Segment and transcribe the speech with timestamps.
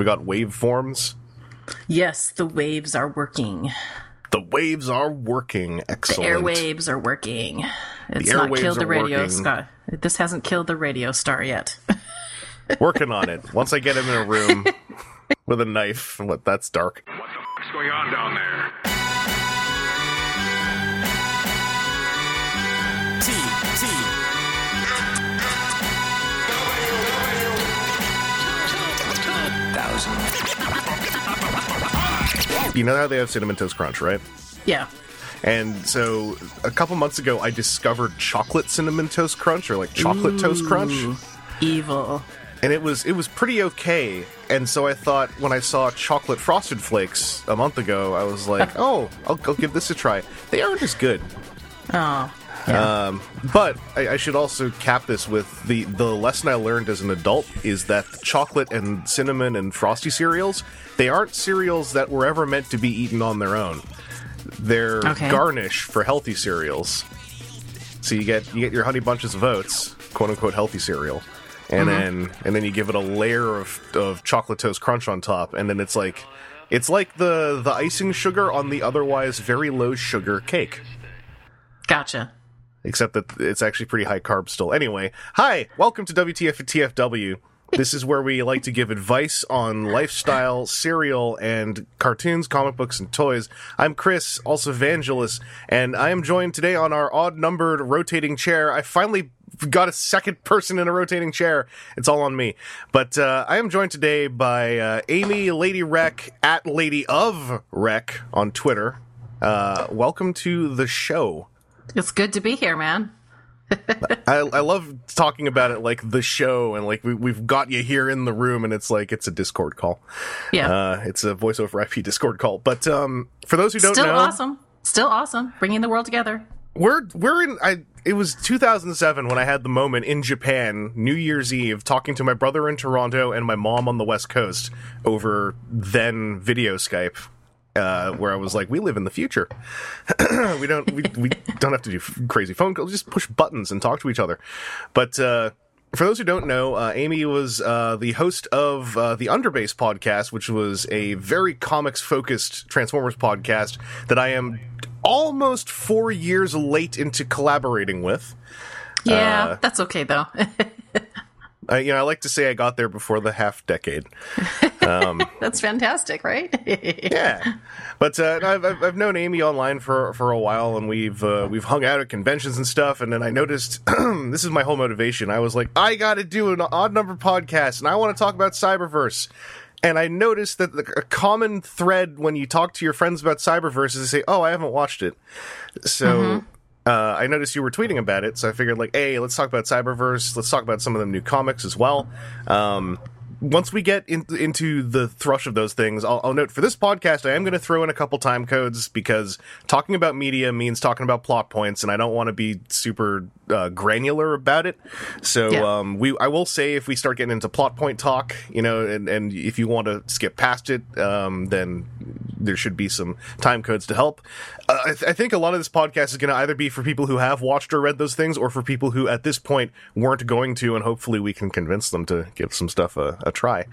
[0.00, 1.12] We got waveforms.
[1.86, 3.70] Yes, the waves are working.
[4.30, 5.82] The waves are working.
[5.90, 6.22] Excellent.
[6.22, 7.66] The airwaves are working.
[8.08, 9.68] It's The not killed the radio star.
[9.88, 11.78] This hasn't killed the radio star yet.
[12.80, 13.52] Working on it.
[13.52, 14.64] Once I get him in a room
[15.46, 17.02] with a knife, what that's dark.
[17.06, 18.69] What the fuck's going on down there?
[30.04, 32.76] Thousand.
[32.76, 34.20] You know how they have cinnamon toast crunch, right?
[34.64, 34.86] yeah.
[35.42, 40.38] And so a couple months ago, I discovered chocolate cinnamon toast crunch, or like chocolate
[40.38, 40.92] toast crunch,
[41.62, 42.22] Evil.
[42.62, 44.26] and it was it was pretty okay.
[44.50, 48.48] And so I thought when I saw chocolate frosted flakes a month ago, I was
[48.48, 50.22] like, oh, I'll, I'll give this a try.
[50.50, 51.22] They aren't as good.
[51.94, 52.30] Oh.
[52.66, 53.20] Um,
[53.52, 57.10] but I, I should also cap this with the the lesson I learned as an
[57.10, 60.62] adult is that chocolate and cinnamon and frosty cereals
[60.96, 63.80] they aren't cereals that were ever meant to be eaten on their own.
[64.58, 65.30] They're Okay.
[65.30, 67.04] garnish for healthy cereals.
[68.02, 71.22] So you get you get your honey bunches of oats, quote unquote healthy cereal,
[71.70, 75.20] and then and then you give it a layer of of chocolate toast crunch on
[75.20, 76.24] top, and then it's like
[76.68, 80.82] it's like the the icing sugar on the otherwise very low sugar cake
[81.86, 82.32] Gotcha.
[82.84, 84.72] Except that it's actually pretty high carb still.
[84.72, 87.36] Anyway, hi, welcome to WTF and TFW.
[87.72, 92.98] This is where we like to give advice on lifestyle, cereal, and cartoons, comic books,
[92.98, 93.48] and toys.
[93.78, 98.72] I'm Chris, also Vangelis, and I am joined today on our odd numbered rotating chair.
[98.72, 99.30] I finally
[99.68, 101.68] got a second person in a rotating chair.
[101.96, 102.56] It's all on me.
[102.90, 105.82] But uh, I am joined today by uh, Amy Lady
[106.42, 108.98] at Lady of Rec on Twitter.
[109.40, 111.46] Uh, welcome to the show.
[111.94, 113.12] It's good to be here, man.
[114.26, 117.84] I, I love talking about it like the show and like we, we've got you
[117.84, 120.00] here in the room and it's like it's a discord call
[120.52, 120.68] Yeah.
[120.72, 124.02] uh it's a voice over ip discord call but um for those who don't know
[124.02, 124.58] Still know awesome.
[124.82, 125.52] Still awesome.
[125.60, 126.44] Bringing the world together.
[126.74, 131.14] we're we're in i it was 2007 when i had the moment in japan new
[131.14, 134.72] year's eve talking to my brother in toronto and my mom on the west coast
[135.04, 137.28] over then video skype
[137.76, 139.48] uh, where I was like, we live in the future.
[140.60, 142.90] we don't we, we don't have to do f- crazy phone calls.
[142.90, 144.38] Just push buttons and talk to each other.
[144.94, 145.50] But uh,
[145.94, 149.74] for those who don't know, uh, Amy was uh, the host of uh, the Underbase
[149.74, 154.60] podcast, which was a very comics focused Transformers podcast that I am
[155.02, 158.34] almost four years late into collaborating with.
[159.04, 160.26] Yeah, that's okay though.
[161.70, 164.04] Uh, you know, I like to say I got there before the half decade.
[165.40, 166.50] that's fantastic, right?
[167.10, 167.54] Yeah,
[167.98, 171.64] but uh, I've, I've known Amy online for for a while, and we've uh, we've
[171.64, 173.00] hung out at conventions and stuff.
[173.00, 175.30] And then I noticed this is my whole motivation.
[175.30, 178.18] I was like, I got to do an odd number podcast, and I want to
[178.18, 179.28] talk about Cyberverse.
[179.82, 183.38] And I noticed that the, a common thread when you talk to your friends about
[183.38, 185.14] Cyberverse is they say, "Oh, I haven't watched it."
[185.84, 186.44] So.
[186.86, 189.48] Uh, I noticed you were tweeting about it, so I figured, like, hey, let's talk
[189.48, 190.34] about Cyberverse.
[190.34, 192.08] Let's talk about some of the new comics as well.
[192.46, 192.98] Um,
[193.40, 196.76] once we get in, into the thrush of those things, I'll, I'll note for this
[196.76, 200.52] podcast, I am going to throw in a couple time codes because talking about media
[200.52, 204.66] means talking about plot points, and I don't want to be super uh, granular about
[204.66, 204.78] it.
[205.22, 205.78] So Yeah.
[205.78, 208.86] um, we, I will say, if we start getting into plot point talk, you know,
[208.86, 211.86] and, and if you want to skip past it, um, then
[212.42, 214.20] there should be some time codes to help.
[214.68, 216.68] Uh, I, th- I think a lot of this podcast is going to either be
[216.70, 219.38] for people who have watched or read those things, or for people who at this
[219.38, 223.18] point weren't going to, and hopefully we can convince them to give some stuff a,
[223.24, 223.66] a try.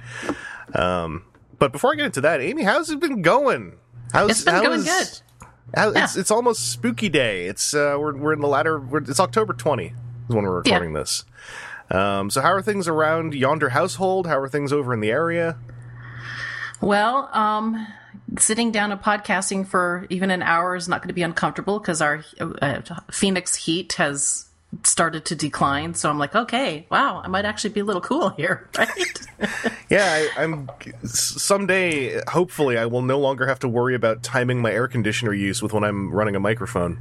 [0.74, 1.24] Um,
[1.60, 3.78] but before I get into that, Amy, how's it been going?
[4.14, 5.22] How's, It's been going good.
[5.76, 7.46] How- it's, it's almost spooky day.
[7.46, 8.80] It's uh, we're we're in the latter.
[8.80, 9.94] We're, it's October twenty
[10.30, 10.74] is when we're Yeah.
[10.76, 11.24] recording this.
[11.90, 14.28] Um, so how are things around yonder household?
[14.28, 15.58] How are things over in the area?
[16.82, 17.88] Well, um,
[18.38, 22.02] sitting down and podcasting for even an hour is not going to be uncomfortable because
[22.02, 24.47] our uh, Phoenix heat has
[24.84, 25.94] started to decline.
[25.94, 29.28] So I'm like, okay, wow, I might actually be a little cool here, right?
[29.90, 30.70] Yeah, I, I'm.
[31.06, 35.62] Someday, hopefully, I will no longer have to worry about timing my air conditioner use
[35.62, 37.00] with when I'm running a microphone.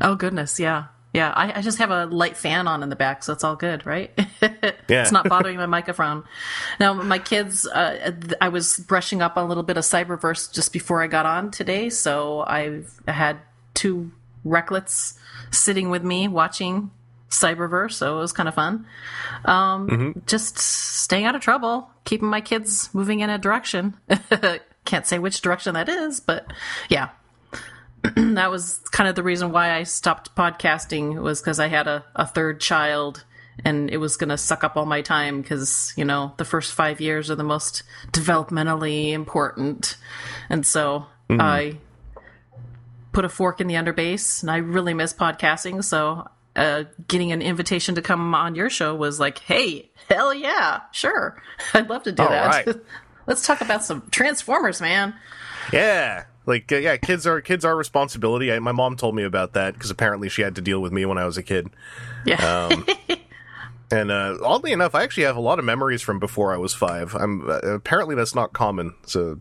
[0.00, 1.32] oh goodness, yeah, yeah.
[1.36, 3.84] I, I just have a light fan on in the back, so it's all good,
[3.86, 4.10] right?
[4.88, 5.02] Yeah.
[5.02, 6.22] it's not bothering my microphone.
[6.78, 10.72] Now, my kids, uh, I was brushing up on a little bit of Cyberverse just
[10.72, 13.38] before I got on today, so I've had
[13.74, 14.12] two
[14.46, 15.18] recklets
[15.50, 16.90] sitting with me watching
[17.30, 18.86] Cyberverse, so it was kind of fun.
[19.44, 23.94] Um, Just staying out of trouble, keeping my kids moving in a direction.
[24.84, 26.52] Can't say which direction that is, but
[26.88, 27.10] yeah.
[28.14, 32.04] that was kind of the reason why I stopped podcasting was because I had a,
[32.14, 33.24] a third child
[33.64, 36.72] and it was going to suck up all my time because you know the first
[36.72, 37.82] five years are the most
[38.12, 39.96] developmentally important,
[40.50, 41.78] and so I
[43.16, 45.82] put a fork in the underbase, and I really miss podcasting.
[45.82, 50.82] So uh, getting an invitation to come on your show was like, hey, hell yeah,
[50.92, 51.42] sure,
[51.74, 52.66] I'd love to do All that.
[52.66, 52.76] right.
[53.26, 55.14] Let's talk about some Transformers, man.
[55.72, 56.26] Yeah.
[56.44, 58.52] Like uh, yeah, kids are kids are responsibility.
[58.52, 61.06] I, my mom told me about that because apparently she had to deal with me
[61.06, 61.70] when I was a kid.
[62.26, 62.68] Yeah.
[62.70, 62.86] Um,
[63.88, 66.74] And uh, oddly enough, I actually have a lot of memories from before I was
[66.74, 67.14] five.
[67.14, 68.94] I'm uh, apparently that's not common.
[69.06, 69.38] So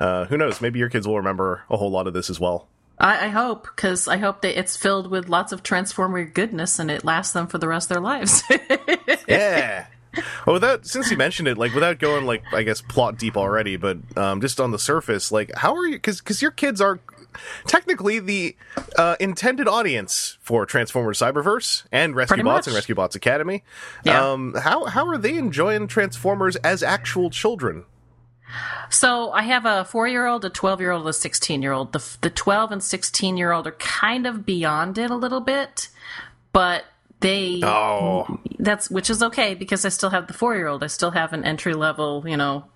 [0.00, 0.62] uh, who knows?
[0.62, 2.68] Maybe your kids will remember a whole lot of this as well.
[2.98, 6.90] I, I hope because I hope that it's filled with lots of Transformer goodness and
[6.90, 8.42] it lasts them for the rest of their lives.
[9.28, 9.86] Yeah.
[10.46, 13.76] Well, without since you mentioned it, like without going like I guess plot deep already,
[13.76, 15.96] but um, just on the surface, like how are you?
[15.96, 17.00] Because because your kids are
[17.66, 18.56] technically the
[18.96, 22.68] uh, intended audience for Transformers Cyberverse and Rescue Pretty Bots much.
[22.68, 23.62] and Rescue Bots Academy.
[24.04, 24.30] Yeah.
[24.32, 27.84] Um, how how are they enjoying Transformers as actual children?
[28.90, 31.92] So I have a four year old, a 12 year old, a 16 year old.
[31.92, 35.88] The, the 12 and 16 year old are kind of beyond it a little bit,
[36.52, 36.84] but
[37.20, 40.84] they, Oh, that's, which is okay because I still have the four year old.
[40.84, 42.66] I still have an entry level, you know,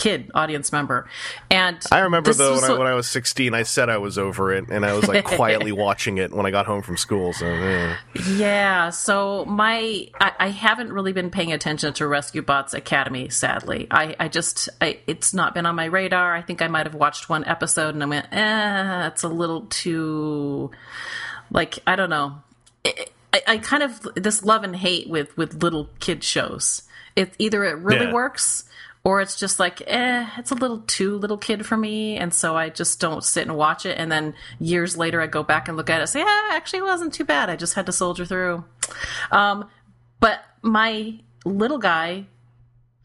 [0.00, 1.08] kid audience member.
[1.50, 4.52] And I remember though when I, when I was sixteen, I said I was over
[4.52, 7.32] it, and I was like quietly watching it when I got home from school.
[7.32, 7.96] So eh.
[8.30, 13.86] Yeah, so my I, I haven't really been paying attention to Rescue Bots Academy, sadly.
[13.90, 16.34] I, I just I, it's not been on my radar.
[16.34, 19.62] I think I might have watched one episode and I went, eh, it's a little
[19.68, 20.70] too
[21.50, 22.42] like I don't know.
[22.86, 26.82] I, I, I kind of this love and hate with with little kid shows.
[27.16, 28.12] It either it really Yeah.
[28.12, 28.64] works
[29.02, 32.56] or it's just like eh it's a little too little kid for me and so
[32.56, 33.98] i just don't sit and watch it.
[33.98, 36.80] And then years later i go back and look at it and say yeah actually
[36.80, 37.50] it wasn't too bad.
[37.50, 38.64] I just had to soldier through.
[39.30, 39.68] Um,
[40.18, 42.26] but my little guy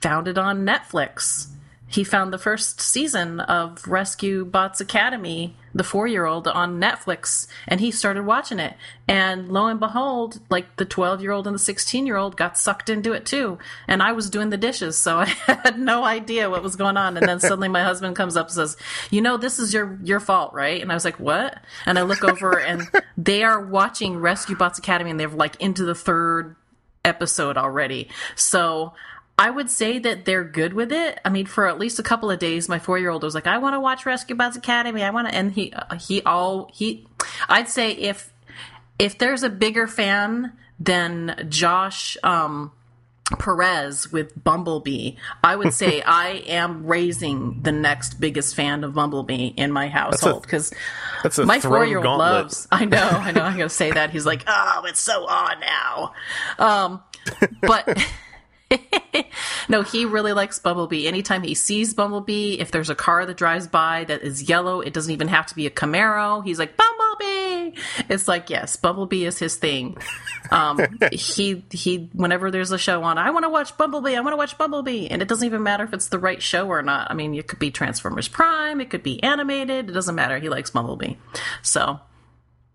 [0.01, 1.47] found it on netflix.
[1.87, 7.91] He found the first season of rescue bots academy the four-year-old on netflix and he
[7.91, 8.75] started watching it.
[9.07, 13.59] And lo and behold like the 12-year-old and the 16-year-old got sucked into it too.
[13.87, 17.17] And i was doing the dishes so i had no idea what was going on.
[17.17, 18.77] And then suddenly my husband comes up and says
[19.11, 20.81] you know this is your your fault right?
[20.81, 21.59] And i was like what?
[21.85, 25.83] And i look over and they are watching rescue bots academy and they're like into
[25.83, 26.55] the third
[27.03, 28.09] episode already.
[28.35, 28.93] So
[29.37, 31.19] I would say that they're good with it.
[31.25, 33.47] I mean, for at least a couple of days, my four year old was like,
[33.47, 35.03] "I want to watch Rescue Bots Academy.
[35.03, 37.05] I want to," and he uh, he all he.
[37.49, 38.31] I'd say if
[38.97, 42.17] if there's a bigger fan than Josh.
[42.23, 42.71] um
[43.39, 49.47] Perez with Bumblebee, I would say I am raising the next biggest fan of Bumblebee
[49.47, 50.71] in my household because
[51.23, 52.67] that's a my four year old loves.
[52.71, 53.41] I know, I know.
[53.41, 54.11] I'm gonna say that.
[54.11, 56.13] He's like, oh, it's so on now.
[56.59, 57.03] Um,
[57.61, 57.97] but
[59.69, 61.07] no, he really likes Bumblebee.
[61.07, 64.93] Anytime he sees Bumblebee, if there's a car that drives by that is yellow, it
[64.93, 66.43] doesn't even have to be a Camaro.
[66.43, 67.79] He's like Bumblebee.
[68.09, 69.97] It's like yes, Bumblebee is his thing.
[70.51, 70.79] Um,
[71.11, 72.09] he he.
[72.13, 74.15] Whenever there's a show on, I want to watch Bumblebee.
[74.15, 76.67] I want to watch Bumblebee, and it doesn't even matter if it's the right show
[76.67, 77.11] or not.
[77.11, 79.89] I mean, it could be Transformers Prime, it could be animated.
[79.89, 80.39] It doesn't matter.
[80.39, 81.15] He likes Bumblebee.
[81.61, 81.99] So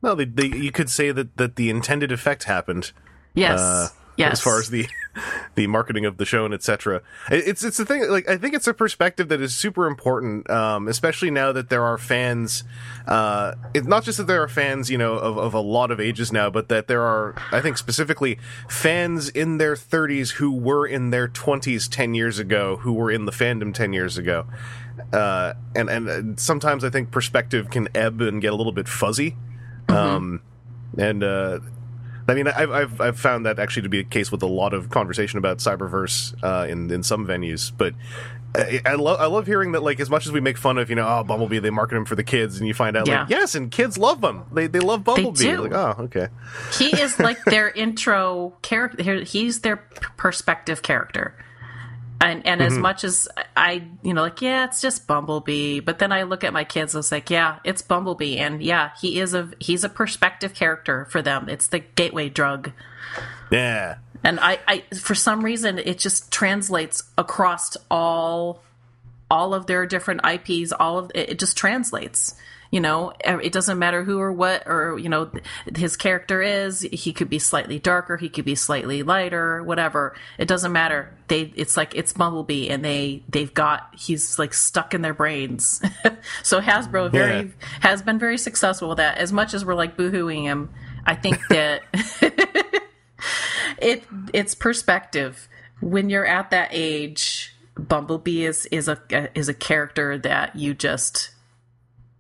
[0.02, 2.92] well, they, they, you could say that that the intended effect happened.
[3.34, 4.32] yes, uh, yes.
[4.32, 4.86] as far as the
[5.54, 7.02] the marketing of the show and etc.
[7.30, 8.08] It's it's the thing.
[8.08, 11.84] Like I think it's a perspective that is super important, um, especially now that there
[11.84, 12.64] are fans.
[13.06, 16.00] Uh, it's not just that there are fans, you know, of, of a lot of
[16.00, 20.86] ages now, but that there are, I think, specifically fans in their 30s who were
[20.86, 24.46] in their 20s 10 years ago, who were in the fandom 10 years ago.
[25.12, 28.88] Uh, and and uh, sometimes I think perspective can ebb and get a little bit
[28.88, 29.36] fuzzy.
[29.88, 30.42] Um,
[30.96, 31.60] and uh,
[32.30, 34.72] I mean, I've, I've I've found that actually to be the case with a lot
[34.74, 37.94] of conversation about Cyberverse uh, in in some venues, but.
[38.52, 40.90] I, I love I love hearing that like as much as we make fun of
[40.90, 43.20] you know oh Bumblebee they market him for the kids and you find out Yeah.
[43.20, 45.62] like yes and kids love them they they love Bumblebee do.
[45.62, 46.26] like oh okay
[46.76, 49.22] he is like their intro character.
[49.22, 49.76] He's their
[50.16, 51.36] perspective character.
[52.20, 52.72] And and Mm-hmm.
[52.72, 55.80] as much as I, you know, like yeah, it's just Bumblebee.
[55.80, 58.90] But then I look at my kids, I was like, yeah, it's Bumblebee, and yeah,
[59.00, 61.48] he is a he's a perspective character for them.
[61.48, 62.72] It's the gateway drug.
[63.50, 68.62] yeah And I, I for some reason it just translates across all
[69.30, 72.34] all of their different IPs, all of it, it just translates.
[72.72, 75.28] You know, it doesn't matter who or what or you know
[75.76, 76.82] his character is.
[76.82, 80.14] He could be slightly darker, he could be slightly lighter, whatever.
[80.38, 81.12] It doesn't matter.
[81.26, 85.82] They it's like it's Bumblebee and they they've got he's like stuck in their brains.
[86.44, 87.66] so Hasbro very Yeah.
[87.80, 89.18] has been very successful with that.
[89.18, 90.70] As much as we're like boohooing him,
[91.04, 91.82] I think that
[93.78, 95.48] it it's perspective.
[95.80, 98.98] When you're at that age, Bumblebee is is a
[99.34, 101.30] is a character that you just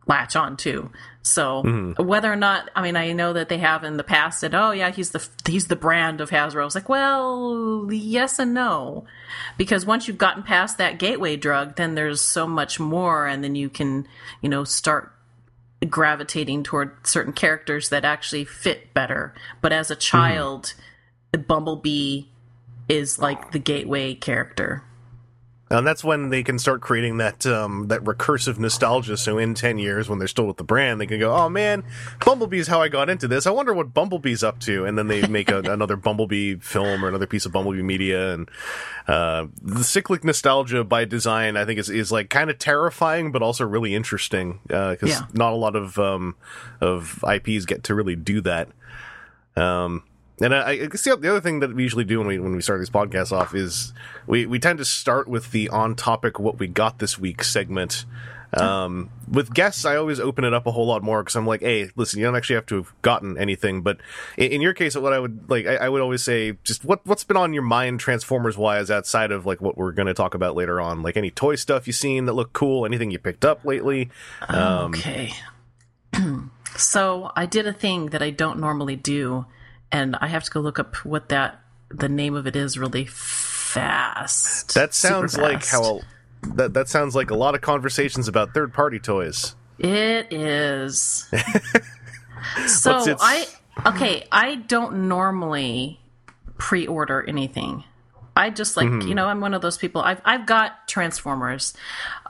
[0.06, 0.90] latch on to.
[1.22, 2.02] So Mm-hmm.
[2.02, 4.70] whether or not, I mean, I know that they have in the past said, "Oh
[4.70, 9.04] yeah, he's the he's the brand of Hasbro." It's like, well, yes and no,
[9.58, 13.54] because once you've gotten past that gateway drug, then there's so much more, and then
[13.54, 14.08] you can,
[14.40, 15.12] you know, start
[15.88, 19.34] gravitating toward certain characters that actually fit better.
[19.60, 20.74] But as a child,
[21.32, 22.24] Bumblebee
[22.88, 24.82] is like the gateway character.
[25.72, 29.16] And that's when they can start creating that um, that recursive nostalgia.
[29.16, 31.84] So in ten years, when they're still with the brand, they can go, "Oh man,
[32.24, 33.46] Bumblebee's how I got into this.
[33.46, 37.08] I wonder what Bumblebee's up to." And then they make a, another Bumblebee film or
[37.08, 38.34] another piece of Bumblebee media.
[38.34, 38.50] And
[39.06, 43.40] uh, the cyclic nostalgia by design, I think, is is like kind of terrifying, but
[43.40, 45.26] also really interesting because Yeah.
[45.34, 46.34] not a lot of um,
[46.80, 48.68] of IPs get to really do that.
[49.56, 50.02] Um,
[50.40, 52.62] and I, I the the other thing that we usually do when we when we
[52.62, 53.92] start these podcasts off is
[54.26, 58.04] we, we tend to start with the on topic what we got this week segment.
[58.52, 61.60] Um, with guests, I always open it up a whole lot more because I'm like,
[61.60, 63.82] hey, listen, you don't actually have to have gotten anything.
[63.82, 63.98] But
[64.36, 67.06] in, in your case, what I would like, I, I would always say, just what
[67.06, 70.34] what's been on your mind, Transformers wise, outside of like what we're going to talk
[70.34, 73.44] about later on, like any toy stuff you've seen that look cool, anything you picked
[73.44, 74.10] up lately.
[74.48, 75.32] Um, Okay.
[76.76, 79.46] so I did a thing that I don't normally do,
[79.92, 83.06] and I have to go look up what that the name of it is really
[83.06, 84.74] fast.
[84.74, 85.70] That sounds like fast.
[85.72, 86.00] how
[86.54, 89.54] that that sounds like a lot of conversations about third party toys.
[89.78, 91.28] It is.
[92.66, 93.46] so its- I
[93.86, 96.00] okay, I don't normally
[96.58, 97.84] pre-order anything.
[98.36, 99.08] I just like Mm-hmm.
[99.08, 100.00] you know I'm one of those people.
[100.02, 101.74] I've I've got Transformers,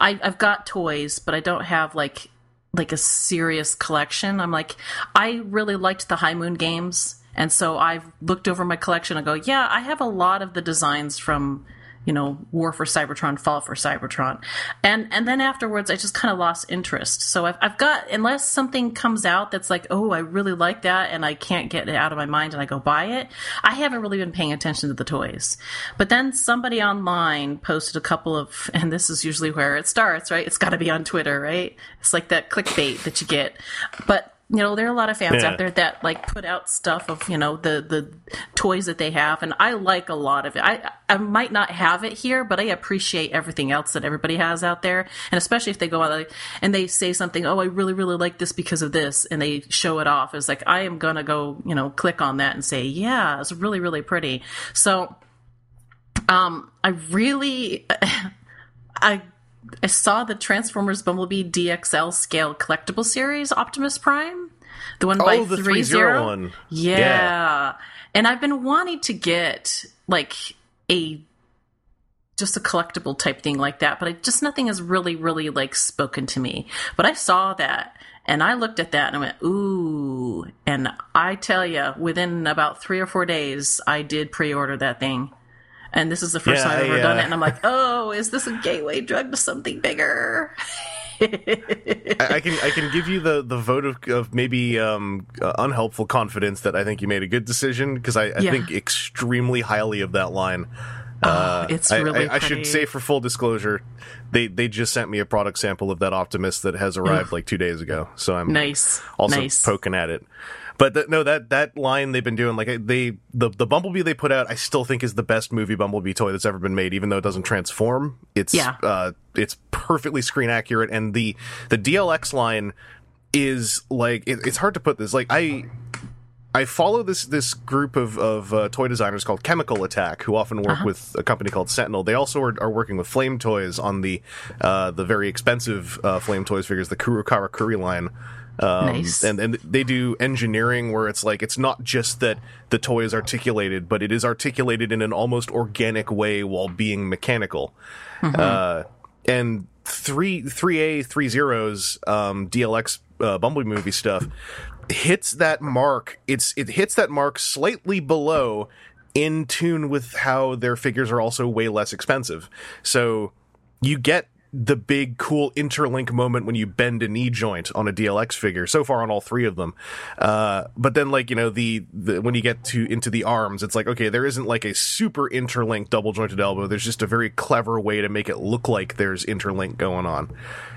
[0.01, 2.29] I, I've got toys, but I don't have like
[2.73, 4.41] like a serious collection.
[4.41, 4.77] I'm like
[5.15, 9.25] I really liked the High Moon games, and so I've looked over my collection and
[9.25, 11.65] go, yeah, I have a lot of the designs from
[12.05, 14.43] you know War for Cybertron, Fall of Cybertron,
[14.83, 17.23] and and then afterwards I just kind of lost interest.
[17.23, 21.11] So I've I've got unless something comes out that's like, oh, I really like that,
[21.11, 23.29] and I can't get it out of my mind, and I go buy it.
[23.63, 25.59] I haven't really been paying attention to the toys.
[25.99, 30.31] But then somebody online posted a couple of, and this is usually where it starts,
[30.31, 30.47] right?
[30.47, 31.77] It's got to be on Twitter, right?
[32.01, 33.57] It's like that clickbait that you get,
[34.07, 35.51] but you know there are a lot of fans Yeah.
[35.51, 38.13] out there that like put out stuff of you know the the
[38.57, 40.63] toys that they have and i like a lot of it.
[40.63, 44.65] I i might not have it here but i appreciate everything else that everybody has
[44.65, 47.65] out there and especially if they go out like, and they say something oh i
[47.65, 50.35] really really like this because of this and they show it off.
[50.35, 53.53] It's like i am gonna go you know click on that and say yeah it's
[53.53, 54.43] really really pretty.
[54.73, 55.15] So
[56.29, 57.87] um i really
[58.97, 59.23] i
[59.83, 64.51] I saw the Transformers Bumblebee DXL scale collectible series Optimus Prime,
[65.01, 66.53] the one by Oh, the three 3-0 zero one.
[66.69, 66.99] Yeah.
[66.99, 67.75] Yeah.
[68.15, 70.35] and I've been wanting to get like
[70.91, 71.21] a
[72.37, 75.75] just a collectible type thing like that, but I, just nothing has really, really like
[75.75, 76.67] spoken to me.
[76.97, 80.47] But I saw that and I looked at that and I went, ooh.
[80.67, 85.33] And I tell you, within about three or four days, I did pre-order that thing.
[85.93, 87.25] And this is the first Yeah, time I've ever I, done it.
[87.25, 90.55] And I'm like, oh, is this a gateway drug to something bigger?
[91.21, 95.53] I, I can I can give you the the vote of, of maybe um, uh,
[95.59, 98.51] unhelpful confidence that I think you made a good decision because I, I Yeah.
[98.53, 100.67] think extremely highly of that line.
[101.23, 103.83] Uh, it's I- really I, I should say for full disclosure,
[104.33, 107.45] they they just sent me a product sample of that Optimus that has arrived like
[107.45, 109.03] two days ago, so I'm Nice.
[109.19, 109.63] also nice.
[109.63, 110.25] poking at it.
[110.81, 114.15] But th- no, that that line they've been doing, like they the the Bumblebee they
[114.15, 116.95] put out, I still think is the best movie Bumblebee toy that's ever been made.
[116.95, 118.77] Even though it doesn't transform, it's Yeah.
[118.83, 121.37] uh, it's perfectly screen accurate, and the
[121.69, 122.73] the DLX line
[123.35, 125.13] is like it, it's hard to put this.
[125.13, 125.67] Like I
[126.55, 130.63] I follow this this group of of uh, toy designers called Chemical Attack, who often
[130.63, 132.05] work with a company called Sentinel.
[132.05, 134.23] They also are, are working with Flame Toys on the
[134.63, 138.09] uh, the very expensive uh, Flame Toys figures, the Kuro Kara Kuri line.
[138.59, 139.23] Um, Nice.
[139.23, 142.39] And and they do engineering where it's like it's not just that
[142.71, 147.09] the toy is articulated, but it is articulated in an almost organic way while being
[147.09, 147.73] mechanical.
[148.23, 148.85] Uh,
[149.27, 154.27] and three three A three zeros um, DLX uh, Bumblebee movie stuff
[154.91, 156.21] hits that mark.
[156.27, 158.69] It's it hits that mark slightly below,
[159.15, 162.49] in tune with how their figures are also way less expensive.
[162.83, 163.33] So
[163.81, 167.93] you get the big cool interlink moment when you bend a knee joint on a
[167.93, 168.67] DLX figure.
[168.67, 169.75] So far on all three of them,
[170.19, 173.63] uh, but then like you know the, the when you get to into the arms,
[173.63, 176.67] it's like okay, there isn't like a super interlink double jointed elbow.
[176.67, 180.31] There's just a very clever way to make it look like there's interlink going on.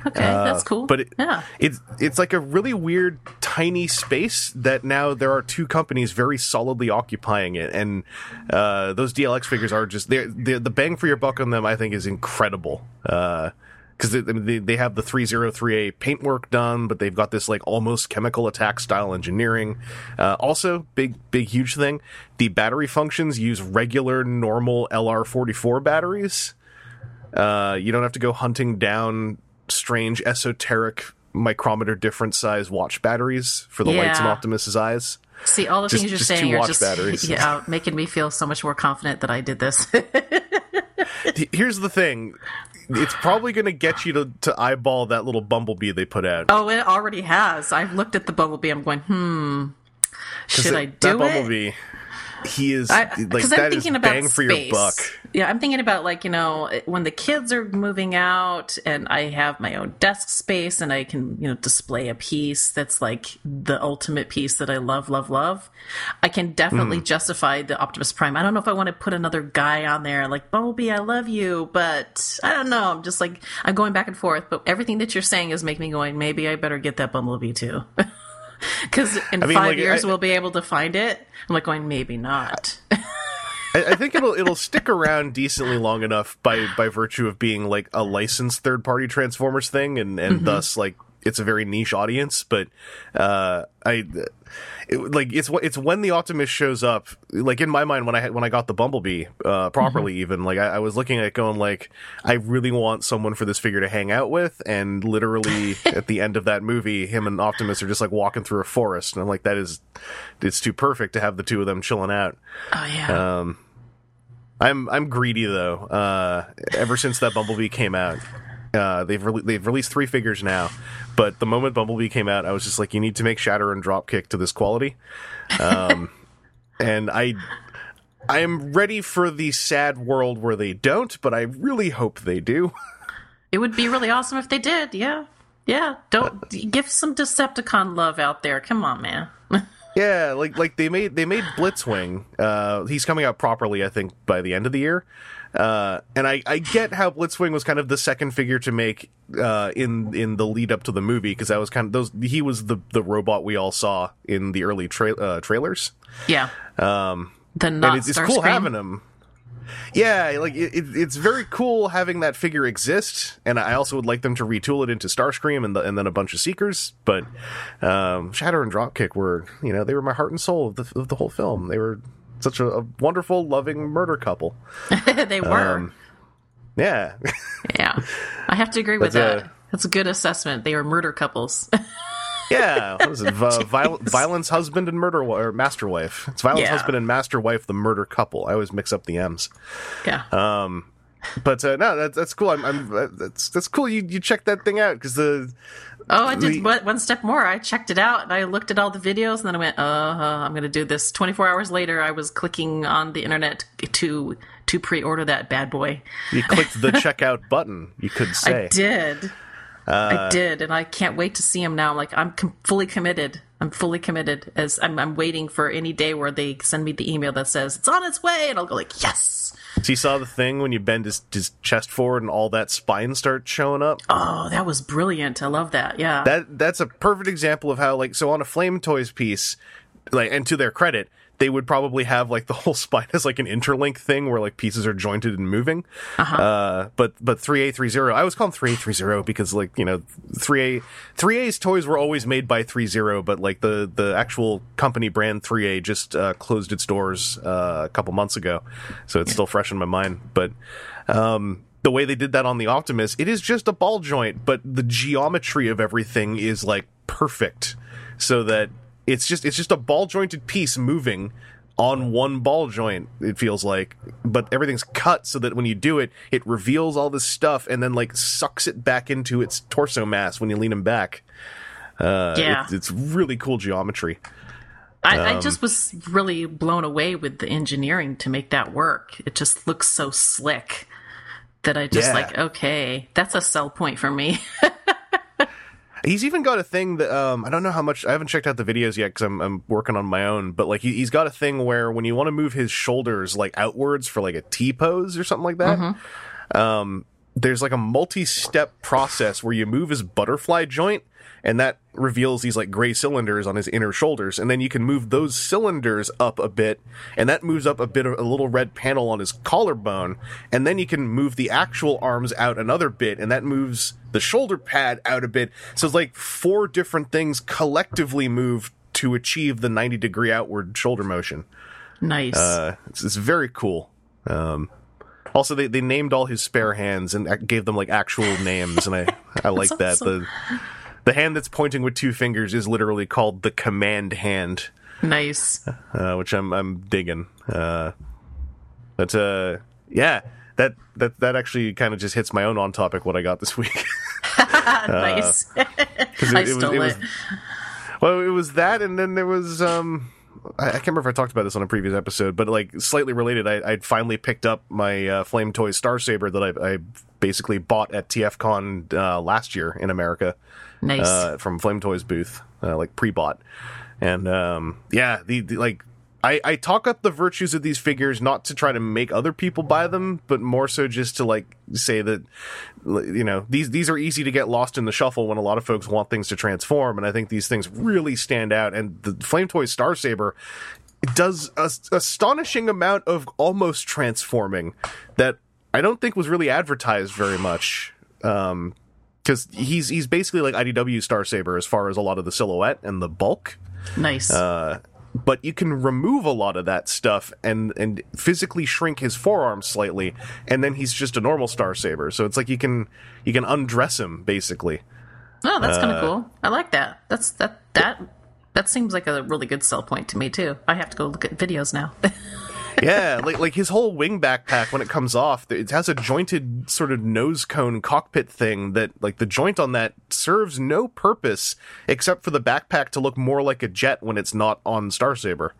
[0.05, 0.83] Okay, that's cool.
[0.83, 1.43] Uh, But it, yeah.
[1.59, 6.37] it's it's like a really weird tiny space that now there are two companies very
[6.37, 8.03] solidly occupying it, and
[8.49, 11.65] uh, those DLX figures are just they're, the bang for your buck on them.
[11.65, 12.85] I think is incredible.
[13.97, 18.09] Because they, they they have the 303A paintwork done, but they've got this like almost
[18.09, 19.77] chemical attack style engineering.
[20.17, 22.01] Uh, also, big big huge thing:
[22.37, 26.53] the battery functions use regular normal LR44 batteries.
[27.33, 29.37] Uh, you don't have to go hunting down
[29.69, 34.31] strange esoteric micrometer different size watch batteries for the lights in Yeah.
[34.31, 35.17] Optimus's eyes.
[35.45, 37.27] See, all the Just- things you're just two saying are watch just batteries.
[37.29, 39.87] yeah, making me feel so much more confident that I did this.
[41.51, 42.33] Here's the thing.
[42.89, 46.47] It's probably going to get you to, to eyeball that little bumblebee they put out.
[46.49, 47.71] oh, it already has.
[47.71, 48.69] I've looked at the bumblebee.
[48.69, 49.65] I'm going, hmm,
[50.47, 51.17] Should that- I that do it?
[51.19, 51.71] bumblebee?
[52.47, 54.95] He is I, like because that I'm thinking about bang for your buck.
[55.33, 59.29] Yeah, I'm thinking about like you know when the kids are moving out, and I
[59.29, 63.25] have my own desk space, and I can you know display a piece that's like
[63.43, 65.69] the ultimate piece that I love, love, love.
[66.21, 67.03] I can definitely Hmm.
[67.03, 68.37] justify the Optimus Prime.
[68.37, 70.97] I don't know if I want to put another guy on there like Bumblebee, I
[70.97, 72.91] love you, but I don't know.
[72.91, 74.45] I'm just like I'm going back and forth.
[74.49, 76.17] But everything that you're saying is making me going.
[76.17, 77.83] Maybe I better get that Bumblebee too.
[78.83, 81.19] Because in I mean, five like, years I- we'll be able to find it.
[81.49, 82.79] I'm like going, maybe not.
[82.91, 82.99] I,
[83.89, 87.89] I think it'll it'll stick around decently long enough by by virtue of being like
[87.93, 90.45] a licensed third party Transformers thing, and and Mm-hmm.
[90.45, 92.43] thus like it's a very niche audience.
[92.43, 92.67] But
[93.15, 94.03] uh, I
[94.93, 97.07] it, like it's it's when the Optimus shows up.
[97.31, 100.43] Like in my mind, when I had- when I got the Bumblebee uh, properly, even
[100.43, 101.89] like I, I was looking at it going like
[102.23, 106.21] I really want someone for this figure to hang out with, and literally at the
[106.21, 109.21] end of that movie, him and Optimus are just like walking through a forest, and
[109.21, 109.81] I'm like that is
[110.41, 112.37] it's too perfect to have the two of them chilling out.
[112.73, 113.39] Oh yeah.
[113.39, 113.57] Um,
[114.61, 115.75] I'm I'm greedy though.
[115.75, 116.45] Uh,
[116.77, 118.19] ever since that Bumblebee came out,
[118.73, 120.69] uh, they've re- they've released three figures now.
[121.15, 123.71] But the moment Bumblebee came out, I was just like, you need to make Shatter
[123.71, 124.95] and Dropkick to this quality.
[125.59, 126.09] Um,
[126.79, 127.35] and I
[128.27, 132.39] I am ready for the sad world where they don't, but I really hope they
[132.39, 132.71] do.
[133.51, 134.95] It would be really awesome if they did.
[134.95, 135.25] Yeah.
[135.65, 135.95] Yeah.
[136.09, 138.59] Don't give some Decepticon love out there.
[138.59, 139.27] Come on, man.
[139.95, 142.25] Yeah, like like they made they made Blitzwing.
[142.39, 145.05] Uh, he's coming out properly, I think, by the end of the year.
[145.53, 149.11] Uh, and I, I get how Blitzwing was kind of the second figure to make
[149.37, 152.11] uh, in in the lead up to the movie because that was kind of those
[152.21, 155.91] he was the the robot we all saw in the early tra- uh, trailers.
[156.27, 156.49] Yeah.
[156.77, 158.43] Um, the not it's, it's cool Starscream.
[158.43, 159.01] having him.
[159.93, 164.05] Yeah, like it, it, it's very cool having that figure exist, and I also would
[164.05, 166.93] like them to retool it into Starscream and, the, and then a bunch of Seekers.
[167.05, 167.25] But
[167.81, 170.99] um, Shatter and Dropkick were, you know, they were my heart and soul of the,
[170.99, 171.67] of the whole film.
[171.67, 172.01] They were
[172.43, 174.55] such a, a wonderful, loving murder couple.
[175.05, 175.77] they were.
[175.77, 175.93] Um,
[176.75, 177.13] Yeah,
[177.79, 177.99] yeah.
[178.47, 179.51] I have to agree with that.
[179.71, 180.63] That's a good assessment.
[180.63, 181.69] They were murder couples.
[182.51, 182.93] yeah.
[182.95, 183.33] What is it?
[183.33, 186.27] Vi- viol- violence husband and murder or master wife.
[186.29, 186.71] It's violence Yeah.
[186.71, 188.45] husband and master wife, the murder couple.
[188.47, 189.49] I always mix up the M's.
[190.05, 190.23] yeah.
[190.31, 190.85] Um,
[191.43, 192.49] but uh, no, that's that's cool.
[192.49, 193.87] I'm, I'm uh, that's that's cool.
[193.87, 195.53] You you check that thing out because the
[196.09, 197.45] oh, I did one one step more.
[197.45, 199.79] I checked it out and I looked at all the videos and then I went,
[199.79, 201.11] uh, I'm going to do this.
[201.11, 204.37] 24 hours later, I was clicking on the internet to
[204.67, 206.01] to pre-order that bad boy.
[206.31, 207.91] you clicked the checkout button.
[207.99, 209.31] You could say I did.
[209.85, 211.93] Uh, I did, and I can't wait to see him now.
[211.93, 213.41] Like I'm com- fully committed.
[213.63, 214.51] I'm fully committed.
[214.57, 217.77] As I'm, I'm waiting for any day where they send me the email that says
[217.77, 219.55] it's on its way, and I'll go like, yes.
[219.81, 222.71] So you saw the thing when you bend his, his chest forward and all that
[222.71, 224.01] spine starts showing up.
[224.09, 225.41] Oh, that was brilliant.
[225.41, 225.97] I love that.
[225.97, 226.25] Yeah.
[226.25, 229.55] That that's a perfect example of how like so on a Flame Toys piece,
[230.11, 231.07] like and to their credit,
[231.39, 234.57] they would probably have like the whole spine as like an interlink thing where like
[234.57, 235.85] pieces are jointed and moving.
[236.17, 236.89] Uh-huh.
[236.95, 239.53] but but three A three zero, I always call them three A three zero because
[239.53, 240.01] like you know
[240.37, 240.81] three A
[241.15, 245.09] three A's toys were always made by three zero, but like the the actual company
[245.09, 248.61] brand three A just uh, closed its doors uh, a couple months ago,
[249.07, 250.21] so it's still fresh in my mind.
[250.33, 250.51] But
[251.07, 254.45] um, the way they did that on the Optimus, it is just a ball joint,
[254.45, 257.75] but the geometry of everything is like perfect,
[258.17, 258.69] so that
[259.07, 261.31] it's just it's just a ball jointed piece moving
[261.77, 263.09] on one ball joint.
[263.19, 267.09] It feels like, but everything's cut so that when you do it, it reveals all
[267.09, 270.71] this stuff and then like sucks it back into its torso mass when you lean
[270.71, 271.23] him back.
[271.99, 272.63] Uh, Yeah.
[272.63, 274.19] it's, it's really cool geometry.
[275.03, 279.19] I, um, I just was really blown away with the engineering to make that work.
[279.25, 280.87] It just looks so slick.
[281.63, 282.13] that I just Yeah.
[282.13, 284.39] like, okay, that's a sell point for me.
[286.05, 288.45] He's even got a thing that um, I don't know how much I haven't checked
[288.45, 290.51] out the videos yet because I'm I'm working on my own.
[290.51, 293.37] But like he, he's got a thing where when you want to move his shoulders
[293.37, 295.79] like outwards for like a T pose or something like that,
[296.59, 301.03] um, there's like a multi-step process where you move his butterfly joint,
[301.43, 304.83] and that reveals these like gray cylinders on his inner shoulders, and then you can
[304.83, 306.79] move those cylinders up a bit,
[307.17, 310.17] and that moves up a bit of a little red panel on his collarbone,
[310.51, 314.19] and then you can move the actual arms out another bit, and that moves the
[314.19, 315.51] shoulder pad out a bit.
[315.75, 321.03] So it's like four different things collectively move to achieve the 90 degree outward shoulder
[321.03, 321.45] motion.
[321.99, 322.37] nice.
[322.37, 323.89] Uh, it's, it's very cool.
[324.27, 324.69] Um,
[325.33, 328.95] also, they, they named all his spare hands and gave them like actual names, and
[328.95, 329.99] I I like that.
[329.99, 330.27] The
[331.05, 334.69] the hand that's pointing with two fingers is literally called the command hand,
[335.01, 335.67] nice.
[335.93, 337.27] uh, which I'm I'm digging.
[337.47, 337.91] Uh,
[338.95, 339.57] but uh,
[339.89, 340.21] yeah,
[340.55, 343.39] that that that actually kind of just hits my own on topic what I got
[343.39, 343.85] this week.
[344.37, 345.43] nice.
[345.53, 346.93] 'Cause I it, it was, stole it was
[348.01, 350.11] well, it was that, and then there was um,
[350.57, 352.79] I, I can't remember if I talked about this on a previous episode, but like
[352.81, 356.73] slightly related, I, I'd finally picked up my uh, Flame Toy Star Saber that I,
[356.73, 356.77] I
[357.19, 360.35] basically bought at TFCon uh, last year in America
[360.81, 361.07] Nice.
[361.07, 363.39] uh, from Flame Toys booth, uh, like pre-bought,
[364.01, 365.83] and um, yeah, the, the like.
[366.23, 369.33] I, I talk up the virtues of these figures not to try to make other
[369.33, 372.23] people buy them, but more so just to like say that
[372.85, 375.57] you know these these are easy to get lost in the shuffle when a lot
[375.57, 378.73] of folks want things to transform, and I think these things really stand out.
[378.73, 380.33] And the Flame Toy Star Saber
[381.13, 384.73] does a astonishing amount of almost transforming
[385.17, 385.39] that
[385.73, 387.93] I don't think was really advertised very much.
[388.23, 388.75] Um,
[389.21, 392.31] because he's he's basically like IDW Star Saber as far as a lot of the
[392.31, 393.57] silhouette and the bulk
[393.97, 394.31] nice.
[394.31, 394.79] uh,
[395.25, 399.61] but you can remove a lot of that stuff and and physically shrink his forearm
[399.61, 400.13] slightly,
[400.47, 402.11] and then he's just a normal Star Saber.
[402.11, 402.87] So it's like you can
[403.23, 404.81] you can undress him basically.
[405.45, 406.31] oh, that's uh, kind of cool.
[406.41, 407.01] I like that.
[407.09, 408.01] That's that that
[408.53, 410.57] that seems like a really good sell point to me too.
[410.67, 411.91] I have to go look at videos now.
[412.83, 416.69] yeah, like like his whole wing backpack when it comes off, it has a jointed
[416.69, 421.55] sort of nose cone cockpit thing that like the joint on that serves no purpose
[421.87, 425.15] except for the backpack to look more like a jet when it's not on Star
[425.15, 425.53] Saber.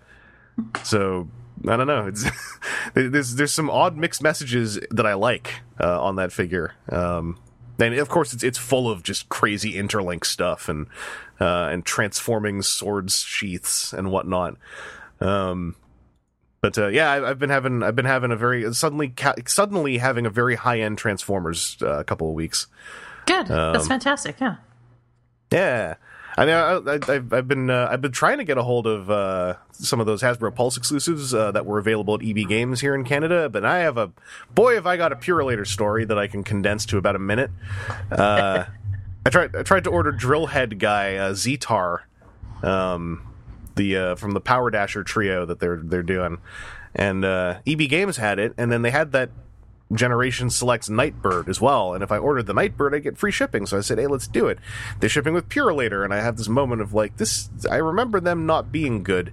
[0.83, 1.29] So
[1.67, 2.07] I don't know.
[2.07, 2.25] It's
[2.93, 6.73] there's there's some odd mixed messages that I like uh, on that figure.
[6.89, 7.39] Um,
[7.79, 10.88] and of course, it's it's full of just crazy interlink stuff and
[11.39, 14.57] uh, and transforming swords sheaths and whatnot.
[15.19, 15.75] Um,
[16.63, 19.97] but uh, yeah, I, I've been having I've been having a very suddenly ca- suddenly
[19.97, 22.67] having a very high end Transformers uh, couple of weeks.
[23.26, 23.52] good.
[23.52, 24.39] Um, that's fantastic.
[24.39, 24.56] Yeah.
[25.52, 25.95] Yeah,
[26.38, 28.88] I mean, I, I, I've I've been uh, I've been trying to get a hold
[28.88, 32.80] of uh, some of those Hasbro Pulse exclusives uh, that were available at EB Games
[32.80, 34.12] here in Canada, but I have a
[34.56, 37.52] boy have I got a Purolator story that I can condense to about a minute.
[38.10, 38.63] Uh,
[39.26, 42.04] I tried I tried to order Drillhead guy uh, Zetar,
[42.63, 43.33] um,
[43.75, 46.39] the uh, from the Power Dasher trio that they're they're doing,
[46.95, 49.29] and uh, EB Games had it, and then they had that
[49.93, 51.93] Generation Selects Nightbird as well.
[51.93, 53.65] And if I ordered the Nightbird, I get free shipping.
[53.65, 54.59] So I said, hey, let's do it.
[54.99, 57.49] They're shipping with Purolator, and I have this moment of like, this.
[57.69, 59.31] I remember them not being good,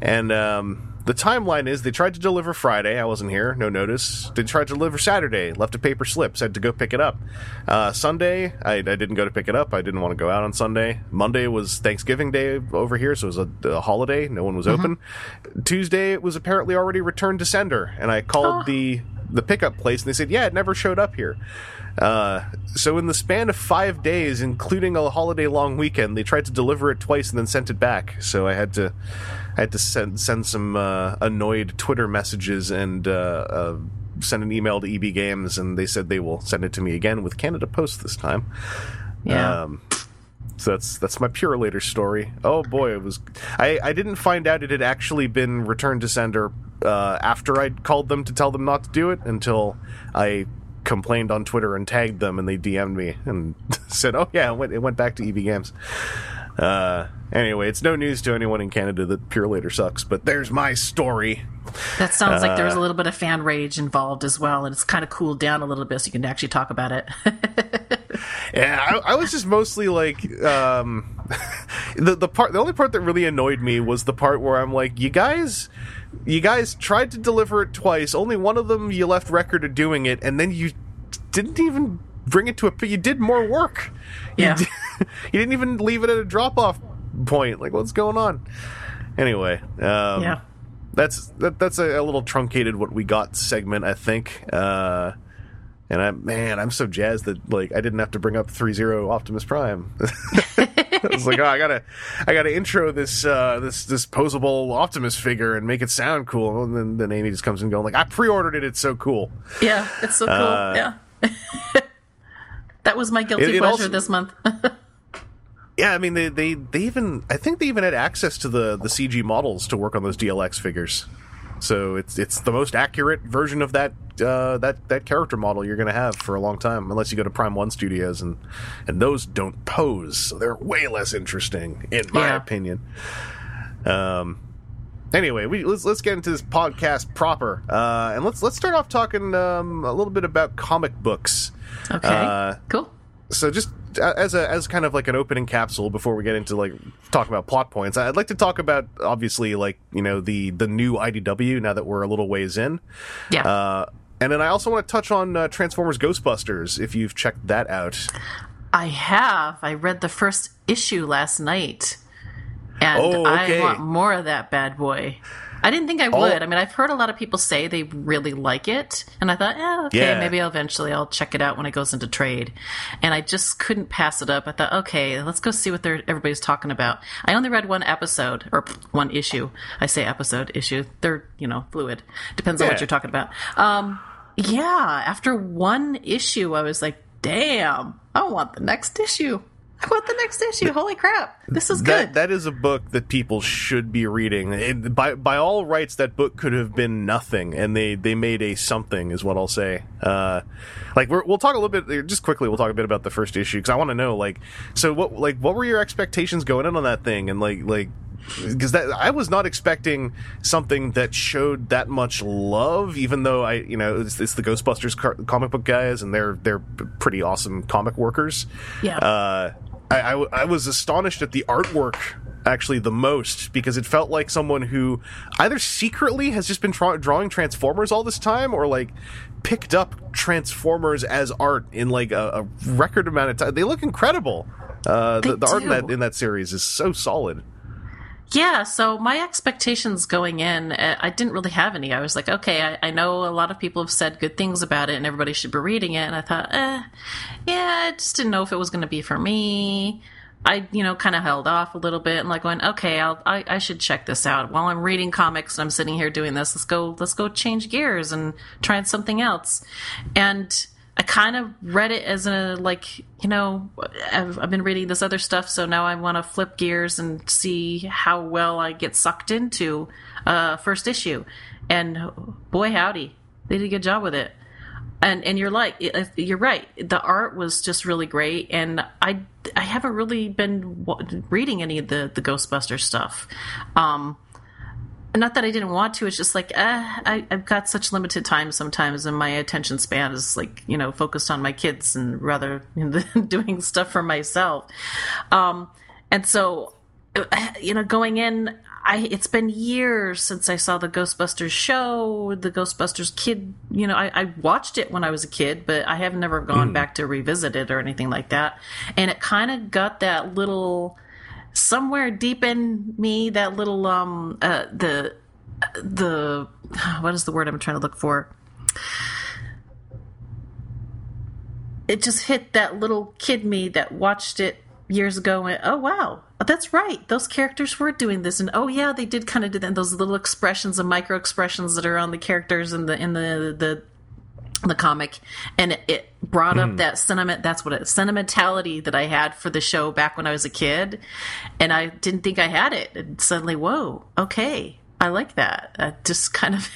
[0.00, 2.98] and um, the timeline is they tried to deliver Friday.
[2.98, 4.30] I wasn't here, no notice.
[4.34, 7.16] They tried to deliver Saturday, left a paper slip, said to go pick it up.
[7.68, 9.74] Uh, Sunday, I, I didn't go to pick it up.
[9.74, 11.00] I didn't want to go out on Sunday.
[11.10, 14.28] Monday was Thanksgiving Day over here, so it was a, a holiday.
[14.28, 14.98] No one was open.
[15.64, 18.64] Tuesday, it was apparently already returned to sender, and I called Oh.
[18.64, 21.36] the the pickup place, and they said, yeah, it never showed up here.
[21.98, 22.44] Uh,
[22.76, 26.52] so in the span of five days, including a holiday long weekend, they tried to
[26.52, 28.20] deliver it twice and then sent it back.
[28.22, 28.92] So I had to,
[29.56, 33.76] I had to send send some uh, annoyed Twitter messages and uh, uh,
[34.20, 36.94] send an email to EB Games, and they said they will send it to me
[36.94, 38.46] again with Canada Post this time.
[39.24, 39.62] Yeah.
[39.62, 39.82] Um,
[40.56, 42.32] so that's that's my Purolator story.
[42.42, 43.20] Oh boy, it was.
[43.58, 46.52] I I didn't find out it had actually been returned to sender
[46.84, 49.76] uh, after I called them to tell them not to do it until
[50.14, 50.46] I
[50.84, 53.54] complained on Twitter and tagged them, and they DM'd me and
[53.88, 55.72] said, "Oh yeah, it went, it went back to EB Games."
[56.58, 60.74] Uh, anyway, it's no news to anyone in Canada that Purolator sucks, but there's my
[60.74, 61.42] story.
[61.98, 64.64] that sounds like uh, there was a little bit of fan rage involved as well,
[64.64, 66.92] and it's kind of cooled down a little bit, so you can actually talk about
[66.92, 67.08] it.
[68.52, 71.20] Yeah, I, I was just mostly like um,
[71.96, 72.52] the the part.
[72.52, 75.68] The only part that really annoyed me was the part where I'm like, you guys,
[76.24, 78.14] you guys tried to deliver it twice.
[78.14, 80.70] Only one of them you left record of doing it, and then you
[81.32, 82.86] didn't even bring it to a.
[82.86, 83.90] You did more work.
[84.36, 84.58] You Yeah.
[85.00, 86.78] you didn't even leave it at a drop off
[87.26, 87.60] point.
[87.60, 88.46] Like, what's going on?
[89.16, 90.40] Anyway, um, yeah.
[90.92, 94.44] that's that, that's a, a little truncated what we got segment, I think.
[94.52, 95.12] Uh,
[95.90, 98.72] And I, man, I'm so jazzed that like I didn't have to bring up three
[98.72, 99.92] zero Optimus Prime.
[100.56, 101.82] I was like, oh, I gotta,
[102.26, 106.64] I gotta intro this, uh, this, this posable Optimus figure and make it sound cool.
[106.64, 108.64] And then, then Amy just comes in going like, I pre-ordered it.
[108.64, 109.30] It's so cool.
[109.60, 110.34] Yeah, it's so cool.
[110.34, 111.30] Uh, yeah.
[112.84, 114.32] that was my guilty It- it pleasure also- this month.
[115.76, 118.76] Yeah, I mean, they, they, they even, I think they even had access to the,
[118.76, 121.06] the CG models to work on those DLX figures.
[121.58, 123.92] So it's, it's the most accurate version of that,
[124.24, 127.16] uh, that, that character model you're going to have for a long time, unless you
[127.16, 128.36] go to Prime One Studios, and,
[128.86, 132.36] and those don't pose, so they're way less interesting, in my Yeah.
[132.36, 132.80] opinion.
[133.84, 134.38] Um,
[135.12, 138.88] anyway, we let's let's get into this podcast proper, uh, and let's let's start off
[138.88, 141.50] talking um, a little bit about comic books.
[141.90, 142.08] Okay.
[142.08, 142.90] Uh, cool.
[143.30, 143.68] so just
[144.00, 146.72] uh, as a as kind of like an opening capsule before we get into like
[147.12, 150.66] talk about plot points i'd like to talk about obviously like you know the the
[150.66, 152.80] new idw now that we're a little ways in
[153.30, 153.42] Yeah.
[153.46, 153.86] uh
[154.20, 157.68] and then i also want to touch on uh, transformers ghostbusters if you've checked that
[157.70, 158.06] out
[158.76, 159.58] I have.
[159.62, 161.96] I read the first issue last night,
[162.80, 163.60] and Oh, okay.
[163.60, 165.18] I want more of that bad boy.
[165.64, 166.42] I didn't think I would.
[166.42, 169.36] I mean, I've heard a lot of people say they really like it, and I
[169.36, 170.20] thought, eh, okay, Yeah.
[170.20, 172.52] maybe I'll eventually I'll check it out when it goes into trade.
[173.02, 174.46] And I just couldn't pass it up.
[174.46, 176.98] I thought, okay, let's go see what they're, everybody's talking about.
[177.24, 179.50] I only read one episode or one issue.
[179.80, 180.84] I say episode issue.
[181.00, 182.02] They're you know fluid.
[182.36, 183.30] Depends on what you're talking about.
[183.56, 183.98] Um,
[184.36, 189.40] yeah, after one issue, I was like, damn, I want the next issue.
[189.82, 190.72] I want the next issue.
[190.72, 191.42] Holy crap.
[191.48, 192.14] This is that good.
[192.14, 196.16] that is a book that people should be reading it, by by all rights that
[196.16, 199.82] book could have been nothing and they they made a something is what i'll say
[200.00, 200.40] uh
[200.96, 203.10] like we're, we'll talk a little bit just quickly we'll talk a bit about the
[203.10, 204.40] first issue because i want to know like
[204.74, 207.88] so what like what were your expectations going in on that thing and like like
[208.46, 213.54] because that I was not expecting something that showed that much love, even though I,
[213.54, 216.60] you know, it's, it's the Ghostbusters car- comic book guys, and they're they're
[216.98, 218.46] pretty awesome comic workers.
[218.82, 218.98] Yeah.
[218.98, 219.54] Uh,
[219.90, 221.96] I, I I was astonished at the artwork
[222.46, 225.00] actually the most because it felt like someone who
[225.38, 228.90] either secretly has just been tra- drawing Transformers all this time, or like
[229.42, 232.30] picked up Transformers as art in like a,
[232.66, 233.54] a record amount of time.
[233.54, 234.46] They look incredible.
[234.86, 237.42] Uh, the, the art in that in that series is so solid.
[238.34, 241.92] Yeah, so my expectations going in, uh, I didn't really have any.
[241.92, 244.60] I was like, okay, I, I know a lot of people have said good things
[244.60, 246.00] about it and everybody should be reading it.
[246.00, 246.82] And I thought, eh,
[247.46, 250.02] yeah, I just didn't know if it was going to be for me.
[250.44, 253.22] I, you know, kind of held off a little bit and like going, okay, I'll,
[253.24, 254.50] I, I should check this out.
[254.50, 257.70] While I'm reading comics and I'm sitting here doing this, let's go, let's go change
[257.70, 259.64] gears and try something else.
[260.16, 260.66] And
[260.96, 263.68] I kind of read it as a like you know
[264.12, 267.28] I've, I've been reading this other stuff, so now I want to flip gears and
[267.28, 269.88] see how well I get sucked into
[270.24, 271.24] uh, first issue.
[271.68, 271.98] And
[272.50, 273.16] boy, howdy,
[273.48, 274.32] they did a good job with it.
[275.02, 275.74] And and you're like
[276.16, 276.66] you're right.
[276.76, 279.18] The art was just really great, and I
[279.56, 280.86] I haven't really been
[281.28, 283.26] reading any of the the Ghostbuster stuff.
[283.74, 284.16] Um,
[285.16, 286.06] not that I didn't want to.
[286.06, 290.12] It's just like uh, I, I've got such limited time sometimes, and my attention span
[290.12, 294.66] is like you know focused on my kids and rather than doing stuff for myself.
[295.30, 295.70] Um,
[296.10, 296.74] and so,
[297.60, 302.50] you know, going in, I it's been years since I saw the Ghostbusters show, the
[302.50, 303.54] Ghostbusters kid.
[303.70, 306.40] You know, I, I watched it when I was a kid, but I have never
[306.40, 308.58] gone back to revisit it or anything like that.
[308.96, 310.98] And it kind of got that little
[311.54, 315.14] somewhere deep in me that little um uh the
[315.76, 316.46] the
[317.00, 318.28] what is the word i'm trying to look for?
[321.86, 324.56] It just hit that little kid me that watched it
[324.88, 326.22] years ago and went, oh wow.
[326.46, 327.06] That's right.
[327.08, 328.38] Those characters were doing this.
[328.38, 329.74] And oh yeah they did kind of do that.
[329.74, 333.54] Those little expressions and micro expressions that are on the characters and the in the
[333.58, 333.82] the
[334.62, 335.18] the comic
[335.58, 336.76] and it, it brought up hmm.
[336.76, 340.32] that sentiment that's what it sentimentality that i had for the show back when i
[340.32, 341.00] was a kid
[341.60, 345.76] and i didn't think i had it and suddenly whoa okay i like that.
[345.78, 346.68] I just kind of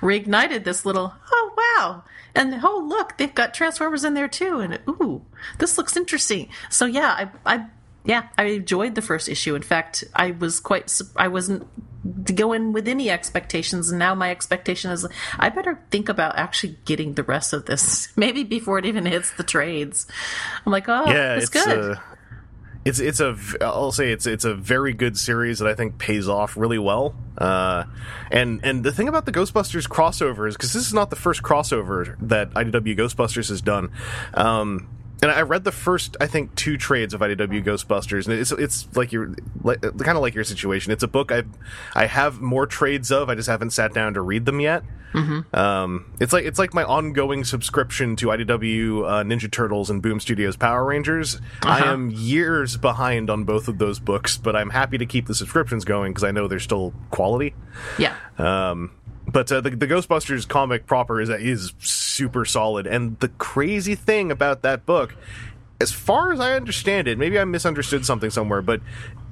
[0.00, 4.78] reignited this little oh wow and oh look they've got transformers in there too and
[4.88, 5.22] ooh
[5.58, 6.48] this looks interesting.
[6.70, 7.66] So yeah i i
[8.04, 9.54] yeah i enjoyed the first issue.
[9.54, 11.66] In fact i was quite i wasn't
[12.34, 15.06] going with any expectations and now my expectation is
[15.38, 19.32] i better think about actually getting the rest of this maybe before it even hits
[19.32, 20.06] the trades
[20.64, 22.02] i'm like oh yeah, it's, it's good A,
[22.88, 26.28] it's it's a I'll say it's it's a very good series that I think pays
[26.28, 27.14] off really well.
[27.36, 27.84] Uh,
[28.30, 31.42] and and the thing about the Ghostbusters crossover is because this is not the first
[31.42, 33.90] crossover that IDW Ghostbusters has done.
[34.32, 34.88] Um,
[35.22, 38.88] and I read the first, I think, two trades of IDW Ghostbusters, and it's it's
[38.96, 40.92] like your like, kind of like your situation.
[40.92, 41.42] It's a book I
[41.94, 43.28] I have more trades of.
[43.28, 44.82] I just haven't sat down to read them yet.
[45.54, 50.20] Um, it's like it's like my ongoing subscription to IDW uh, Ninja Turtles and Boom
[50.20, 51.40] Studios Power Rangers.
[51.62, 51.92] I Uh-huh.
[51.92, 55.84] am years behind on both of those books, but I'm happy to keep the subscriptions
[55.84, 57.54] going because I know they're still quality.
[57.98, 58.14] Yeah.
[58.36, 58.90] Um,
[59.28, 64.30] but uh, the, the Ghostbusters comic proper is is super solid, and the crazy thing
[64.30, 65.14] about that book,
[65.80, 68.80] as far as I understand it, maybe I misunderstood something somewhere, but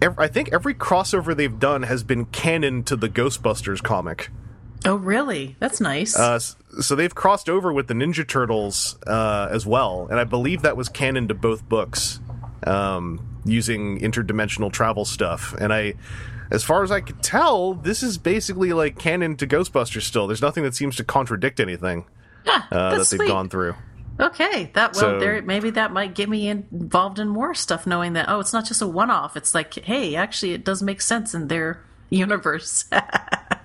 [0.01, 4.31] ev- I think every crossover they've done has been canon to the Ghostbusters comic.
[4.85, 5.57] Oh, really?
[5.59, 6.17] That's nice.
[6.17, 10.63] Uh, so they've crossed over with the Ninja Turtles uh, as well, and I believe
[10.63, 12.21] that was canon to both books,
[12.67, 15.55] um, using interdimensional travel stuff.
[15.59, 15.95] And I,
[16.51, 20.03] as far as I could tell, this is basically like canon to Ghostbusters.
[20.03, 22.05] Still, there's nothing that seems to contradict anything
[22.47, 23.29] Ah, uh, that they've sweet.
[23.29, 23.75] gone through.
[24.19, 27.87] Okay, that well, So- there maybe that might get me in, involved in more stuff,
[27.87, 29.37] knowing that oh, it's not just a one-off.
[29.37, 32.85] It's like, hey, actually, it does make sense in their universe.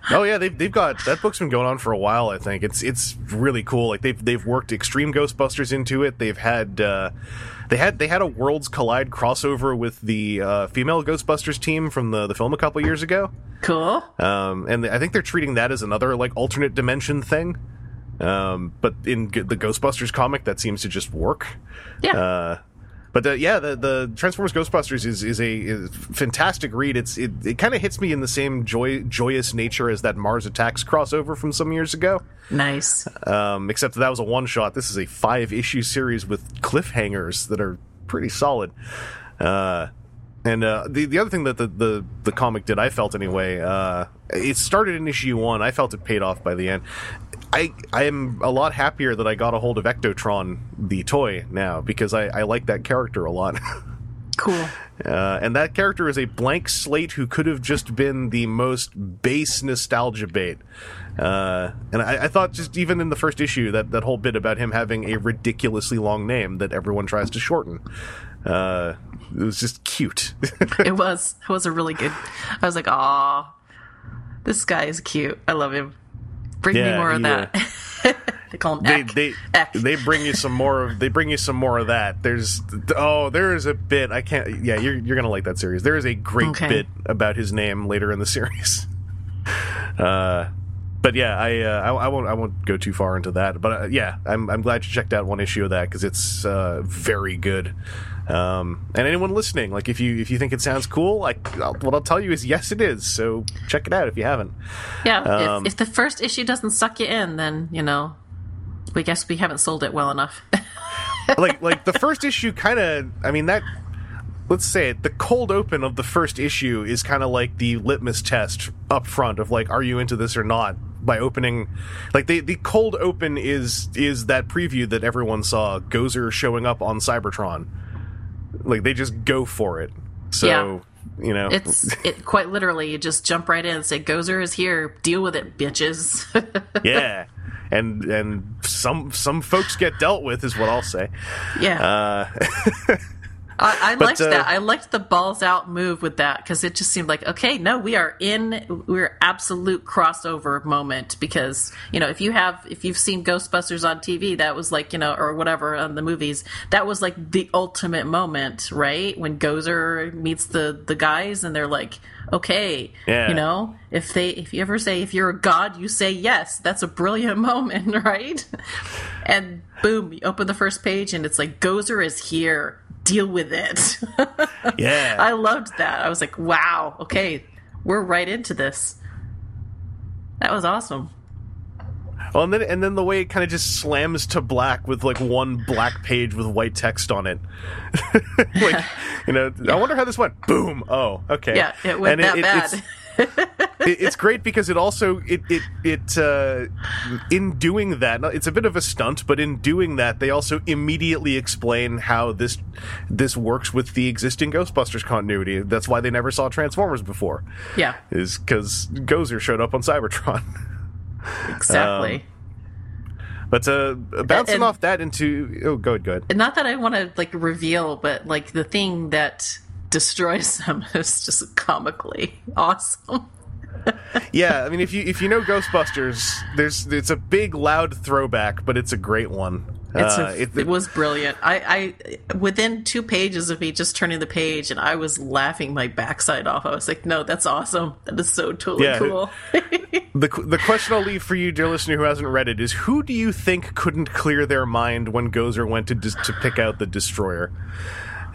[0.10, 2.30] Oh yeah, they've they've got that book's been going on for a while.
[2.30, 3.88] I think it's it's really cool.
[3.90, 6.18] Like they've they've worked Extreme Ghostbusters into it.
[6.18, 7.12] They've had uh,
[7.72, 12.12] they had they had a Worlds Collide crossover with the uh, female Ghostbusters team from
[12.12, 13.32] the the film a couple years ago.
[13.62, 14.04] cool.
[14.20, 17.58] Um, and I think they're treating that as another like alternate dimension thing.
[18.20, 21.48] Um, but in the Ghostbusters comic, that seems to just work.
[22.04, 22.12] Yeah.
[22.12, 22.60] Uh,
[23.14, 26.96] but uh, yeah, the the Transformers Ghostbusters is is a is fantastic read.
[26.96, 30.16] It's it, it kind of hits me in the same joy joyous nature as that
[30.16, 32.22] Mars Attacks crossover from some years ago.
[32.50, 33.08] nice.
[33.28, 34.74] Um, except that was a one shot.
[34.74, 38.72] This is a five issue series with cliffhangers that are pretty solid.
[39.40, 39.88] Uh,
[40.44, 43.60] and uh, the the other thing that the, the the comic did, I felt anyway,
[43.60, 45.62] uh, it started in issue one.
[45.62, 46.84] I felt it paid off by the end.
[47.54, 51.46] I I am a lot happier that I got a hold of Ectotron, the toy,
[51.50, 53.60] now because I, I like that character a lot.
[54.38, 54.66] Cool.
[55.06, 59.22] Uh, and that character is a blank slate who could have just been the most
[59.22, 60.58] base nostalgia bait.
[61.20, 64.36] Uh, and I, I thought just even in the first issue that that whole bit
[64.36, 67.82] about him having a ridiculously long name that everyone tries to shorten.
[68.46, 68.96] Uh,
[69.36, 70.34] it was just cute.
[70.80, 71.36] it was.
[71.44, 72.12] It was a really good.
[72.62, 73.54] I was like, "Aw,
[74.44, 75.38] this guy is cute.
[75.48, 75.94] I love him.
[76.62, 77.54] Bring me more of that."
[78.52, 79.14] they call him they Eck.
[79.14, 79.74] they Eck.
[79.74, 82.24] they bring you some more of they bring you some more of that.
[82.24, 82.62] There's
[82.96, 85.84] oh there is a bit I can't yeah you're you're gonna like that series.
[85.84, 86.68] There is a great Okay.
[86.68, 88.88] bit about his name later in the series.
[89.98, 90.50] Uh,
[91.02, 93.60] but yeah, I, uh, I I won't I won't go too far into that.
[93.60, 96.46] But uh, yeah, I'm I'm glad you checked out one issue of that because it's
[96.46, 97.74] uh, very good.
[98.32, 101.74] Um, and anyone listening, like if you if you think it sounds cool, like I'll,
[101.74, 103.06] what I'll tell you is yes, it is.
[103.06, 104.54] So check it out if you haven't.
[105.06, 105.22] yeah.
[105.22, 108.16] um, if, if the first issue doesn't suck you in, then you know,
[108.96, 110.42] we guess we haven't sold it well enough.
[111.38, 113.64] like like the first issue kind of i mean that
[114.50, 117.78] let's say it the cold open of the first issue is kind of like the
[117.78, 121.68] litmus test up front of like are you into this or not by opening
[122.14, 126.82] like the the cold open is is that preview that everyone saw gozer showing up
[126.82, 127.68] on cybertron
[128.64, 129.92] like they just go for it
[130.30, 130.80] so Yeah.
[131.26, 132.92] you know It's it quite literally.
[132.92, 134.96] You just jump right in and say, "Gozer is here.
[135.04, 136.26] Deal with it, bitches."
[136.84, 137.26] yeah
[137.72, 141.08] and and some some folks get dealt with is what i'll say
[141.62, 142.28] yeah.
[142.28, 142.96] uh
[143.62, 144.48] I, I But, liked uh, that.
[144.48, 147.78] I liked the balls out move with that because it just seemed like okay, no,
[147.78, 152.98] we are in we're absolute crossover moment because you know if you have if you've
[152.98, 156.86] seen Ghostbusters on TV, that was like you know or whatever on the movies, that
[156.88, 159.18] was like the ultimate moment, right?
[159.18, 162.00] When Gozer meets the the guys and they're like,
[162.34, 163.30] okay, Yeah.
[163.30, 166.58] you know, if they if you ever say if you're a god, you say yes.
[166.60, 168.46] That's a brilliant moment, right?
[169.26, 172.80] and boom, you open the first page and it's like Gozer is here.
[173.04, 173.98] Deal with it.
[174.78, 176.06] yeah I loved that.
[176.06, 177.44] I was like, wow, okay,
[177.84, 178.96] we're right into this.
[180.40, 181.10] That was awesome.
[182.34, 185.04] Well, and then and then the way it kind of just slams to black with
[185.04, 187.40] like one black page with white text on it.
[188.62, 188.86] like,
[189.28, 190.40] you know, I wonder how this went.
[190.48, 190.84] Boom.
[190.88, 191.56] Oh, okay.
[191.56, 192.84] Yeah, it went And that it's, bad.
[193.18, 196.66] it- it's great because it also it it it uh,
[197.32, 200.62] in doing that it's a bit of a stunt, but in doing that they also
[200.68, 202.58] immediately explain how this
[203.10, 205.62] this works with the existing Ghostbusters continuity.
[205.62, 207.44] That's why they never saw Transformers before.
[207.76, 210.44] yeah, Is because Gozer showed up on Cybertron.
[211.50, 212.26] exactly.
[213.50, 216.24] But uh, bouncing And- off that into oh, good, good.
[216.30, 219.60] and not that I want to like reveal, but like the thing that
[219.92, 223.28] destroys them is just comically awesome.
[224.32, 228.64] Yeah, I mean, if you if you know Ghostbusters, there's it's a big loud throwback,
[228.66, 229.66] but it's a great one.
[229.96, 231.38] It's Uh, a, it- it, was brilliant.
[231.42, 231.96] I,
[232.32, 235.88] I within two pages of me just turning the page, and I was laughing my
[235.88, 236.66] backside off.
[236.66, 237.96] I was like, "No, that's awesome.
[238.06, 239.00] That is so totally Yeah.
[239.00, 239.30] cool."
[240.14, 243.02] The the question I'll leave for you, dear listener, who hasn't read it, is who
[243.02, 246.80] do you think couldn't clear their mind when Gozer went to dis- to pick out
[246.80, 247.50] the destroyer?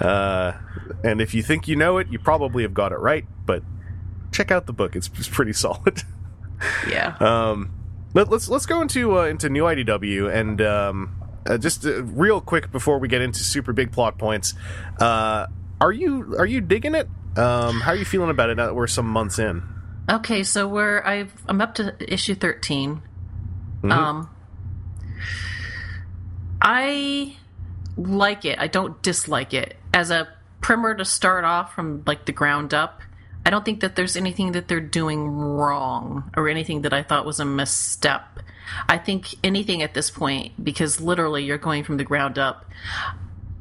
[0.00, 0.52] Uh,
[1.04, 3.24] and if you think you know it, you probably have got it right.
[3.44, 3.62] But
[4.32, 6.02] check out the book; it's, it's pretty solid.
[6.88, 7.16] yeah.
[7.20, 7.72] Um,
[8.14, 11.16] let, let's let's go into uh, into new IDW and um,
[11.46, 14.54] uh, just uh, real quick before we get into super big plot points.
[15.00, 15.46] Uh,
[15.80, 17.08] are you are you digging it?
[17.36, 19.62] Um, how are you feeling about it now that we're some months in?
[20.08, 23.02] Okay, so we're I've I'm up to issue 13
[23.82, 23.92] Mm-hmm.
[23.92, 24.30] Um,
[26.60, 27.36] I
[27.96, 28.58] like it.
[28.58, 30.28] I don't dislike it as a
[30.60, 33.00] primer to start off from like the ground up.
[33.44, 37.24] I don't think that there's anything that they're doing wrong or anything that I thought
[37.24, 38.40] was a misstep.
[38.88, 42.66] I think anything at this point, because literally you're going from the ground up,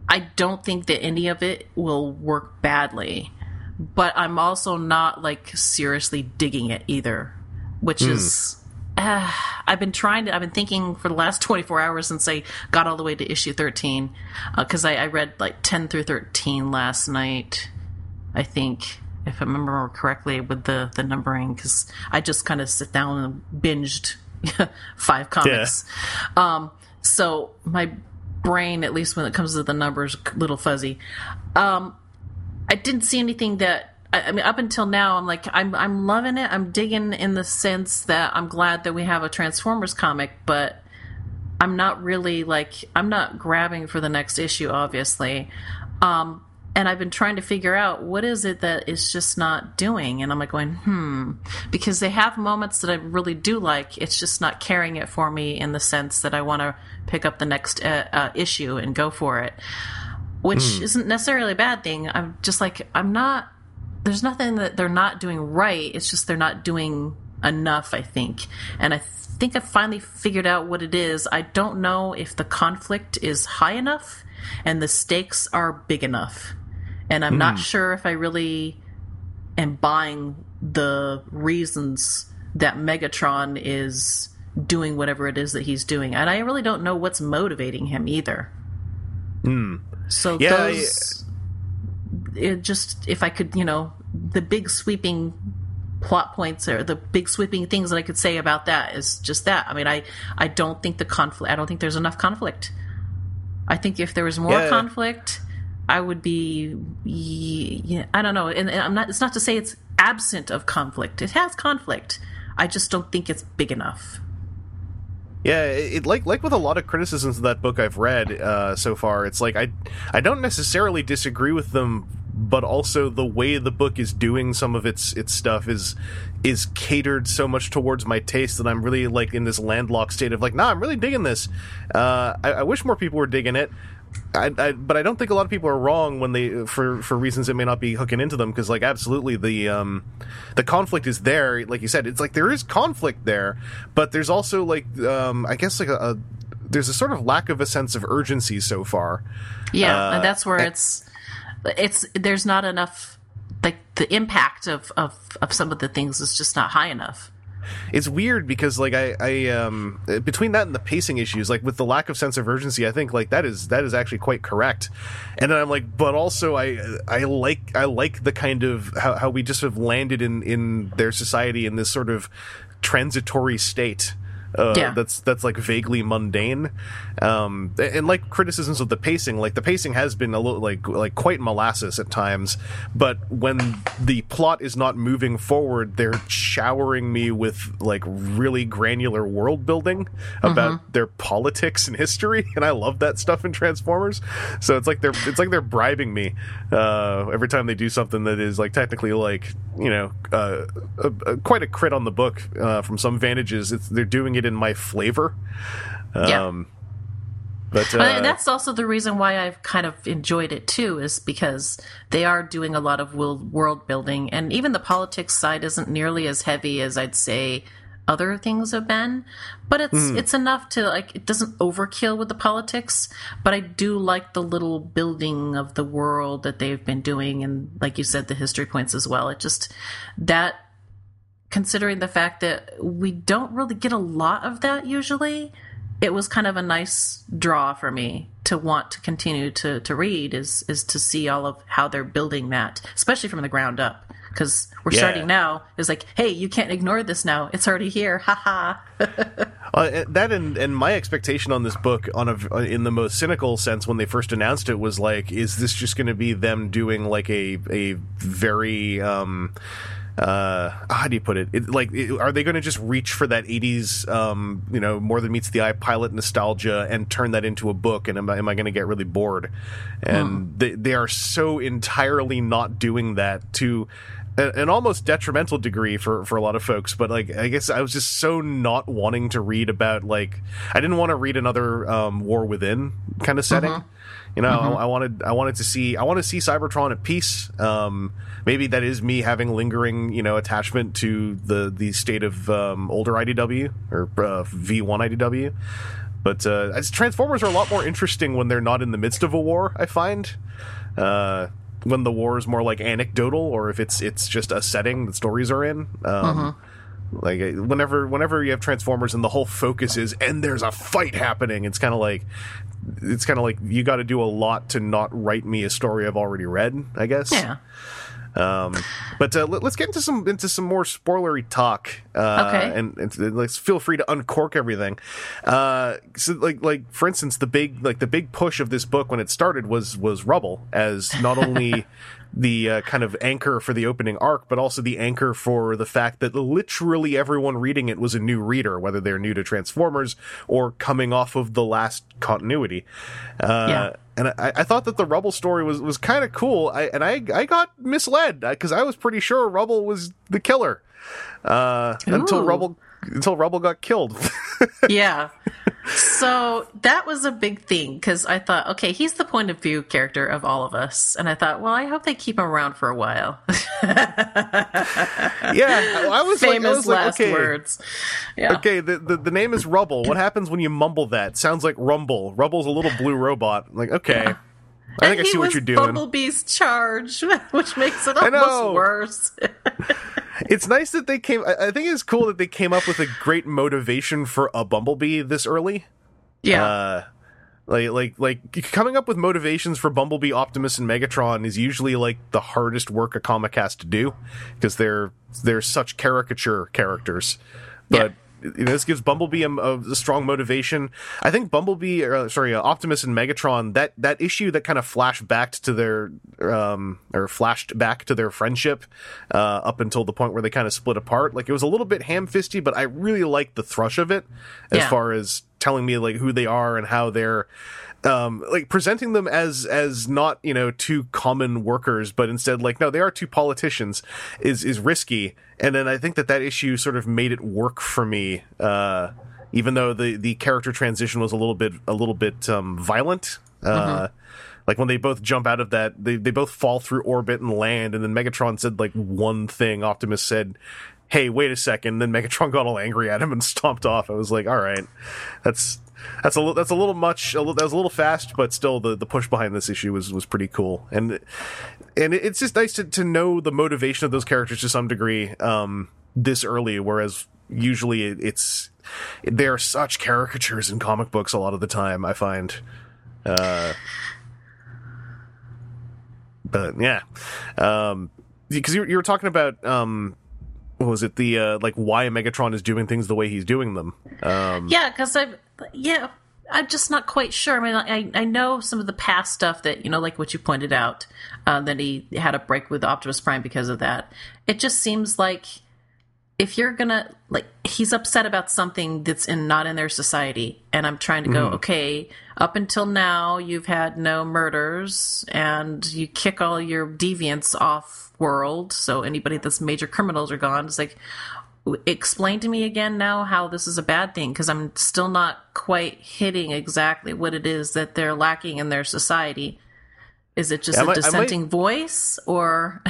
[0.10, 3.32] I don't think that any of it will work badly.
[3.78, 7.34] But I'm also not like seriously digging it either,
[7.82, 8.12] which hmm.
[8.12, 8.58] is.
[8.98, 9.32] Uh,
[9.68, 10.36] I've been trying to.
[10.36, 13.32] I've been thinking for the last 24 hours since I got all the way to
[13.32, 14.14] issue 13,
[14.56, 17.70] because I, I read like 10 through 13 last night.
[18.36, 22.70] I think, if I remember correctly, with the the numbering, because I just kind of
[22.70, 24.18] sit down and binged
[24.98, 25.84] five comics.
[26.38, 26.70] Um,
[27.02, 27.92] so my
[28.44, 31.00] brain, at least when it comes to the numbers, a little fuzzy.
[31.56, 31.96] Um,
[32.70, 33.95] I didn't see anything that.
[34.22, 36.52] I mean, up until now, I'm like, I'm I'm loving it.
[36.52, 40.84] I'm digging in the sense that I'm glad that we have a Transformers comic, but
[41.60, 45.50] I'm not really like I'm not grabbing for the next issue, obviously.
[46.02, 46.46] Um,
[46.76, 50.22] and I've been trying to figure out what is it that is just not doing,
[50.22, 51.32] and I'm like going, hmm,
[51.72, 53.98] because they have moments that I really do like.
[53.98, 56.76] It's just not carrying it for me in the sense that I want to
[57.08, 59.54] pick up the next uh, uh, issue and go for it,
[60.42, 62.10] which isn't necessarily a bad thing.
[62.10, 63.48] I'm just like I'm not.
[64.06, 65.94] There's nothing that they're not doing right.
[65.94, 68.46] It's just they're not doing enough, I think,
[68.80, 69.02] and I
[69.36, 71.28] think I finally figured out what it is.
[71.32, 74.24] I don't know if the conflict is high enough
[74.64, 76.54] and the stakes are big enough.
[77.10, 77.62] And I'm not hmm.
[77.62, 78.78] sure if I really
[79.58, 84.30] am buying the reasons that Megatron is
[84.66, 86.16] doing whatever it is that he's doing.
[86.16, 88.52] And I really don't know what's motivating him either.
[89.44, 89.78] Hmm.
[90.08, 91.25] So Yeah, those
[92.36, 95.34] it just if I could, you know, the big sweeping
[96.02, 99.46] plot points or the big sweeping things that I could say about that is just
[99.46, 99.66] that.
[99.68, 100.04] I mean, I
[100.38, 101.52] I don't think the conflict.
[101.52, 102.72] I don't think there's enough conflict.
[103.68, 104.70] I think if there was more Yeah.
[104.70, 105.42] conflict,
[105.90, 106.76] I would be.
[107.04, 109.10] Yeah, I don't know, and, and I'm not.
[109.10, 111.22] It's not to say it's absent of conflict.
[111.22, 112.20] It has conflict.
[112.58, 114.20] I just don't think it's big enough.
[115.44, 118.32] Yeah, it, it- like like with a lot of criticisms of that book I've read
[118.32, 119.72] uh, so far, it's like I
[120.12, 122.08] I don't necessarily disagree with them,
[122.38, 125.96] but also the way the book is doing some of its its stuff is
[126.44, 130.34] is catered so much towards my taste that I'm really like in this landlocked state
[130.34, 131.48] of like, nah, I'm really digging this.
[131.94, 133.72] Uh, I, I wish more people were digging it.
[134.34, 137.02] I, I, but I don't think a lot of people are wrong when they for
[137.02, 140.04] for reasons that may not be hooking into them because like absolutely the um
[140.56, 143.58] the conflict is there like you said it's like there is conflict there
[143.94, 146.18] but there's also like um I guess like a, a
[146.70, 149.24] there's a sort of lack of a sense of urgency so far
[149.74, 151.04] Yeah, Uh, and that's where it's
[151.78, 153.18] it's there's not enough
[153.64, 157.32] like the impact of of of some of the things is just not high enough.
[157.92, 161.78] it's weird because like I, I um between that and the pacing issues like with
[161.78, 164.44] the lack of sense of urgency i think like that is that is actually quite
[164.44, 164.92] correct
[165.40, 169.16] and then i'm like but also i i like i like the kind of how,
[169.16, 172.30] how we just have landed in in their society in this sort of
[172.84, 174.14] transitory state
[174.58, 174.92] uh, Yeah.
[174.92, 176.70] that's that's like vaguely mundane.
[177.22, 180.88] Um and, like criticisms of the pacing like the pacing has been a little like
[180.88, 182.58] like quite molasses at times.
[182.94, 189.26] But when the plot is not moving forward they're showering me with like really granular
[189.28, 190.08] world building
[190.44, 192.46] about their politics and history.
[192.56, 194.22] And i love that stuff in transformers.
[194.62, 196.36] So it's like they're it's like they're bribing me
[196.72, 200.66] uh every time they do something that is like technically like you know uh,
[201.00, 203.72] a, a, quite a crit on the book uh, from some vantages.
[203.72, 205.36] It's they're doing it in my flavor
[206.16, 206.48] Yeah.
[206.48, 206.68] um
[207.72, 211.20] but uh, But that's also the reason why I've kind of enjoyed it too, is
[211.20, 211.78] because
[212.10, 215.90] they are doing a lot of world world building, and even the politics side isn't
[215.90, 217.66] nearly as heavy as I'd say
[218.08, 219.26] other things have been.
[219.68, 223.10] But it's it's enough to like it doesn't overkill with the politics.
[223.44, 227.72] But I do like the little building of the world that they've been doing, and
[227.82, 229.28] like you said, the history points as well.
[229.30, 229.74] It just
[230.18, 230.56] that
[231.50, 235.52] considering the fact that we don't really get a lot of that usually
[236.02, 239.96] it was kind of a nice draw for me to want to continue to to
[239.96, 243.80] read is is to see all of how they're building that, especially from the ground
[243.80, 244.02] up.
[244.30, 244.98] Because we're Yeah.
[245.00, 245.64] starting now.
[245.78, 247.50] It's like, hey, you can't ignore this now.
[247.54, 248.18] It's already here.
[248.20, 248.82] Ha ha.
[249.74, 253.58] Uh, that and, and my expectation on this book, on a in the most cynical
[253.58, 256.70] sense, when they first announced it, was like, is this just going to be them
[256.70, 259.54] doing like a a very um,
[260.18, 261.50] uh, how do you put it?
[261.52, 265.00] it like, it, are they going to just reach for that '80s, um, you know,
[265.00, 268.08] more than meets the eye pilot nostalgia and turn that into a book?
[268.08, 269.52] And am I, am I going to get really bored?
[270.02, 273.88] And they they are so entirely not doing that to
[274.38, 277.80] an almost detrimental degree for for a lot of folks but like i guess i
[277.80, 280.42] was just so not wanting to read about like
[280.74, 282.92] i didn't want to read another um war within
[283.24, 283.72] kind of setting
[284.36, 287.02] you know I, I wanted i wanted to see i want to see cybertron at
[287.02, 288.12] peace um
[288.46, 292.90] maybe that is me having lingering you know attachment to the the state of um
[292.92, 295.54] older idw or uh, v1 idw
[296.24, 299.36] but uh, Transformers are a lot more interesting when they're not in the midst of
[299.36, 299.74] a war.
[299.76, 300.36] I find
[300.98, 301.50] uh,
[301.84, 305.14] when the war is more like anecdotal, or if it's it's just a setting that
[305.14, 305.88] stories are in.
[306.04, 306.56] Um,
[307.12, 310.72] Like uh, whenever whenever you have Transformers and the whole focus is and there's a
[310.72, 312.26] fight happening, it's kind of like
[313.04, 315.70] it's kind of like you got to do a lot to not write me a
[315.70, 316.84] story I've already read.
[316.96, 317.32] I guess.
[317.32, 317.58] Yeah.
[318.36, 318.76] Um,
[319.18, 321.90] but uh, let, us get into some into some more spoilery talk.
[322.14, 322.78] Uh, Okay.
[322.80, 325.00] And, and let's feel free to uncork everything.
[325.44, 329.10] Uh, so like like for instance, the big like the big push of this book
[329.10, 331.86] when it started was was Rubble as not only
[332.38, 335.86] the uh, kind of anchor for the opening arc, but also the anchor for the
[335.86, 340.18] fact that literally everyone reading it was a new reader, whether they're new to Transformers
[340.48, 342.84] or coming off of the last continuity.
[343.40, 343.96] Uh, Yeah.
[344.18, 346.70] And I, I thought that the Rubble story was, was kind of cool.
[346.70, 350.82] I, and I I got misled because I was pretty sure Rubble was the killer
[351.44, 352.44] uh, until.
[352.44, 352.78] Rubble
[353.08, 354.18] until Rubble got killed.
[354.90, 355.30] yeah.
[355.88, 359.84] So that was a big thing because I thought, okay, he's the point of view
[359.84, 361.16] character of all of us.
[361.16, 363.40] And I thought, well, I hope they keep him around for a while.
[363.84, 364.20] yeah,
[365.54, 367.80] I was like, I Famous was like, okay, words.
[368.36, 368.56] Yeah.
[368.56, 368.80] okay.
[368.80, 370.04] The, the the name is Rubble.
[370.04, 371.38] What happens when you mumble that?
[371.38, 372.34] Sounds like Rumble.
[372.34, 373.68] Rubble's a little blue robot.
[373.70, 374.34] I'm like, okay,
[375.00, 375.78] I think I see what you're doing.
[375.78, 379.32] Bumblebee's charge, which makes it almost worse.
[380.50, 381.44] It's nice that they came.
[381.46, 384.66] I, I think it's cool that they came up with a great motivation for a
[384.66, 385.86] Bumblebee this early.
[386.44, 386.66] yeah.
[386.66, 387.04] Uh,
[387.68, 392.18] like like like coming up with motivations for Bumblebee, Optimus, and Megatron is usually like
[392.32, 394.14] the hardest work a comic has to do
[394.56, 395.12] because they're
[395.44, 397.40] they're such caricature characters.
[397.90, 398.16] But know,
[398.56, 400.90] this gives Bumblebee a, a, a strong motivation.
[401.22, 404.86] I think Bumblebee, or, sorry, uh, Optimus and Megatron that that issue that kind of
[404.86, 408.86] flashed back to their um or flashed back to their friendship
[409.34, 411.34] uh, up until the point where they kind of split apart.
[411.34, 414.12] Like it was a little bit ham fisty, but I really liked the thrush of
[414.12, 414.26] it
[414.72, 414.90] as Yeah.
[414.90, 417.48] far as telling me like who they are and how they're
[418.06, 422.80] um like presenting them as as not you know two common workers but instead like
[422.80, 424.04] no they are two politicians
[424.40, 425.36] is is risky.
[425.60, 429.12] And then i think that that issue sort of made it work for me uh
[429.56, 433.40] even though the the character transition was a little bit a little bit um violent.
[433.64, 434.10] Uh
[434.68, 437.52] like when they both jump out of that they, they both fall through orbit and
[437.54, 439.84] land and then megatron said like one thing.
[439.84, 440.58] Optimus said
[441.08, 442.00] hey wait a second.
[442.00, 444.10] Then megatron got all angry at him and stomped off.
[444.10, 444.86] I was like all right
[445.44, 445.80] that's
[446.24, 448.54] that's a little that's a little much a little, that was a little fast but
[448.54, 450.88] still the, the push behind this issue was was pretty cool.
[450.92, 451.20] And
[451.98, 455.30] and it's just nice to, to know the motivation of those characters to some degree
[455.40, 458.70] um this early whereas usually it, it's
[459.24, 462.62] they're such caricatures in comic books a lot of the time i find.
[463.26, 463.74] Uh
[466.44, 467.02] but yeah
[467.58, 468.10] um
[468.50, 470.16] because you, you were talking about um
[470.78, 471.16] what was it?
[471.16, 473.94] The uh like why megatron is doing things the way he's doing them.
[474.22, 475.16] Um Yeah, because
[475.60, 476.10] I, yeah,
[476.52, 477.60] I'm just not quite sure.
[477.60, 480.34] I mean, I, I know some of the past stuff that you know, like what
[480.34, 481.08] you pointed out,
[481.48, 484.12] uh, that he had a break with Optimus Prime because of that.
[484.48, 485.46] It just seems like
[486.38, 490.86] if you're gonna like, he's upset about something that's in not in their society, and
[490.86, 496.42] I'm trying to go, okay, up until now you've had no murders, and you kick
[496.42, 500.66] all your deviants off world, so anybody that's major criminals are gone.
[500.66, 500.98] It's like
[501.86, 505.40] explain to me again now how this is a bad thing because I'm still not
[505.54, 509.60] quite hitting exactly what it is that they're lacking in their society.
[510.36, 512.84] Is it just Yeah, a might- I might- dissenting voice or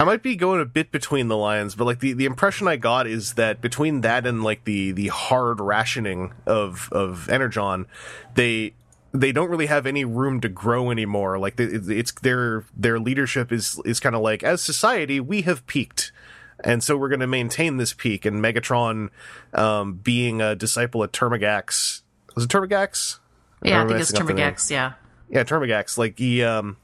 [0.00, 2.76] I might be going a bit between the lines, but like the, the impression I
[2.76, 7.86] got is that between that and like the the hard rationing of of Energon,
[8.34, 8.74] they
[9.12, 11.36] they don't really have any room to grow anymore.
[11.38, 16.12] Like it's their their leadership is is kind of like as society we have peaked.
[16.64, 18.24] And so we're going to maintain this peak.
[18.24, 19.10] And Megatron,
[19.54, 22.02] um, being a disciple of Termagax,
[22.34, 23.18] Was it Turbogax?
[23.62, 24.52] Yeah, I think it's messing up the name?
[24.52, 24.70] Termagax.
[24.70, 24.92] Yeah.
[25.30, 25.98] Yeah, Termagax.
[25.98, 26.76] Like he um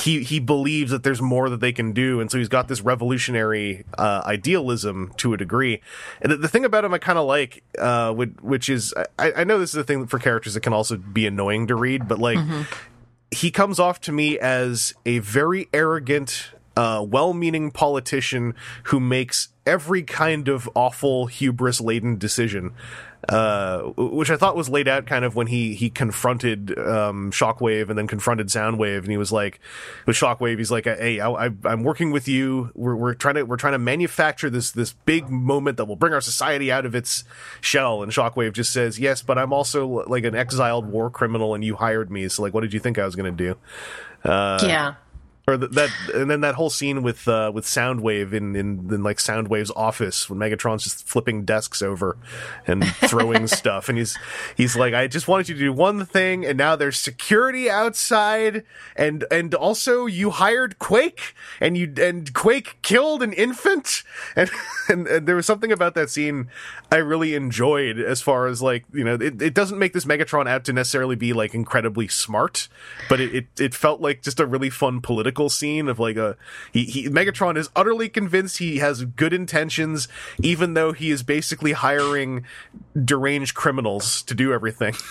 [0.00, 2.80] he he believes that there's more that they can do, and so he's got this
[2.80, 5.80] revolutionary uh, idealism to a degree.
[6.20, 9.32] And the, the thing about him I kind of like, uh, which, which is I,
[9.36, 12.08] I know this is a thing for characters that can also be annoying to read,
[12.08, 12.38] but like
[13.30, 18.54] he comes off to me as a very arrogant, uh, well-meaning politician
[18.84, 22.72] who makes every kind of awful, hubris-laden decision.
[23.28, 27.88] Uh, which I thought was laid out kind of when he he confronted um, Shockwave
[27.88, 29.60] and then confronted Soundwave, and he was like,
[30.06, 32.72] with Shockwave, he's like, "Hey, I, I'm working with you.
[32.74, 36.12] We're we're trying to we're trying to manufacture this this big moment that will bring
[36.12, 37.22] our society out of its
[37.60, 41.62] shell." And Shockwave just says, "Yes, but I'm also like an exiled war criminal, and
[41.62, 42.26] you hired me.
[42.28, 43.56] So like, what did you think I was going to do?"
[44.66, 44.94] yeah.
[45.46, 49.02] Or th- that and then that whole scene with uh with soundwave in, in in
[49.02, 52.16] like soundwave's office when megatron's just flipping desks over
[52.66, 54.16] and throwing stuff and he's
[54.56, 58.62] he's like i just wanted you to do one thing and now there's security outside
[58.94, 64.02] and and also you hired quake and you and quake killed an infant?
[64.34, 64.50] And
[64.88, 66.48] and, and there was something about that scene
[66.90, 70.48] i really enjoyed as far as like you know it, it doesn't make this megatron
[70.48, 72.68] out to necessarily be like incredibly smart
[73.08, 76.36] but it, it, it felt like just a really fun political scene of like a
[76.72, 80.08] he, he Megatron is utterly convinced he has good intentions,
[80.40, 82.44] even though he is basically hiring
[83.04, 84.94] deranged criminals to do everything.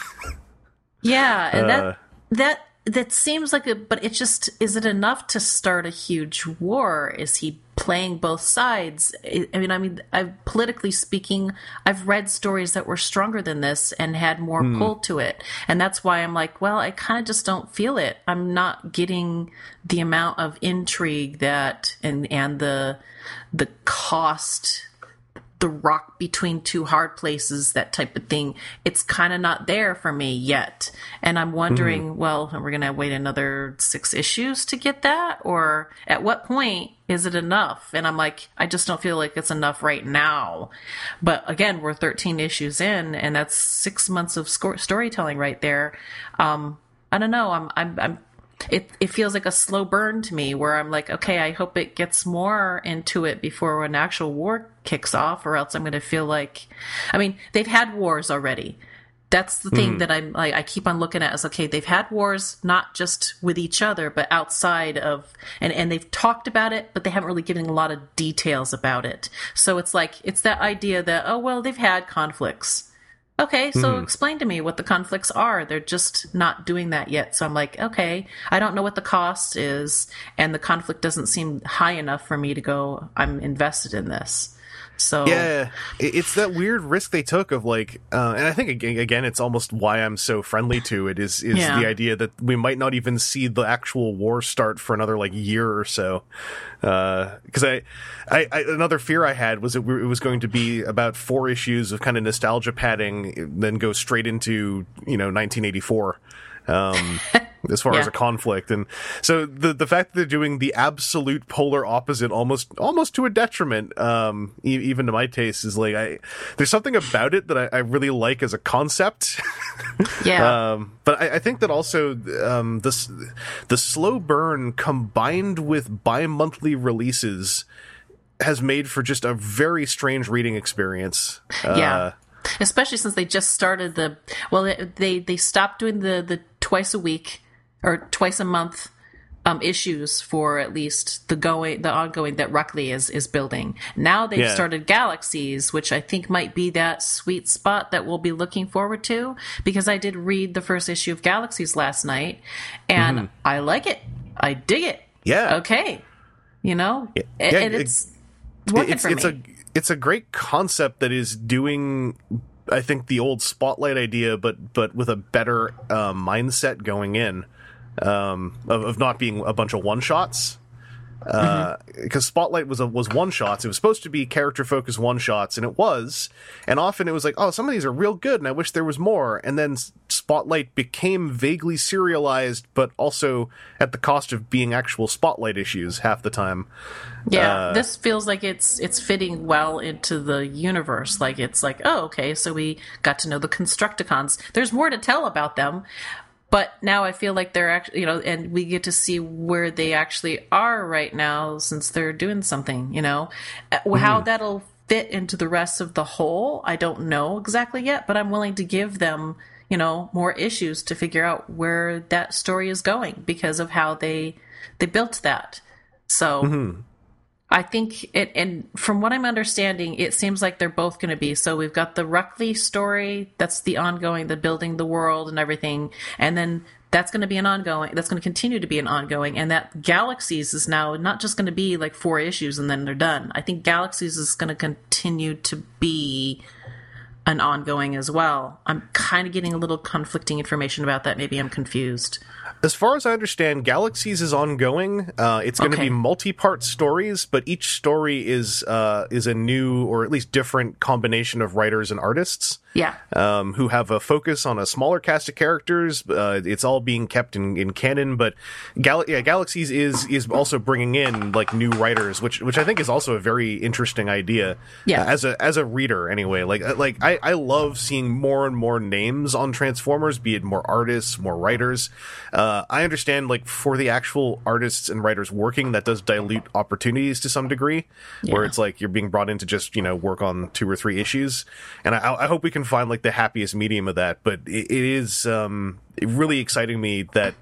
[1.03, 1.93] Yeah, and Uh,
[2.31, 6.45] that that seems like a but it just is it enough to start a huge
[6.59, 7.13] war?
[7.17, 9.13] Is he playing both sides?
[9.23, 11.51] I I mean, I mean, I politically speaking,
[11.85, 14.79] I've read stories that were stronger than this and had more hmm.
[14.79, 17.97] pull to it, and that's why I'm like, well, I kind of just don't feel
[17.97, 18.17] it.
[18.27, 19.51] I'm not getting
[19.85, 22.97] the amount of intrigue that and and the
[23.53, 24.87] the cost
[25.61, 28.55] the rock between two hard places, that type of thing.
[28.83, 30.91] It's kind of not there for me yet.
[31.21, 35.39] And I'm wondering, well, are we going to wait another six issues to get that?
[35.43, 37.91] Or at what point is it enough?
[37.93, 40.71] And I'm like, I just don't feel like it's enough right now.
[41.21, 45.93] But again, we're 13 issues in, and that's six months of sco- storytelling right there.
[46.39, 46.79] Um,
[47.11, 47.51] I don't know.
[47.51, 48.19] I'm, I'm, I'm
[48.69, 51.77] it it feels like a slow burn to me where I'm like, okay, I hope
[51.77, 55.91] it gets more into it before an actual war kicks off, or else I'm going
[55.93, 56.67] to feel like,
[57.11, 58.77] I mean, they've had wars already.
[59.29, 59.99] That's the thing mm.
[59.99, 63.35] that I'm like, I keep on looking at as okay, they've had wars not just
[63.41, 67.27] with each other, but outside of, and, and they've talked about it, but they haven't
[67.27, 69.29] really given a lot of details about it.
[69.53, 72.91] So it's like, it's that idea that, oh, well, they've had conflicts.
[73.39, 74.03] Okay, so mm.
[74.03, 75.63] explain to me what the conflicts are.
[75.63, 77.35] They're just not doing that yet.
[77.35, 81.27] So I'm like, okay, I don't know what the cost is, and the conflict doesn't
[81.27, 84.57] seem high enough for me to go, I'm invested in this.
[85.01, 89.25] So Yeah, it's that weird risk they took of like, uh, and I think again,
[89.25, 91.79] it's almost why I'm so friendly to it is is Yeah.
[91.79, 95.31] the idea that we might not even see the actual war start for another like
[95.33, 96.23] year or so.
[96.79, 97.81] Because I,
[98.29, 101.49] I, I, another fear I had was that it was going to be about four
[101.49, 106.19] issues of kind of nostalgia padding, then go straight into you know 1984.
[106.67, 107.19] Um,
[107.69, 108.85] as far as a conflict, and
[109.21, 113.29] so the the fact that they're doing the absolute polar opposite, almost almost to a
[113.29, 116.19] detriment, um, e- even to my taste, is like I
[116.57, 119.39] there's something about it that I, I really like as a concept.
[120.25, 123.09] yeah, Um, but I, I think that also um, this
[123.67, 127.65] the slow burn combined with bi-monthly releases
[128.39, 131.41] has made for just a very strange reading experience.
[131.63, 131.95] yeah.
[131.97, 132.11] Uh,
[132.59, 134.17] Especially since they just started the
[134.49, 137.41] well, they they, they stopped doing the the twice a week
[137.83, 138.89] or twice a month
[139.43, 143.75] um, issues for at least the going the ongoing that Ruckley is is building.
[143.95, 144.53] Now they've Yeah.
[144.53, 149.03] started Galaxies, which I think might be that sweet spot that we'll be looking forward
[149.05, 149.35] to.
[149.63, 152.39] Because I did read the first issue of Galaxies last night,
[152.87, 153.97] and I like it.
[154.37, 155.01] I dig it.
[155.23, 155.55] Yeah.
[155.57, 156.01] Okay.
[156.61, 158.11] You know, Yeah, and, and it- it's
[158.71, 159.29] working it's for it's me.
[159.31, 162.15] a it's a great concept that is doing
[162.71, 167.45] I think the old spotlight idea, but but with a better uh, mindset going in
[168.01, 170.57] um, of, of not being a bunch of one shots.
[171.23, 173.63] Because Spotlight was a, was one shots.
[173.63, 176.29] It was supposed to be character focused one shots, and it was.
[176.65, 178.71] And often it was like, oh, some of these are real good, and I wish
[178.71, 179.39] there was more.
[179.43, 179.77] And then
[180.09, 186.23] Spotlight became vaguely serialized, but also at the cost of being actual Spotlight issues half
[186.23, 186.65] the time.
[187.29, 191.21] Yeah, Uh, this feels like it's it's fitting well into the universe.
[191.21, 194.39] Like it's like, oh, okay, so we got to know the Constructicons.
[194.53, 195.83] There's more to tell about them,
[196.51, 199.71] but now I feel like they're actually, you know, and we get to see where
[199.71, 202.93] they actually are right now since they're doing something.
[202.93, 203.29] You know,
[203.71, 208.05] Uh, how that'll fit into the rest of the whole, I don't know exactly yet,
[208.05, 209.37] but I'm willing to give them
[209.71, 213.95] you know, more issues to figure out where that story is going because of how
[213.95, 214.35] they
[214.79, 215.61] they built that.
[216.07, 216.43] So
[217.51, 221.17] I think it, and from what I'm understanding, it seems like they're both going to
[221.17, 221.35] be.
[221.35, 225.91] So we've got the Ruckley story, that's the ongoing, the building the world and everything,
[226.17, 227.91] and then that's going to be an ongoing.
[227.93, 231.35] That's going to continue to be an ongoing, and that Galaxies is now not just
[231.35, 233.31] going to be like four issues and then they're done.
[233.35, 236.41] I think Galaxies is going to continue to be
[237.25, 238.59] an ongoing as well.
[238.65, 241.17] I'm kind of getting a little conflicting information about that.
[241.17, 242.19] Maybe I'm confused.
[242.63, 245.09] As far as I understand, Galaxies is ongoing.
[245.17, 245.87] Uh, it's going to Okay.
[245.87, 250.79] be multi-part stories, but each story is uh, is a new or at least different
[250.79, 252.95] combination of writers and artists Yeah.
[253.13, 256.07] um, who have a focus on a smaller cast of characters.
[256.09, 258.33] Uh, it's all being kept in, in canon, but
[258.79, 262.79] Gal- yeah, Galaxies is is also bringing in like new writers, which which I think
[262.79, 264.57] is also a very interesting idea.
[264.85, 265.01] Yeah.
[265.01, 266.43] Uh, as a as a reader, anyway.
[266.43, 270.43] Like uh, like I I love seeing more and more names on Transformers, be it
[270.43, 271.89] more artists, more writers.
[272.31, 277.19] Uh, I understand like for the actual artists and writers working, that does dilute opportunities
[277.21, 277.87] to some degree,
[278.23, 280.77] where it's like you're being brought in to just you know work on two or
[280.77, 281.43] three issues,
[281.83, 284.19] and I, I hope we can find like the happiest medium of that.
[284.23, 287.35] But it, it is um, really exciting me that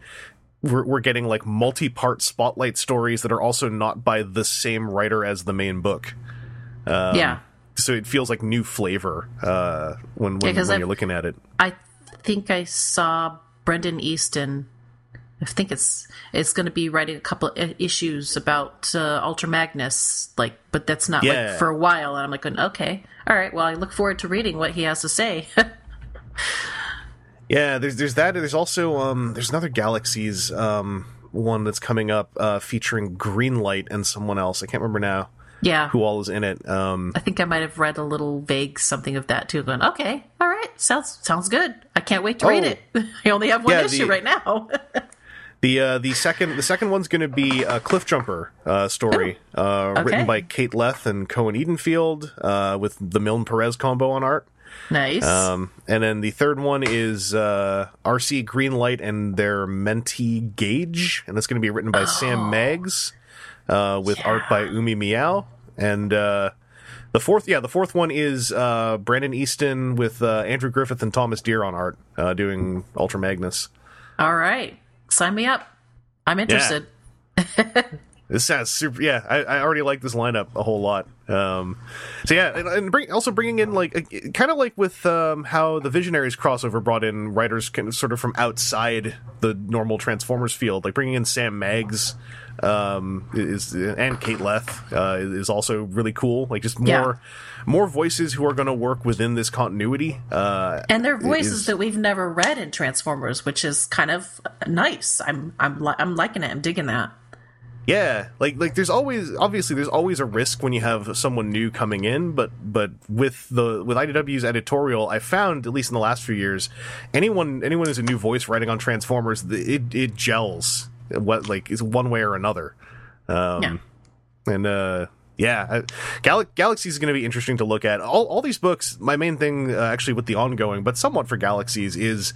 [0.62, 5.24] we're, we're getting like multi-part spotlight stories that are also not by the same writer
[5.24, 6.14] as the main book.
[6.86, 7.40] Um, yeah.
[7.76, 11.36] So it feels like new flavor uh, when when, 'cause when you're looking at it.
[11.60, 11.74] I
[12.24, 14.68] think I saw Brandon Easton.
[15.42, 20.30] I think it's it's going to be writing a couple issues about uh, Ultra Magnus,
[20.38, 21.52] like, but that's not Yeah.
[21.52, 22.16] like for a while.
[22.16, 23.54] And I'm like, going, okay, all right.
[23.54, 25.48] Well, I look forward to reading what he has to say.
[27.48, 28.36] Yeah, there's there's that.
[28.36, 34.06] There's also um there's another Galaxies um one that's coming up uh featuring Greenlight and
[34.06, 34.62] someone else.
[34.62, 35.30] I can't remember now
[35.62, 36.68] yeah, who all is in it.
[36.70, 39.64] Um I think I might have read a little vague something of that too.
[39.64, 41.74] Going, okay, all right, sounds sods good.
[41.96, 42.68] I can't wait to read Oh.
[43.00, 43.06] it.
[43.26, 44.70] I only have one Yeah, issue the- right now.
[45.62, 49.38] the uh the second the second one's going to be a Cliff Jumper uh story
[49.58, 50.04] uh Okay.
[50.04, 54.48] written by Kate Leth and Cohen Edenfield uh with the Milne Perez combo on art.
[54.92, 55.26] nice.
[55.26, 61.36] Um, and then the third one is uh, Arcee Greenlight and their mentee Gage, and
[61.36, 63.12] that's going to be written by Sam Maggs
[63.68, 65.46] uh, with art by Umi Miyao.
[65.76, 66.52] And uh,
[67.14, 71.12] the fourth, yeah, the fourth one is uh, Brandon Easton with uh, Andrew Griffith and
[71.14, 73.70] Thomas Deere on art, uh, doing Ultra Magnus.
[74.20, 74.78] all right,
[75.10, 75.68] sign me up.
[76.26, 76.88] I'm interested.
[78.30, 79.02] This sounds super.
[79.02, 81.08] Yeah, I, I already like this lineup a whole lot.
[81.28, 81.80] Um,
[82.26, 85.80] so yeah, and, and bring, also bringing in like kind of like with um, how
[85.80, 90.54] the Visionaries crossover brought in writers kind of sort of from outside the normal Transformers
[90.54, 92.14] field, like bringing in Sam Maggs
[92.64, 96.48] um, is and Kate Leth uh, is also really cool.
[96.50, 97.14] Like just more Yeah.
[97.66, 100.20] more voices who are going to work within this continuity.
[100.32, 104.42] Uh, and they're voices is- that we've never read in Transformers, which is kind of
[104.68, 105.22] nice.
[105.26, 106.52] I'm I'm li- I'm liking it.
[106.52, 107.12] I'm digging that.
[107.88, 111.72] Yeah, like like there's always obviously there's always a risk when you have someone new
[111.72, 116.00] coming in, but but with the with IDW's editorial, I found at least in the
[116.00, 116.70] last few years,
[117.16, 120.88] anyone anyone who's a new voice writing on Transformers, it it gels
[121.18, 122.76] what like is one way or another.
[123.28, 123.78] Um, Yeah.
[124.48, 125.06] and uh
[125.38, 125.82] yeah
[126.24, 129.16] Gal- galaxies is going to be interesting to look at all, all these books my
[129.16, 132.34] main thing uh, actually with the ongoing but somewhat for galaxies is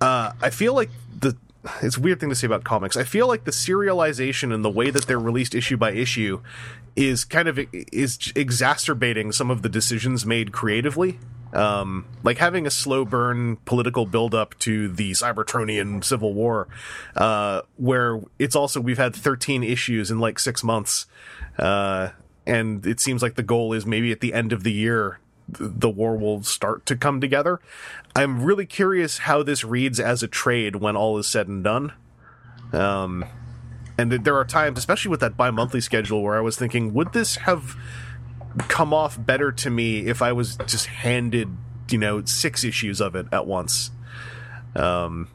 [0.00, 0.88] uh i feel like
[1.20, 1.36] the
[1.82, 4.70] it's a weird thing to say about comics i feel like the serialization and the
[4.70, 6.40] way that they're released issue by issue
[6.96, 11.18] is kind of is exacerbating some of the decisions made creatively
[11.52, 16.68] um, like having a slow burn political buildup to the Cybertronian civil war,
[17.16, 21.06] uh, where it's also we've had 13 issues in like six months,
[21.58, 22.10] uh,
[22.46, 25.90] and it seems like the goal is maybe at the end of the year the
[25.90, 27.60] war will start to come together.
[28.16, 31.92] I'm really curious how this reads as a trade when all is said and done.
[32.72, 33.24] Um,
[33.98, 37.36] and there are times, especially with that bi-monthly schedule, where I was thinking, would this
[37.36, 37.76] have
[38.68, 41.48] come off better to me if I was just handed,
[41.90, 43.90] you know, six issues of it at once?
[44.74, 45.28] Um,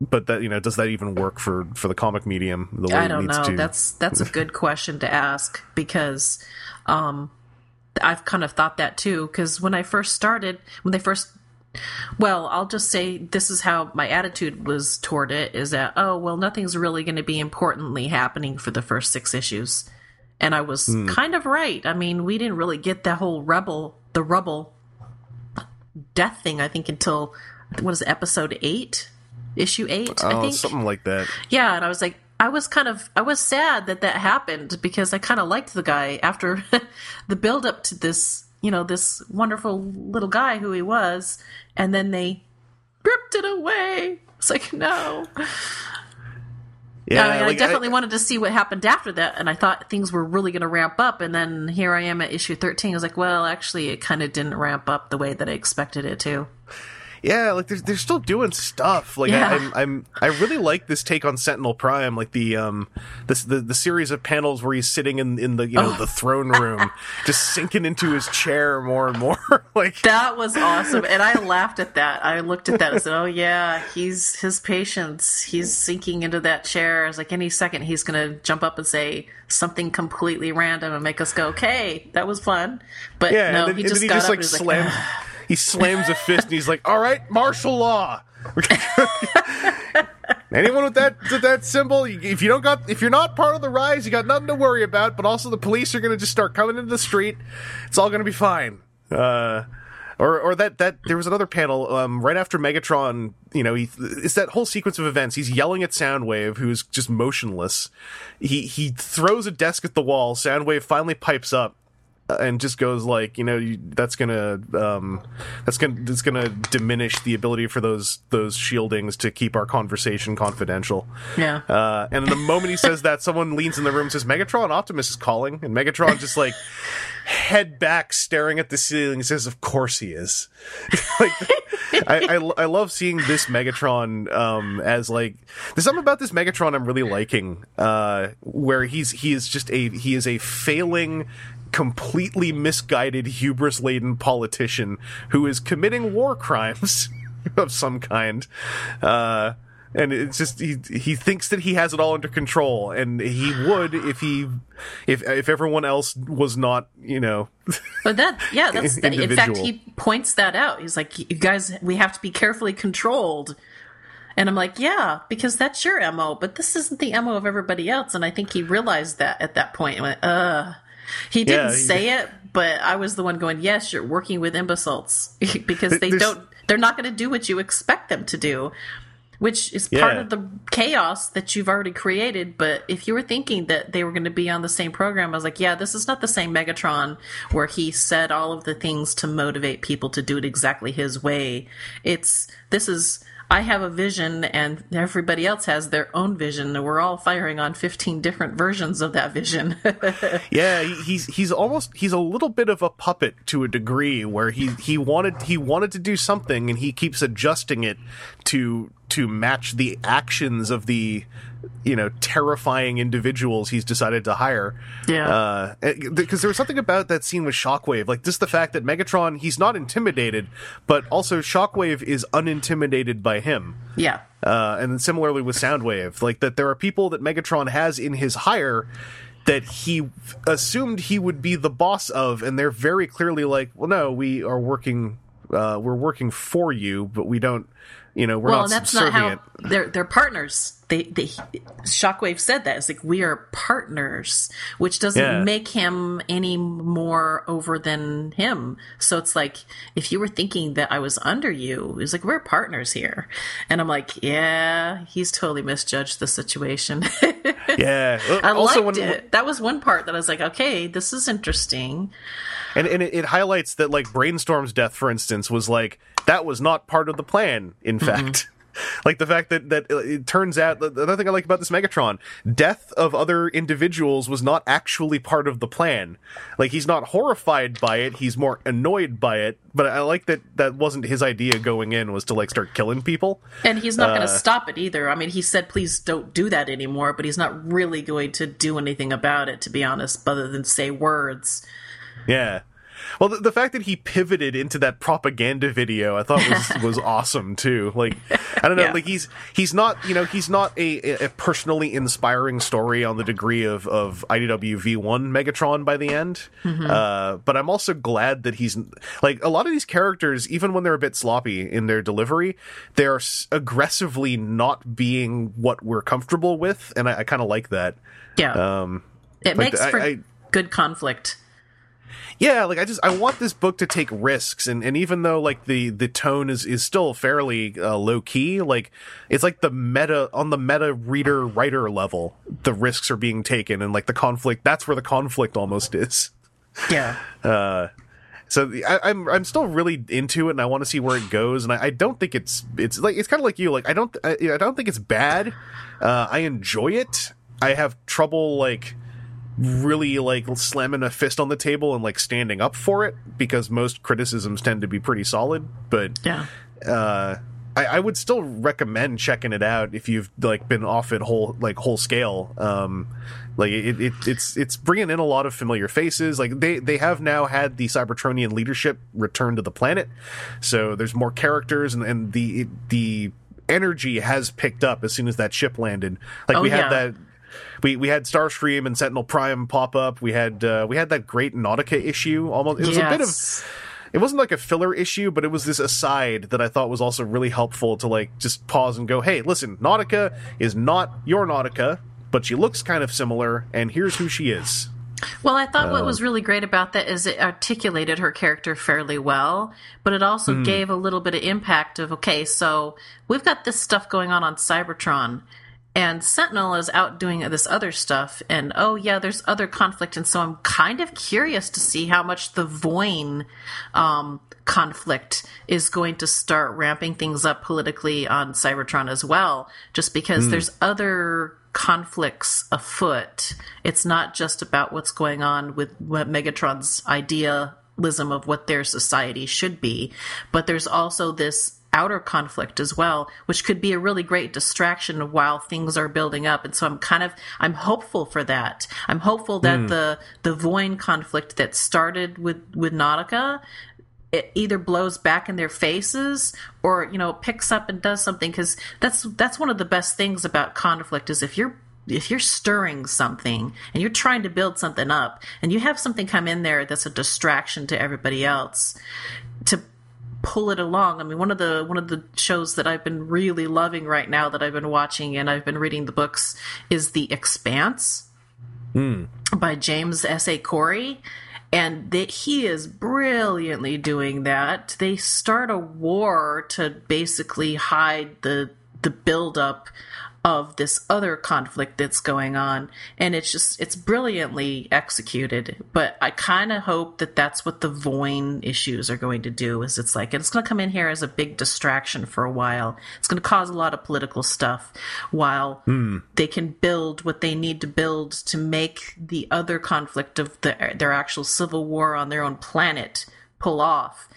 [0.00, 3.00] but that you know, does that even work for for the comic medium the way
[3.00, 3.44] I it don't needs know.
[3.44, 3.56] to?
[3.56, 6.42] That's that's a good question to ask because
[6.86, 7.30] um,
[8.00, 9.26] I've kind of thought that too.
[9.26, 11.28] Because when I first started, when they first,
[12.18, 16.16] well, I'll just say this is how my attitude was toward it: is that oh
[16.16, 19.88] well, nothing's really going to be importantly happening for the first six issues,
[20.40, 21.06] and I was Hmm.
[21.06, 21.84] kind of right.
[21.84, 24.72] I mean, we didn't really get the whole rebel, the rubble
[26.14, 26.60] death thing.
[26.60, 27.34] I think until
[27.80, 29.10] what is it, episode eight,
[29.56, 30.22] issue eight.
[30.24, 31.28] I oh, think something like that.
[31.48, 34.78] yeah, and I was like, I was kind of, I was sad that that happened
[34.80, 36.64] because I kind of liked the guy after
[37.28, 41.38] the build up to this, you know, this wonderful little guy who he was,
[41.76, 42.42] and then they
[43.04, 44.20] ripped it away.
[44.38, 45.26] It's like no.
[47.10, 49.54] Yeah, I, mean, like, I definitely wanted to see what happened after that, and I
[49.54, 51.20] thought things were really going to ramp up.
[51.20, 52.92] And then here I am at issue thirteen.
[52.92, 55.52] I was like, well, actually, it kind of didn't ramp up the way that I
[55.52, 56.46] expected it to.
[57.22, 59.16] Yeah, like they're, they're still doing stuff.
[59.18, 59.48] Like Yeah.
[59.50, 62.88] I, I'm, I'm, I really like this take on Sentinel Prime, like the um,
[63.26, 65.96] this the the series of panels where he's sitting in in the you know Oh.
[65.98, 66.90] the throne room,
[67.26, 69.64] just sinking into his chair more and more.
[69.74, 72.24] like That was awesome, and I laughed at that.
[72.24, 75.42] I looked at that and said, "Oh yeah, he's his patience.
[75.42, 77.06] He's sinking into that chair.
[77.06, 81.02] It's like any second he's going to jump up and say something completely random and
[81.02, 82.80] make us go, "Okay, that was fun."
[83.18, 84.38] But yeah, no, then, he just then he got just up like
[84.78, 88.22] and was like, he slams a fist and he's like, "All right, martial law."
[90.54, 93.60] Anyone with that with that symbol, if you don't got if you're not part of
[93.60, 95.16] the rise, you got nothing to worry about.
[95.16, 97.36] But also, the police are going to just start coming into the street.
[97.88, 98.78] It's all going to be fine.
[99.10, 99.64] Uh,
[100.20, 103.34] or or that that there was another panel um, right after Megatron.
[103.52, 105.34] You know, he it's that whole sequence of events.
[105.34, 107.90] He's yelling at Soundwave, who's just motionless.
[108.38, 110.36] He he throws a desk at the wall.
[110.36, 111.74] Soundwave finally pipes up
[112.38, 115.22] and just goes like, you know, you, that's gonna um,
[115.64, 120.36] that's gonna that's gonna diminish the ability for those those shieldings to keep our conversation
[120.36, 121.06] confidential.
[121.36, 124.24] "Yeah." Uh, and the moment he says that, someone leans in the room and says,
[124.24, 125.60] Megatron Optimus is calling.
[125.62, 126.54] And Megatron just like
[127.24, 130.48] head back staring at the ceiling and says, Of course he is.
[131.20, 131.32] like,
[132.06, 135.36] I, I, I love seeing this Megatron um, as like
[135.74, 139.90] there's something about this Megatron I'm really liking, uh, where he's he is just a
[139.90, 141.26] he is a failing
[141.72, 144.98] completely misguided hubris laden politician
[145.30, 147.08] who is committing war crimes
[147.56, 148.46] of some kind
[149.02, 149.52] uh
[149.92, 153.52] and it's just he he thinks that he has it all under control and he
[153.66, 154.46] would if he
[155.06, 157.48] if if everyone else was not you know
[158.04, 160.80] But that, yeah, that's in fact he points that out.
[160.80, 163.56] He's like, "You guys, we have to be carefully controlled."
[164.36, 167.90] And I'm like, "Yeah, because that's your mo, but this isn't the mo of everybody
[167.90, 169.96] else." And I think he realized that at that point.
[169.96, 170.72] And went, "Uh."
[171.30, 174.40] He didn't Yeah, he- say it, but I was the one going, "Yes, you're working
[174.40, 175.36] with imbeciles
[175.66, 176.40] because they don't.
[176.68, 178.72] They're not going to do what you expect them to do."
[179.38, 180.20] Which is part Yeah.
[180.20, 182.58] of the chaos that you've already created.
[182.58, 185.30] But if you were thinking that they were going to be on the same program,
[185.30, 187.16] I was like, yeah, this is not the same Megatron
[187.50, 191.22] where he said all of the things to motivate people to do it exactly his
[191.22, 191.68] way.
[192.04, 196.76] It's, this is, I have a vision and everybody else has their own vision.
[196.76, 199.76] And we're all firing on 15 different versions of that vision.
[200.50, 204.50] yeah he's he's almost he's a little bit of a puppet to a degree where
[204.50, 207.98] he he wanted he wanted to do something and he keeps adjusting it
[208.44, 211.24] to to match the actions of the
[211.84, 214.74] you know terrifying individuals he's decided to hire
[215.06, 215.74] Yeah.
[216.14, 219.38] because there was something about that scene with Shockwave, like just the fact that Megatron,
[219.38, 220.48] he's not intimidated,
[220.86, 223.76] but also Shockwave is unintimidated by him.
[223.96, 224.20] yeah.
[224.42, 228.14] Uh, and then similarly with Soundwave, like that there are people that Megatron has in
[228.14, 228.86] his hire
[229.44, 230.08] that he
[230.46, 234.42] assumed he would be the boss of, and they're very clearly like, well, no, we
[234.42, 235.18] are working,
[235.52, 237.68] uh, we're working for you, but we don't,
[238.14, 239.40] you know, we're well, not that's not subservient.
[239.40, 240.74] how they're they're partners.
[240.88, 241.26] They they
[241.84, 245.44] Shockwave said that it's like we are partners, which doesn't Yeah.
[245.44, 248.76] make him any more over than him.
[248.98, 249.58] So it's like
[249.94, 253.28] if you were thinking that I was under you, it's like we're partners here,
[253.68, 257.04] and I'm like, yeah, he's totally misjudged the situation.
[257.78, 258.20] yeah.
[258.42, 259.32] I also, liked when, it.
[259.32, 262.10] That was one part that I was like, okay, this is interesting.
[262.74, 266.60] And and it, it highlights that like brainstorm's death for instance was like that was
[266.60, 268.48] not part of the plan in fact
[269.04, 271.58] like the fact that that it turns out the the other thing i like about
[271.58, 272.18] this megatron
[272.54, 276.16] death of other individuals was not actually part of the plan
[276.56, 280.40] like he's not horrified by it he's more annoyed by it but i like that
[280.56, 284.10] that wasn't his idea going in was to like start killing people And he's not
[284.10, 285.10] Uh, going to stop it either.
[285.10, 288.46] I mean, he said, please don't do that anymore, but he's not really going to
[288.46, 291.66] do anything about it, to be honest, other than say words.
[292.26, 292.60] Yeah.
[293.18, 296.98] Well, the, the fact that he pivoted into that propaganda video, I thought was was
[296.98, 297.92] awesome too.
[297.94, 298.14] Like,
[298.62, 298.92] I don't know, Yeah.
[298.92, 303.24] like he's he's not you know he's not a, a personally inspiring story on the
[303.24, 306.48] degree of of IDW V one Megatron by the end.
[306.64, 308.76] Uh, but I'm also glad that he's
[309.22, 312.56] like a lot of these characters, even when they're a bit sloppy in their delivery,
[312.96, 317.96] they're aggressively not being what we're comfortable with, and I, I kind of like that.
[318.36, 318.52] Yeah.
[318.82, 319.02] Um,
[319.40, 320.18] it like, makes I- for I-
[320.50, 321.38] good conflict.
[322.38, 325.40] Yeah like i just i want this book to take risks and and even though
[325.40, 328.90] like the the tone is is still fairly uh, low key like
[329.28, 333.82] it's like the meta on the meta reader writer level the risks are being taken
[333.82, 336.30] and like the conflict that's where the conflict almost is
[336.90, 337.16] Yeah.
[338.48, 341.16] So the- I, I'm I'm still really into it, and I want to see where
[341.16, 341.62] it goes.
[341.64, 343.70] And I, I don't think it's it's like it's kind of like you.
[343.70, 345.52] Like I don't I, I don't think it's bad.
[346.00, 347.32] Uh, I enjoy it.
[347.62, 348.94] I have trouble like
[349.60, 353.68] really like slamming a fist on the table and like standing up for it because
[353.70, 355.68] most criticisms tend to be pretty solid.
[355.90, 356.46] But Yeah.
[356.86, 357.36] uh,
[357.76, 361.56] I, I would still recommend checking it out if you've like been off it whole
[361.60, 362.52] like whole scale.
[362.58, 363.06] Um,
[363.56, 366.38] like it, it, it's it's bringing in a lot of familiar faces.
[366.38, 370.08] Like they they have now had the Cybertronian leadership return to the planet,
[370.60, 373.30] so there's more characters and, and the the
[373.68, 376.18] energy has picked up as soon as that ship landed.
[376.48, 376.88] Like Oh, we had yeah.
[376.88, 377.14] that.
[377.82, 380.20] We, we had Starscream and Sentinel Prime pop up.
[380.22, 382.50] We had uh, we had that great Nautica issue.
[382.50, 383.64] Almost it was a bit of
[384.12, 387.00] it wasn't like a filler issue, but it was this aside that I thought was
[387.00, 391.46] also really helpful to like just pause and go, "Hey, listen, Nautica is not your
[391.46, 391.98] Nautica,
[392.30, 394.88] but she looks kind of similar, and here's who she is."
[395.42, 398.74] Well, I thought Uh, what was really great about that is it articulated her character
[398.74, 399.72] fairly well,
[400.02, 400.62] but it also Hmm.
[400.62, 402.96] gave a little bit of impact of okay, so
[403.28, 405.42] we've got this stuff going on on Cybertron,
[405.94, 410.26] and Sentinel is out doing this other stuff, and oh yeah, there's other conflict, and
[410.26, 413.46] so I'm kind of curious to see how much the Voin
[413.92, 420.14] um, conflict is going to start ramping things up politically on Cybertron as well, just
[420.14, 423.54] because there's other conflicts afoot.
[423.82, 429.46] It's not just about what's going on with what Megatron's idealism of what their society
[429.46, 430.12] should be,
[430.52, 435.32] but there's also this outer conflict as well, which could be a really great distraction
[435.32, 436.64] while things are building up.
[436.64, 438.86] And so I'm kind of I'm hopeful for that.
[439.08, 439.86] I'm hopeful that hmm.
[439.86, 443.60] the the Voin conflict that started with with Nautica
[444.32, 448.50] it either blows back in their faces or you know picks up and does something
[448.50, 451.76] because that's that's one of the best things about conflict is if you're
[452.06, 456.26] if you're stirring something and you're trying to build something up and you have something
[456.26, 458.96] come in there that's a distraction to everybody else
[459.64, 459.80] to
[460.42, 463.28] pull it along i mean one of the one of the shows that i've been
[463.28, 466.56] really loving right now that i've been watching and i've been reading the books
[466.88, 468.30] is the expanse
[468.92, 469.24] hmm.
[469.56, 470.48] by James S.
[470.48, 470.58] A.
[470.58, 471.20] Corey.
[471.72, 474.96] And that he is brilliantly doing that.
[474.98, 478.70] They start a war to basically hide the
[479.02, 479.88] the buildup
[480.42, 485.84] of this other conflict that's going on, and it's just it's brilliantly executed.
[485.92, 489.82] But I kind of hope that that's what the Voin issues are going to do.
[489.82, 492.52] Is it's like it's going to come in here as a big distraction for a
[492.52, 492.96] while.
[493.18, 494.92] It's going to cause a lot of political stuff
[495.30, 496.18] while hmm.
[496.36, 500.94] they can build what they need to build to make the other conflict of the,
[500.94, 503.26] their actual civil war on their own planet
[503.58, 504.28] pull off.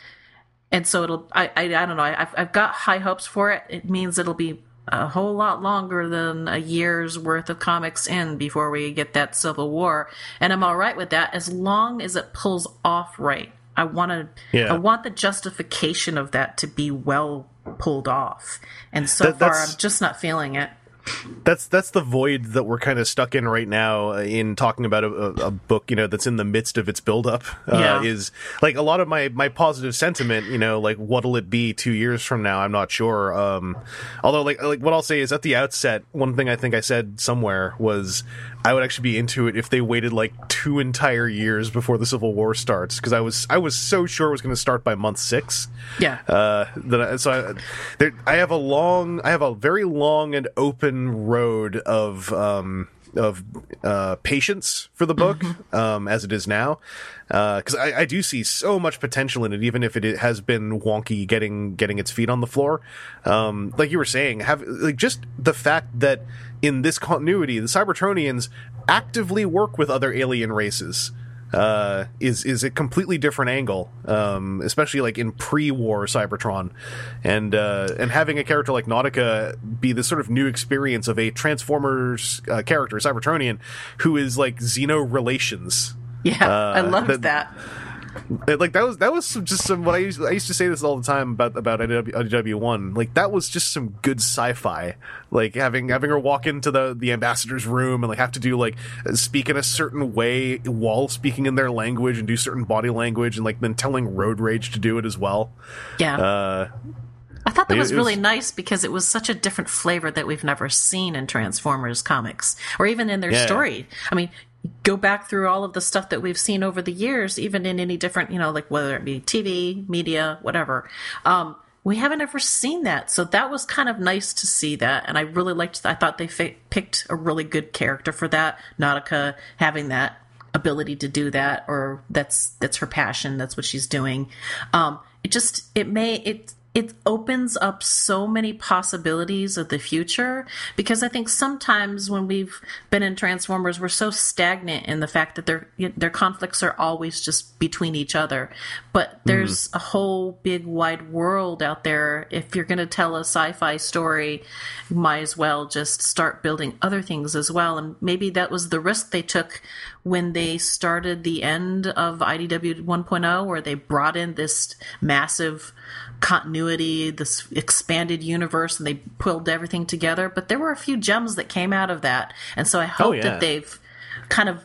[0.69, 3.51] And so it'll, I, I, I don't know, I, I've, I've got high hopes for
[3.51, 3.63] it.
[3.69, 8.37] It means it'll be a whole lot longer than a year's worth of comics in
[8.37, 10.09] before we get that civil war.
[10.39, 13.51] And I'm all right with that as long as it pulls off right.
[13.77, 14.73] I want to, Yeah.
[14.73, 17.47] I want the justification of that to be well
[17.79, 18.59] pulled off.
[18.91, 20.69] And so That- far, I'm just not feeling it.
[21.43, 24.85] That's that's the void that we're kind of stuck in right now uh, in talking
[24.85, 27.43] about a, a, a book, you know, that's in the midst of its buildup.
[27.67, 28.03] Uh, Yeah.
[28.03, 28.31] Is
[28.61, 31.91] like a lot of my my positive sentiment, you know, like what'll it be two
[31.91, 32.59] years from now?
[32.59, 33.33] I'm not sure.
[33.33, 33.77] Um,
[34.23, 36.79] although, like like what I'll say is at the outset, one thing I think I
[36.79, 38.23] said somewhere was
[38.65, 42.05] I would actually be into it if they waited like two entire years before the
[42.05, 44.83] Civil War starts because I was I was so sure it was going to start
[44.83, 45.67] by month six.
[45.99, 46.19] Yeah.
[46.27, 47.61] Uh, that I, so I,
[47.97, 52.87] there, I have a long, I have a very long and open road of um,
[53.15, 53.43] of
[53.83, 55.43] uh, patience for the book
[55.73, 56.79] um, as it is now,
[57.27, 60.79] because I, I do see so much potential in it, even if it has been
[60.79, 62.81] wonky getting getting its feet on the floor.
[63.25, 66.21] Um, like you were saying, have like just the fact that
[66.61, 68.49] in this continuity, the Cybertronians
[68.87, 71.11] actively work with other alien races
[71.53, 76.71] uh, is is a completely different angle, um, especially like in pre-war Cybertron,
[77.23, 81.17] and uh, and having a character like Nautica be this sort of new experience of
[81.19, 83.59] a Transformers uh, character, Cybertronian,
[83.99, 85.93] who is like Xeno relations.
[86.23, 86.37] Yeah.
[86.47, 87.53] I uh, loved that- that.
[88.47, 90.53] Uh, Like that was that was some, just some what I used I used to
[90.53, 92.93] say this all the time about about IDW one.
[92.93, 94.95] Like that was just some good sci-fi.
[95.31, 98.57] Like having having her walk into the the ambassador's room and like have to do
[98.57, 98.75] like
[99.13, 103.37] speak in a certain way while speaking in their language and do certain body language
[103.37, 105.51] and like then telling Road Rage to do it as well.
[105.99, 106.17] Yeah.
[106.17, 106.67] Uh,
[107.45, 110.09] I thought that It- was really was- nice because it was such a different flavor
[110.11, 113.45] that we've never seen in Transformers comics or even in their Yeah.
[113.45, 113.87] story.
[114.11, 114.29] I mean,
[114.83, 117.79] go back through all of the stuff that we've seen over the years, even in
[117.79, 120.89] any different, you know, like whether it be TV, media, whatever.
[121.25, 123.11] Um, we haven't ever seen that.
[123.11, 125.03] So that was kind of nice to see that.
[125.07, 128.57] And I really liked, I thought they fi- picked a really good character for that.
[128.79, 130.17] Nautica having that
[130.53, 134.29] ability to do that or that's that's her passion that's what she's doing
[134.71, 140.47] um it just it may it it opens up so many possibilities of the future
[140.75, 142.59] because I think sometimes when we've
[142.89, 147.21] been in Transformers, we're so stagnant in the fact that their their conflicts are always
[147.21, 148.49] just between each other.
[148.91, 149.19] But hmm.
[149.25, 152.27] there's a whole big wide world out there.
[152.31, 154.41] If you're going to tell a sci-fi story,
[154.89, 157.77] you might as well just start building other things as well.
[157.77, 159.61] And maybe that was the risk they took
[160.01, 165.71] when they started the end of IDW 1.0, where they brought in this massive
[166.19, 170.29] continuity, this expanded universe, and they pulled everything together.
[170.29, 172.33] But there were a few gems that came out of that.
[172.55, 173.21] And so I hope yeah.
[173.23, 173.79] that they've
[174.29, 174.63] kind of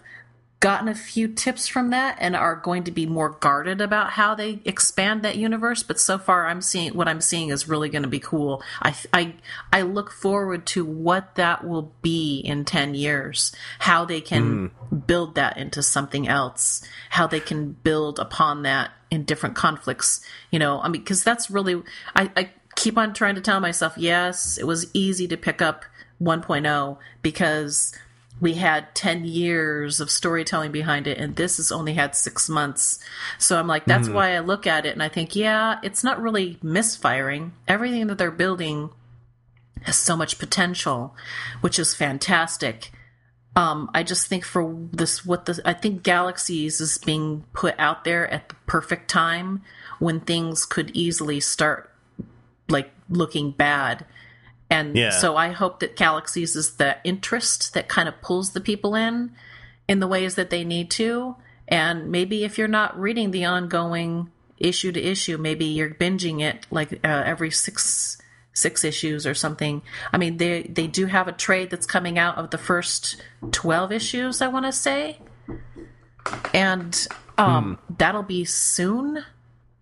[0.61, 4.35] gotten a few tips from that and are going to be more guarded about how
[4.35, 8.03] they expand that universe but so far i'm seeing what i'm seeing is really going
[8.03, 8.63] to be cool.
[8.83, 9.35] I i
[9.73, 14.97] i look forward to what that will be in 10 years how they can hmm.
[14.97, 20.59] build that into something else how they can build upon that in different conflicts you
[20.59, 20.81] know?
[20.81, 21.83] I mean because that's really
[22.17, 25.85] I, I keep on trying to tell myself yes it was easy to pick up
[26.21, 27.93] 1.0 because
[28.41, 32.99] we had 10 years of storytelling behind it and this has only had six months.
[33.39, 36.21] So i'm like that's why i look at it and i think yeah it's not
[36.21, 37.53] really misfiring.
[37.67, 38.91] Everything that they're building
[39.83, 41.15] has so much potential
[41.61, 42.93] which is fantastic.
[43.57, 48.05] Um, I just think for this, what the I think Galaxies is being put out
[48.05, 49.63] there at the perfect time
[49.99, 51.93] when things could easily start
[52.69, 54.07] like looking bad.
[54.71, 55.11] And Yeah.
[55.11, 59.33] so I hope that Galaxies is the interest that kind of pulls the people in
[59.87, 61.37] in the ways that they need to.
[61.67, 66.67] And maybe if you're not reading the ongoing issue to issue, maybe you're binging it
[66.71, 68.19] like uh, every six
[68.53, 69.83] six issues or something.
[70.13, 73.93] I mean, they they do have a trade that's coming out of the first twelve
[73.93, 74.43] issues.
[74.43, 75.19] I want to say,
[76.53, 77.07] and
[77.37, 79.25] um, that'll be soon.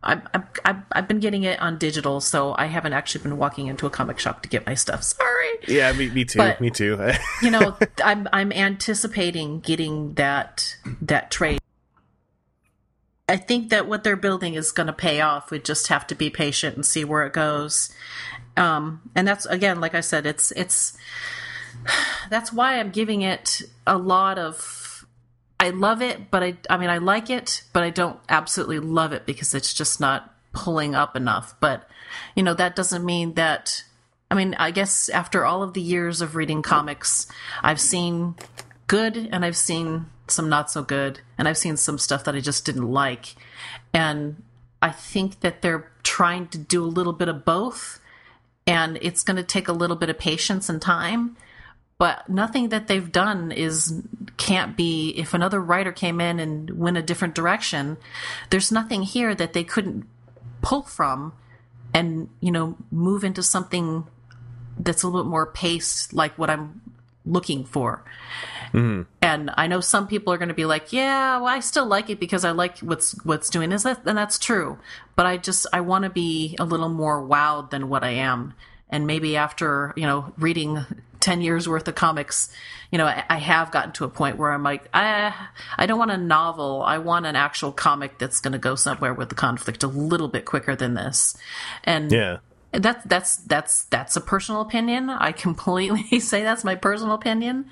[0.06, 0.22] I've,
[0.64, 3.90] I've, I've been getting it on digital, so I haven't actually been walking into a
[3.90, 5.02] comic shop to get my stuff.
[5.02, 6.38] Sorry Yeah, me, me too.
[6.38, 6.96] But- me too.
[7.42, 11.58] you know i'm i'm anticipating getting that that trade
[13.28, 16.14] i think that what they're building is going to pay off we just have to
[16.14, 17.92] be patient and see where it goes
[18.56, 20.96] um and that's again like i said it's it's
[22.30, 24.56] that's why i'm giving it a lot of
[25.66, 29.12] i love it but i i mean i like it but i don't absolutely love
[29.12, 31.88] it because it's just not pulling up enough but
[32.34, 33.82] you know that doesn't mean that
[34.30, 37.28] I mean, I guess after all of the years of reading comics,
[37.62, 38.34] I've seen
[38.86, 42.40] good and I've seen some not so good, and I've seen some stuff that I
[42.40, 43.36] just didn't like.
[43.94, 44.42] And
[44.82, 48.00] I think that they're trying to do a little bit of both,
[48.66, 51.36] and it's going to take a little bit of patience and time.
[51.98, 54.02] But nothing that they've done is
[54.36, 55.14] can't be.
[55.16, 57.96] If another writer came in and went a different direction,
[58.50, 60.06] there's nothing here that they couldn't
[60.60, 61.32] pull from
[61.94, 64.06] and you know move into something
[64.78, 66.82] that's a little bit more paced like what i'm
[67.24, 68.04] looking for.
[68.72, 69.02] Mm-hmm.
[69.22, 72.10] And i know some people are going to be like yeah well i still like
[72.10, 74.78] it because i like what's what's doing is that and that's true.
[75.14, 78.54] But i just i want to be a little more wowed than what i am.
[78.90, 80.84] And maybe after you know reading
[81.26, 82.48] 10 years worth of comics
[82.92, 85.34] you know i, I have gotten to a point where i'm like i
[85.76, 89.12] i don't want a novel i want an actual comic that's going to go somewhere
[89.12, 91.36] with the conflict a little bit quicker than this
[91.82, 92.38] and yeah.
[92.70, 95.10] that's that's that's that's a personal opinion.
[95.10, 97.70] I completely say that's my personal opinion.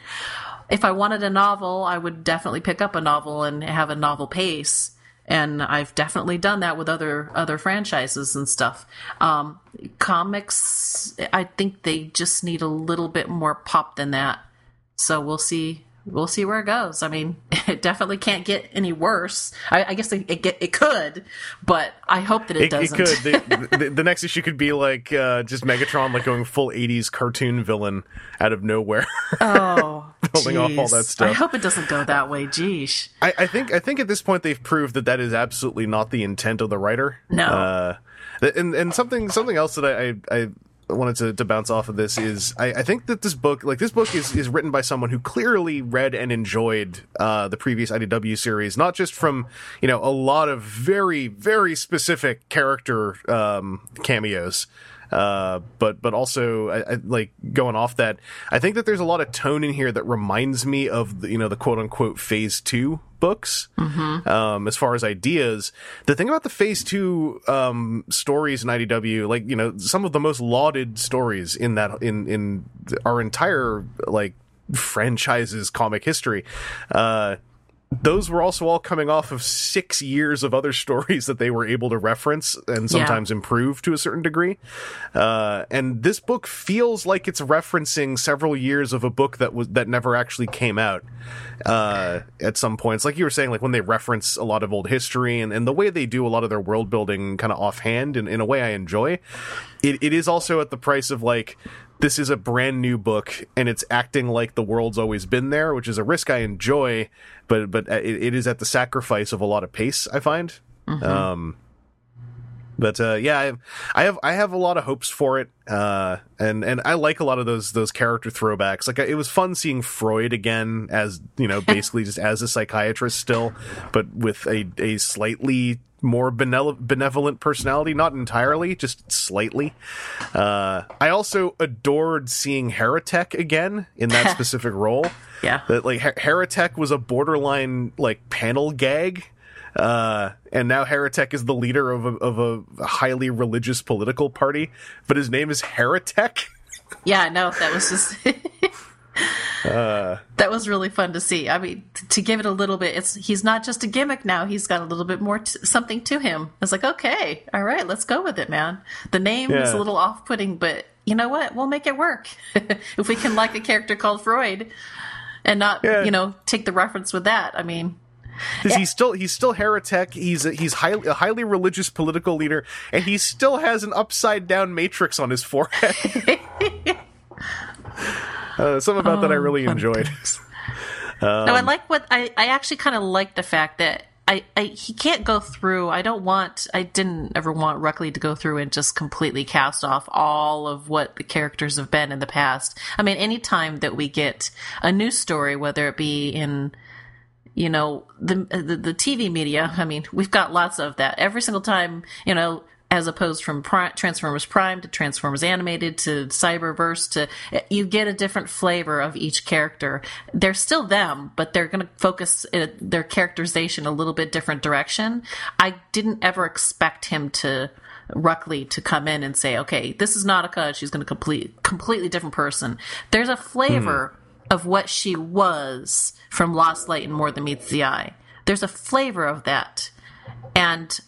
[0.69, 3.97] If I wanted a novel, I would definitely pick up a novel and have a
[3.97, 4.91] novel pace.
[5.27, 8.87] And I've definitely done that with other other franchises and stuff.
[9.21, 9.59] Um,
[9.99, 14.41] comics, I think they just need a little bit more pop than that.
[14.97, 15.85] So we'll see.
[16.07, 17.03] We'll see where it goes.
[17.03, 19.53] I mean, it definitely can't get any worse.
[19.71, 21.25] I, I guess it, it get it could,
[21.65, 23.01] but I hope that it, It, doesn't.
[23.01, 23.69] It could.
[23.71, 27.11] The, the, the next issue could be like uh, just Megatron, like going full '80s
[27.11, 28.05] cartoon villain
[28.39, 29.07] out of nowhere.
[29.41, 29.94] Oh,
[30.33, 31.31] Building off all that stuff.
[31.31, 32.47] I hope it doesn't go that way.
[32.47, 33.09] Geesh.
[33.21, 33.73] I, I think.
[33.73, 36.71] I think at this point they've proved that that is absolutely not the intent of
[36.71, 37.19] the writer.
[37.31, 37.45] No.
[37.45, 37.97] Uh,
[38.57, 40.49] and and something something else that I I,
[40.91, 43.65] I wanted to, to bounce off of this is I, I think that this book
[43.65, 47.57] like this book is is written by someone who clearly read and enjoyed uh, the
[47.57, 49.47] previous IDW series, not just from
[49.81, 54.67] you know a lot of very very specific character um, cameos.
[55.15, 58.19] Uh, but but also I, I, like going off that,
[58.51, 61.31] I think that there's a lot of tone in here that reminds me of the,
[61.31, 63.69] you know the quote unquote Phase Two books.
[64.27, 65.73] Um, as far as ideas,
[66.07, 70.11] the thing about the Phase Two um, stories in IDW, like you know some of
[70.11, 72.65] the most lauded stories in that in in
[73.05, 74.35] our entire like
[74.73, 76.45] franchise's comic history.
[76.91, 77.37] Uh,
[78.03, 81.67] those were also all coming off of six years of other stories that they were
[81.67, 84.59] able to reference and sometimes improve to a certain degree.
[85.15, 89.69] Uh, and this book feels like it's referencing several years of a book that was
[89.69, 91.05] that never actually came out.
[91.65, 94.73] Uh, at some points, like you were saying, like when they reference a lot of
[94.73, 97.53] old history and, and the way they do a lot of their world building kind
[97.53, 99.19] of offhand and in a way I enjoy.
[99.83, 101.57] It, it is also at the price of like
[102.01, 105.75] this is a brand new book and it's acting like the world's always been there,
[105.75, 107.09] which is a risk I enjoy,
[107.49, 110.07] but but it, it is at the sacrifice of a lot of pace.
[110.13, 110.53] I find.
[111.03, 111.57] Um,
[112.79, 113.53] but uh, yeah, I,
[113.95, 117.21] I have I have a lot of hopes for it, uh, and and I like
[117.21, 118.87] a lot of those those character throwbacks.
[118.87, 123.19] Like it was fun seeing Freud again as you know basically just as a psychiatrist
[123.19, 123.53] still,
[123.93, 129.73] but with a a slightly more benevolent personality, not entirely, just slightly.
[130.35, 135.07] Uh, I also adored seeing Heretic again in that specific role.
[135.43, 135.63] Yeah.
[135.69, 139.31] That like Her- Heretic was a borderline like panel gag.
[139.77, 142.39] Uh, and now Heretic is the leader of a, of
[142.79, 144.71] a highly religious political party,
[145.09, 146.47] but his name is Heretic.
[147.05, 148.17] Yeah, no, that was just
[149.65, 150.19] Uh.
[150.37, 151.49] that was really fun to see.
[151.49, 154.25] I mean, t- to give it a little bit, it's he's not just a gimmick
[154.25, 154.45] now.
[154.45, 156.51] He's got a little bit more t- something to him.
[156.61, 158.79] It's like, okay, all right, let's go with it, man.
[159.13, 161.55] The name is a little off-putting, but you know what?
[161.55, 162.29] We'll make it work
[162.99, 164.71] if we can like a character called Freud
[165.45, 166.05] and not, Yeah.
[166.05, 167.59] you know, take the reference with that.
[167.59, 167.97] I mean,
[168.63, 170.15] 'Cause He's still he's still heretic.
[170.15, 174.47] He's a, he's highly a highly religious political leader, and he still has an upside
[174.47, 175.95] down matrix on his forehead.
[178.59, 180.09] uh, some about that I really enjoyed.
[181.23, 184.65] no, I like what I, I actually kind of like the fact that I, I
[184.65, 185.91] he can't go through.
[185.91, 186.67] I don't want.
[186.73, 190.89] I didn't ever want Ruckley to go through and just completely cast off all of
[190.89, 192.79] what the characters have been in the past.
[192.97, 194.51] I mean, anytime that we get
[194.83, 196.73] a new story, whether it be in
[197.55, 199.73] you know the, the the TV media.
[199.77, 202.03] I mean, we've got lots of that every single time.
[202.27, 207.29] You know, as opposed from Pri Transformers Prime to Transformers Animated to Cyberverse to
[207.69, 210.01] you get a different flavor of each character.
[210.33, 214.63] They're still them, but they're going to focus uh, their characterization a little bit different
[214.63, 215.25] direction.
[215.59, 217.71] I didn't ever expect him to.
[218.11, 220.75] Ruckley to come in and say, "Okay, this is Nautica.
[220.75, 222.77] She's going to complete completely different person."
[223.11, 224.15] There's a flavor
[224.51, 228.15] of what she was from Lost Light and More Than Meets the Eye.
[228.45, 229.91] There's a flavor of that,
[230.55, 230.99] and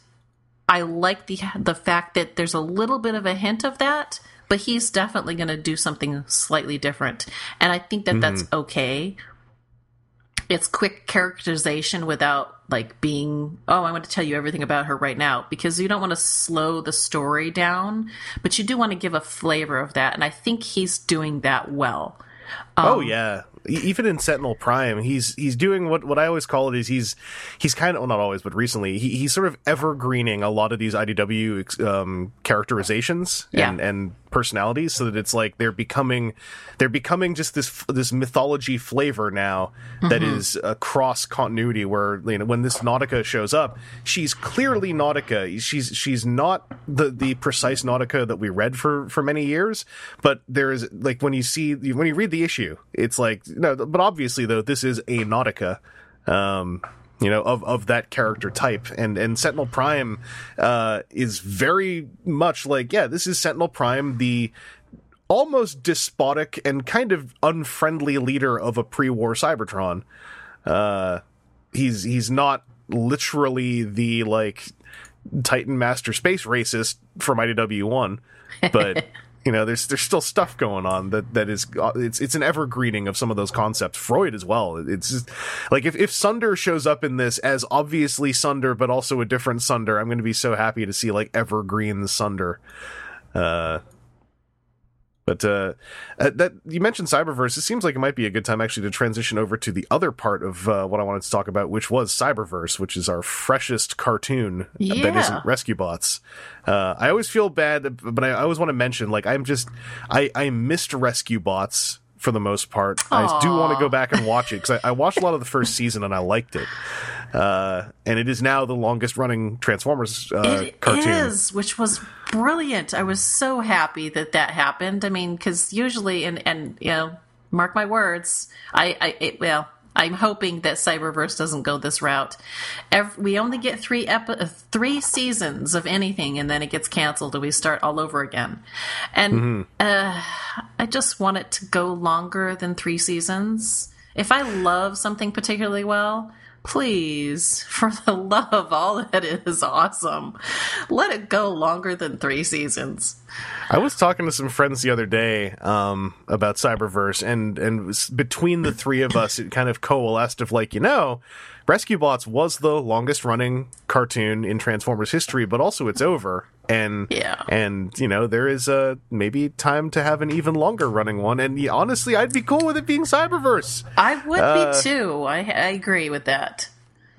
[0.68, 4.20] I like the the fact that there's a little bit of a hint of that,
[4.48, 7.26] but he's definitely going to do something slightly different,
[7.60, 8.60] and I think that that's mm-hmm.
[8.60, 9.16] okay.
[10.48, 14.96] It's quick characterization without like being oh I want to tell you everything about her
[14.96, 18.10] right now because you don't want to slow the story down,
[18.42, 21.40] but you do want to give a flavor of that, and I think he's doing
[21.40, 22.18] that well.
[22.76, 26.46] Oh um, yeah, E- even in Sentinel Prime, he's he's doing what what I always
[26.46, 27.16] call it is he's
[27.58, 30.72] he's kind of well, not always, but recently he, he's sort of evergreening a lot
[30.72, 33.86] of these IDW um, characterizations and Yeah.
[33.88, 36.34] and personalities, so that it's like they're becoming
[36.78, 39.72] they're becoming just this this mythology flavor now
[40.02, 41.84] that is across continuity.
[41.84, 45.60] Where you know when this Nautica shows up, she's clearly Nautica.
[45.60, 49.84] She's she's not the the precise Nautica that we read for for many years,
[50.22, 53.74] but there is like when you see when you read the issue, it's like no,
[53.74, 55.78] but obviously though this is a Nautica.
[56.26, 56.82] Um,
[57.20, 60.18] you know of of that character type and and sentinel prime
[60.58, 64.52] uh is very much like yeah this is sentinel prime the
[65.28, 70.02] almost despotic and kind of unfriendly leader of a pre-war cybertron
[70.66, 71.20] uh
[71.72, 74.68] he's he's not literally the like
[75.42, 78.18] titan master space racist from idw1
[78.72, 79.06] but
[79.46, 82.42] you know there's there's still stuff going on that that is uh, it's it's an
[82.42, 83.96] evergreening of some of those concepts.
[83.96, 84.76] Freud as well.
[84.76, 85.30] It's just
[85.70, 89.62] like if if sunder shows up in this as obviously sunder but also a different
[89.62, 92.58] sunder i'm going to be so happy to see like evergreen sunder.
[93.34, 93.78] Uh
[95.26, 95.74] but uh,
[96.18, 97.58] uh, that you mentioned Cyberverse.
[97.58, 99.86] It seems like it might be a good time actually to transition over to the
[99.90, 103.08] other part of uh, what I wanted to talk about, which was Cyberverse, which is
[103.08, 105.18] our freshest cartoon that Yeah.
[105.20, 106.20] isn't Rescue Bots.
[106.66, 109.68] Uh, I always feel bad, but I, I always want to mention, like, I'm just
[110.08, 113.00] I I missed Rescue Bots for the most part.
[113.12, 115.34] I do want to go back and watch it because I, I watched a lot
[115.34, 116.66] of the first season and I liked it.
[117.32, 121.08] Uh, and it is now the longest running Transformers uh, It cartoon.
[121.08, 122.00] is, which was
[122.32, 122.94] brilliant.
[122.94, 125.04] I was so happy that that happened.
[125.04, 127.16] I mean, because usually, and and you know,
[127.52, 132.36] mark my words, I, I it, well, I'm hoping that Cyberverse doesn't go this route.
[132.92, 137.34] Ev we only get three epi- three seasons of anything, and then it gets canceled,
[137.34, 138.62] and we start all over again.
[139.14, 140.22] And uh,
[140.78, 143.88] I just want it to go longer than three seasons.
[144.14, 146.30] If I love something particularly well,
[146.66, 150.38] please, for the love of all that is awesome,
[150.90, 153.16] let it go longer than three seasons.
[153.70, 158.62] I was talking to some friends the other day um, about Cyberverse, and and between
[158.62, 161.20] the three of us, it kind of coalesced of like, you know,
[161.66, 166.46] Rescue Bots was the longest running cartoon in Transformers history, but also it's over.
[166.68, 167.40] And Yeah.
[167.48, 171.38] and you know there is a maybe time to have an even longer running one.
[171.40, 173.84] And yeah, honestly, I'd be cool with it being Cyberverse.
[173.96, 175.22] I would Uh, be too.
[175.24, 176.68] I, I agree with that.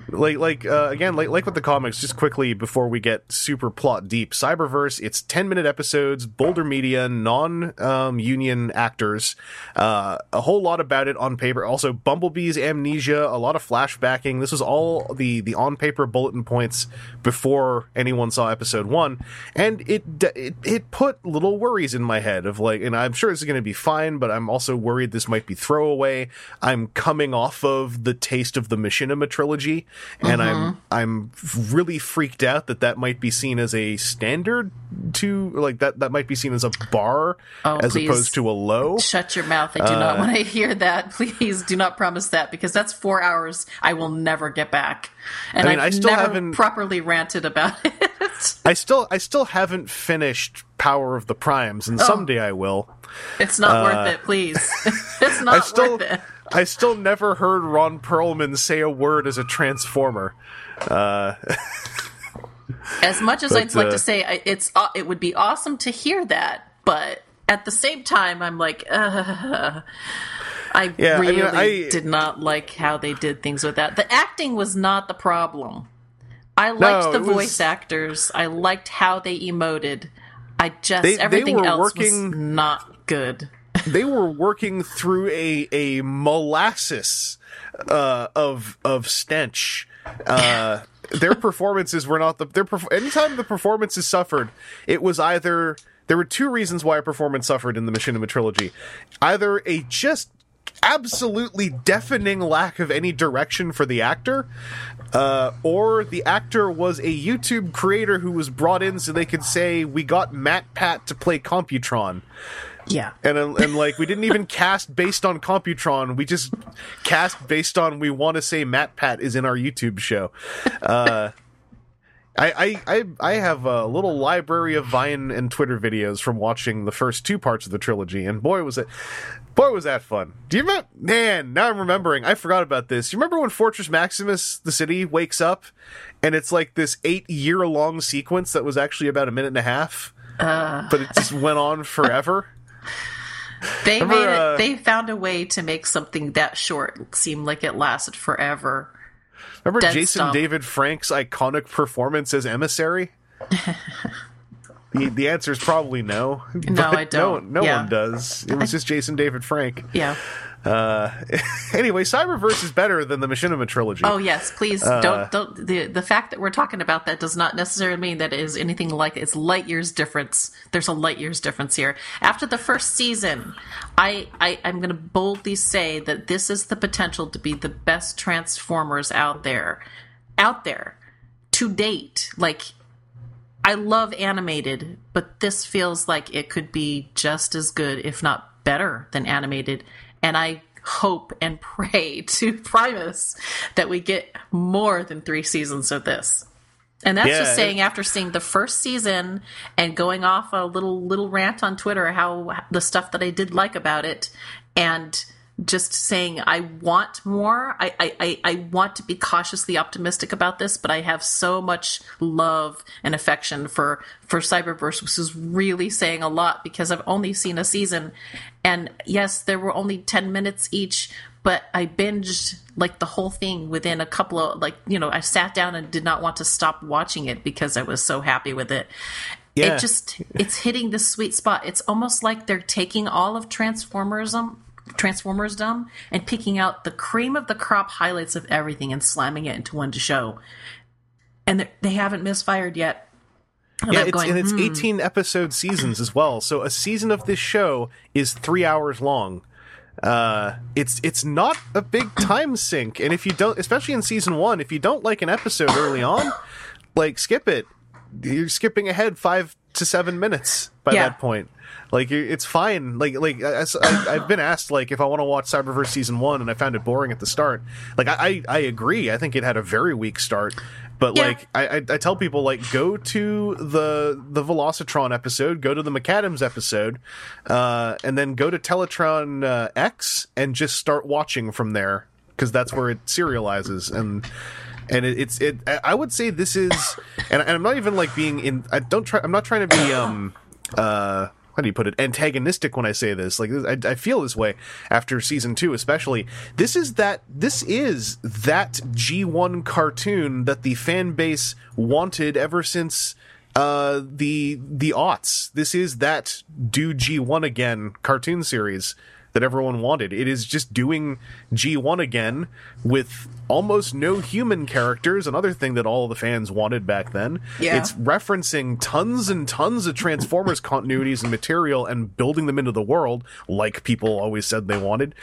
[0.10, 3.70] Like like uh, again like like with the comics just quickly before we get super
[3.70, 9.36] plot deep cyberverse it's 10 minute episodes boulder media non um, union actors
[9.76, 11.66] uh, a whole lot about it on paper.
[11.66, 14.40] Also bumblebee's amnesia a lot of flashbacking.
[14.40, 16.88] This was all the the on paper bulletin points
[17.24, 19.20] before anyone saw episode 1
[19.56, 20.04] and it
[20.36, 23.46] it, it put little worries in my head of like and i'm sure this is
[23.46, 26.30] going to be fine but i'm also worried this might be throwaway.
[26.62, 29.86] I'm coming off of the taste of the machinima trilogy
[30.22, 30.41] and Mm-hmm.
[30.41, 31.32] I'm I'm
[31.72, 34.72] really freaked out that that might be seen as a standard
[35.14, 38.52] to like that that might be seen as a bar Oh, as opposed to a
[38.52, 38.98] low.
[38.99, 39.72] Shut your mouth.
[39.80, 41.11] I do Uh, not want to hear that.
[41.11, 45.10] Please do not promise that because that's four hours I will never get back.
[45.53, 48.11] And I mean, I've I still never haven't- properly ranted about it.
[48.65, 51.91] I still I still haven't finished Power of the Primes, Oh.
[51.91, 52.88] and someday I will.
[53.40, 54.57] It's not worth it, please.
[55.22, 56.22] it's not Uh, I still worth it.
[56.53, 60.34] I still never heard Ron Perlman say a word as a transformer.
[63.02, 65.78] As much as But, I'd like uh, to say it's aw- it would be awesome
[65.80, 69.82] to hear that, but at the same time, I'm like, uh,
[70.74, 73.95] I Yeah, I mean, really I- did not like how they did things with that.
[73.95, 75.88] The acting was not the problem.
[76.57, 78.32] I liked the it was- voice actors.
[78.34, 80.10] I liked how they emoted.
[80.60, 83.49] I just They- they everything were else was not good.
[83.86, 87.38] They were working through a a molasses
[87.88, 89.88] uh, of of stench.
[90.26, 90.82] Uh,
[91.12, 94.49] their performances were not the their anytime the performances suffered,
[94.86, 95.76] it was either
[96.08, 98.72] there were two reasons why a performance suffered in the Machinima trilogy,
[99.22, 100.30] either a just
[100.84, 104.48] absolutely deafening lack of any direction for the actor.
[105.14, 109.44] Uh, or the actor was a YouTube creator who was brought in so they could
[109.44, 112.24] say, "We got MatPat to play Computron,"
[112.88, 113.11] Yeah.
[113.23, 116.15] and and like we didn't even cast based on Computron.
[116.15, 116.53] We just
[117.03, 120.31] cast based on we want to say MatPat is in our YouTube show.
[120.81, 121.31] Uh,
[122.39, 122.51] I,
[122.88, 126.91] I I I have a little library of Vine and Twitter videos from watching the
[126.91, 128.88] first two parts of the trilogy, and boy was it.
[129.55, 130.34] Boy, was that fun!
[130.49, 130.88] Do you remember?
[130.95, 132.23] Man, now I'm remembering.
[132.26, 133.11] I forgot about this.
[133.11, 135.64] You remember when Fortress Maximus, the city, wakes up,
[136.22, 140.14] and it's like this eight-year-long sequence that was actually about a minute and a half,
[140.38, 142.49] but it just went on forever.
[143.85, 144.39] They Remember, made it.
[144.39, 148.89] uh, they found a way to make something that short seem like it lasted forever.
[149.64, 150.34] Remember Dead Jason stump.
[150.34, 153.11] David Frank's iconic performance as emissary?
[154.91, 156.43] the the answer is probably no.
[156.53, 157.51] No, I don't.
[157.51, 157.77] No, no Yeah.
[157.81, 158.45] one does.
[158.47, 159.84] It was just Jason David Frank.
[159.93, 160.15] Yeah.
[160.68, 161.11] Uh,
[161.73, 164.02] anyway, Cyberverse is better than the Machinima trilogy.
[164.03, 167.38] Oh yes, please Uh, don't don't the the fact that we're talking about that does
[167.38, 170.52] not necessarily mean that it is anything like it's light years difference.
[170.72, 171.95] There's a light years difference here.
[172.22, 173.56] After the first season,
[173.98, 177.69] I, I I'm going to boldly say that this is the potential to be the
[177.69, 179.81] best Transformers out there,
[180.38, 180.98] out there,
[181.52, 182.30] to date.
[182.38, 182.73] Like
[183.64, 188.64] I love animated, but this feels like it could be just as good, if not
[188.64, 189.84] better, than animated.
[190.22, 193.35] And I hope and pray to Primus
[193.76, 196.45] that we get more than three seasons of this.
[197.03, 199.41] And that's Yeah, just saying after seeing the first season
[199.77, 203.53] and going off a little little rant on Twitter how the stuff that I did
[203.53, 204.31] like about it
[204.76, 205.23] and
[205.66, 207.76] just saying I want more.
[207.80, 212.00] I, I, I, want to be cautiously optimistic about this, but I have so much
[212.20, 217.34] love and affection for for Cyberverse, which is really saying a lot because I've only
[217.34, 218.12] seen a season,
[218.64, 221.10] and yes, there were only ten minutes each,
[221.42, 225.22] but I binged like the whole thing within a couple of like you know I
[225.22, 228.54] sat down and did not want to stop watching it because I was so happy
[228.54, 228.88] with it.
[229.56, 229.76] Yeah.
[229.76, 231.66] It just it's hitting the sweet spot.
[231.66, 233.50] It's almost like they're taking all of
[234.95, 239.45] Transformersdom, Transformersdom, and picking out the cream of the crop highlights of everything and slamming
[239.45, 240.39] it into one to show.
[241.45, 243.07] And they- they haven't misfired yet.
[243.84, 246.41] And yeah, it's, going, and it's "Hmm." 18 episode seasons as well.
[246.41, 249.43] So a season of this show is three hours long.
[250.01, 254.35] Uh, it's it's not a big time sink, and if you don't, especially in season
[254.38, 256.31] one, if you don't like an episode early on,
[256.95, 257.65] like skip it.
[258.23, 261.09] You're skipping ahead five to seven minutes by Yeah.
[261.09, 261.49] that point.
[261.91, 262.99] Like it's fine.
[262.99, 266.19] Like like I, I, I've been asked like if I want to watch Cyberverse season
[266.19, 267.61] one, and I found it boring at the start.
[267.97, 269.09] Like I I, I agree.
[269.11, 270.53] I think it had a very weak start.
[270.99, 271.27] But Yeah.
[271.27, 275.81] like I, I, I tell people like go to the the Velocitron episode, go to
[275.84, 276.99] the Maccadam's episode,
[277.45, 282.51] uh, and then go to Teletran uh, X and just start watching from there because
[282.51, 284.30] that's where it serializes and
[284.89, 285.57] and it, it's it.
[285.68, 286.95] I- I would say this is,
[287.30, 288.65] and, and I'm not even like being in.
[288.72, 289.19] I don't try.
[289.23, 290.34] I'm not trying to be um
[290.77, 291.27] uh.
[291.58, 291.96] How do you put it?
[291.98, 293.40] Antagonistic when I say this.
[293.40, 294.54] Like I, I feel this way
[294.92, 296.28] after season two, especially.
[296.56, 297.24] This is that.
[297.28, 303.16] This is that G1 cartoon that the fan base wanted ever since
[303.56, 305.52] uh, the the aughts.
[305.52, 308.94] This is that do G1 again cartoon series
[309.38, 310.11] that everyone wanted.
[310.14, 311.19] It is just doing
[311.53, 312.47] G1 again
[312.84, 317.39] with almost no human characters, another thing that all the fans wanted back then.
[317.59, 317.77] Yeah.
[317.77, 322.81] It's referencing tons and tons of Transformers continuities and material and building them into the
[322.81, 325.14] world like people always said they wanted.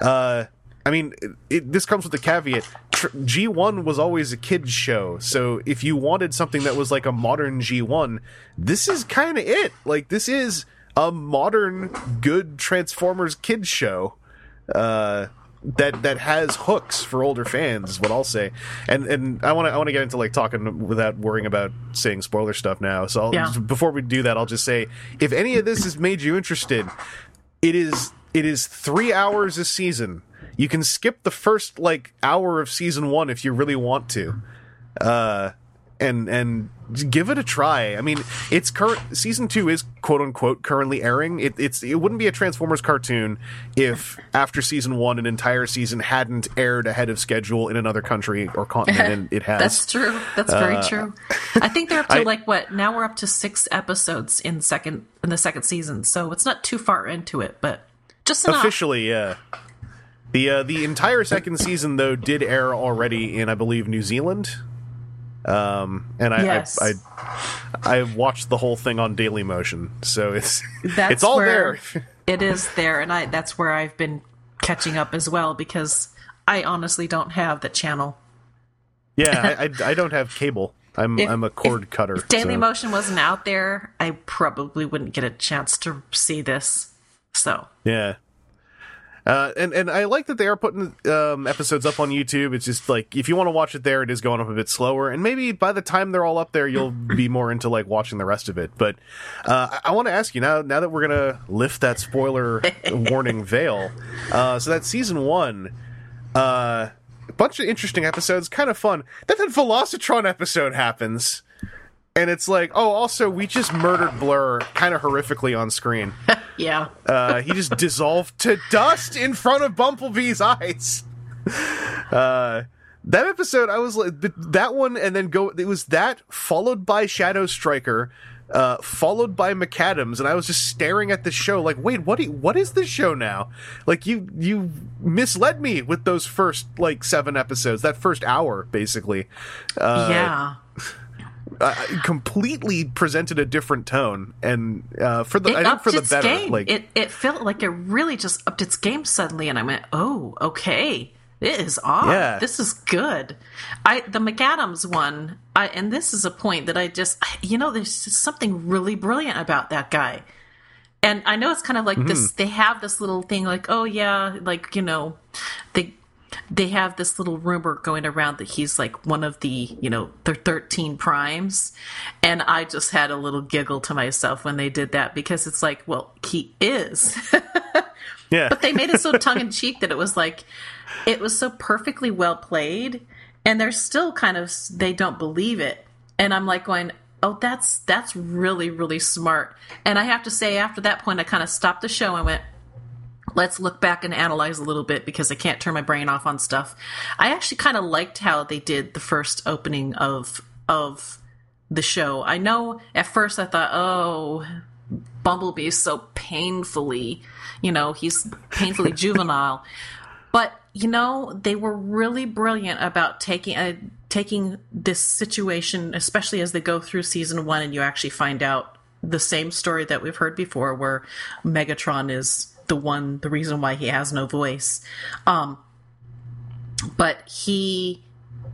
[0.00, 0.44] Uh,
[0.86, 2.68] I mean, it, it, this comes with the caveat.
[2.92, 7.06] Tr- G1 was always a kids show, so if you wanted something that was like
[7.06, 8.20] a modern G1,
[8.56, 9.72] this is kind of it.
[9.84, 10.64] Like this is
[10.96, 11.88] a modern,
[12.20, 14.14] good Transformers kids show.
[14.74, 15.26] Uh,
[15.78, 18.50] that that has hooks for older fans is what I'll say,
[18.86, 21.72] and and I want to I want to get into like talking without worrying about
[21.92, 23.06] saying spoiler stuff now.
[23.06, 23.50] So I'll, Yeah.
[23.64, 24.88] before we do that, I'll just say
[25.20, 26.86] if any of this has made you interested,
[27.62, 30.20] it is it is three hours a season.
[30.58, 34.34] You can skip the first like hour of season one if you really want to,
[35.00, 35.50] uh,
[36.04, 36.68] and and
[37.10, 37.96] give it a try.
[37.96, 38.18] I mean,
[38.50, 41.40] it's current season two is quote unquote currently airing.
[41.40, 43.38] It, it's it wouldn't be a Transformers cartoon
[43.76, 48.48] if after season one an entire season hadn't aired ahead of schedule in another country
[48.54, 49.60] or continent, and it has.
[49.60, 50.20] That's true.
[50.36, 51.14] That's very true.
[51.56, 54.40] I think they're up to Uh, I- like what now we're up to six episodes
[54.40, 57.80] in second in the second season, so it's not too far into it, but
[58.24, 58.60] just enough.
[58.60, 59.36] Officially, yeah.
[60.32, 64.50] The uh, the entire second season though did air already in I believe New Zealand.
[65.44, 66.78] Um, and I, Yes.
[66.80, 66.92] I,
[67.82, 70.62] I I watched the whole thing on Dailymotion, so it's
[70.96, 71.78] That's it's all there.
[72.26, 74.22] it is there, and I that's where I've been
[74.62, 76.08] catching up as well because
[76.48, 78.16] I honestly don't have the channel.
[79.16, 80.72] yeah, I, I I don't have cable.
[80.96, 82.14] I'm If- I'm a cord cutter.
[82.14, 86.40] If Daily so- Motion wasn't out there, I probably wouldn't get a chance to see
[86.40, 86.92] this.
[87.34, 88.14] So Yeah.
[89.26, 92.54] Uh, and and I like that they are putting um, episodes up on YouTube.
[92.54, 94.54] It's just like if you want to watch it there, it is going up a
[94.54, 97.68] bit slower, and maybe by the time they're all up there, you'll be more into
[97.70, 98.72] like watching the rest of it.
[98.76, 98.96] But
[99.46, 100.60] uh, I, I want to ask you now.
[100.60, 103.90] Now that we're gonna lift that spoiler warning veil,
[104.30, 105.74] uh, so that season one,
[106.34, 106.90] uh,
[107.26, 109.04] a bunch of interesting episodes, kind of fun.
[109.26, 111.42] Then that Velocitron episode happens.
[112.16, 116.12] And it's like, oh, also, we just murdered Blur kind of horrifically on screen.
[116.56, 121.02] yeah, Uh, he just dissolved to dust in front of Bumblebee's eyes.
[122.12, 122.62] Uh,
[123.02, 125.48] that episode, I was like, that one, and then go.
[125.48, 128.12] It was that followed by Shadow Striker,
[128.48, 132.20] uh, followed by Maccadam's, and I was just staring at the show like, wait, what?
[132.20, 133.50] you- what is this show now?
[133.86, 134.70] Like you, you
[135.00, 139.26] misled me with those first like seven episodes, that first hour, basically.
[139.76, 140.54] Uh, yeah.
[141.60, 141.74] Uh,
[142.04, 146.28] completely presented a different tone, and uh, for the It I think for the better.
[146.28, 146.50] game.
[146.50, 149.84] Like it, it felt like it really just upped its game suddenly, and I went,
[149.92, 152.08] "Oh, okay, it is on.
[152.08, 152.38] Yeah.
[152.38, 153.36] This is good."
[153.84, 157.70] I the Maccadam's one, I and this is a point that I just, you know,
[157.70, 160.22] there's just something really brilliant about that guy.
[161.02, 162.08] And I know it's kind of like Mm-hmm.
[162.08, 162.32] this.
[162.32, 165.16] They have this little thing, like, oh yeah, like you know,
[165.74, 165.92] they
[166.50, 170.10] they have this little rumor going around that he's like one of the you know
[170.24, 171.72] the 13 primes.
[172.22, 175.62] And i just had a little giggle to myself when they did that because it's
[175.62, 177.16] like well he is.
[178.30, 180.44] Yeah, but they made it so tongue-in-cheek that it was like
[181.06, 183.06] it was so perfectly well played.
[183.44, 185.86] And they're still kind of they don't believe it.
[186.18, 186.90] And i'm like going
[187.22, 189.54] oh that's that's really really smart.
[189.84, 192.24] And i have to say after that point i kind of stopped the show and
[192.24, 192.42] went
[193.34, 196.26] let's look back and analyze a little bit because I can't turn my brain off
[196.26, 196.74] on stuff.
[197.18, 201.18] I actually kind of liked how they did the first opening of of
[201.70, 202.22] the show.
[202.22, 204.46] I know at first I thought, oh,
[205.22, 207.22] Bumblebee is so painfully,
[207.62, 209.64] you know, he's painfully juvenile.
[210.32, 213.74] But you know, they were really brilliant about taking uh,
[214.08, 218.76] taking this situation, especially as they go through season one, and you actually find out
[219.02, 221.04] the same story that we've heard before, where
[221.44, 224.84] Megatron is the one, the reason why he has no voice.
[225.26, 225.58] Um,
[226.96, 228.02] but he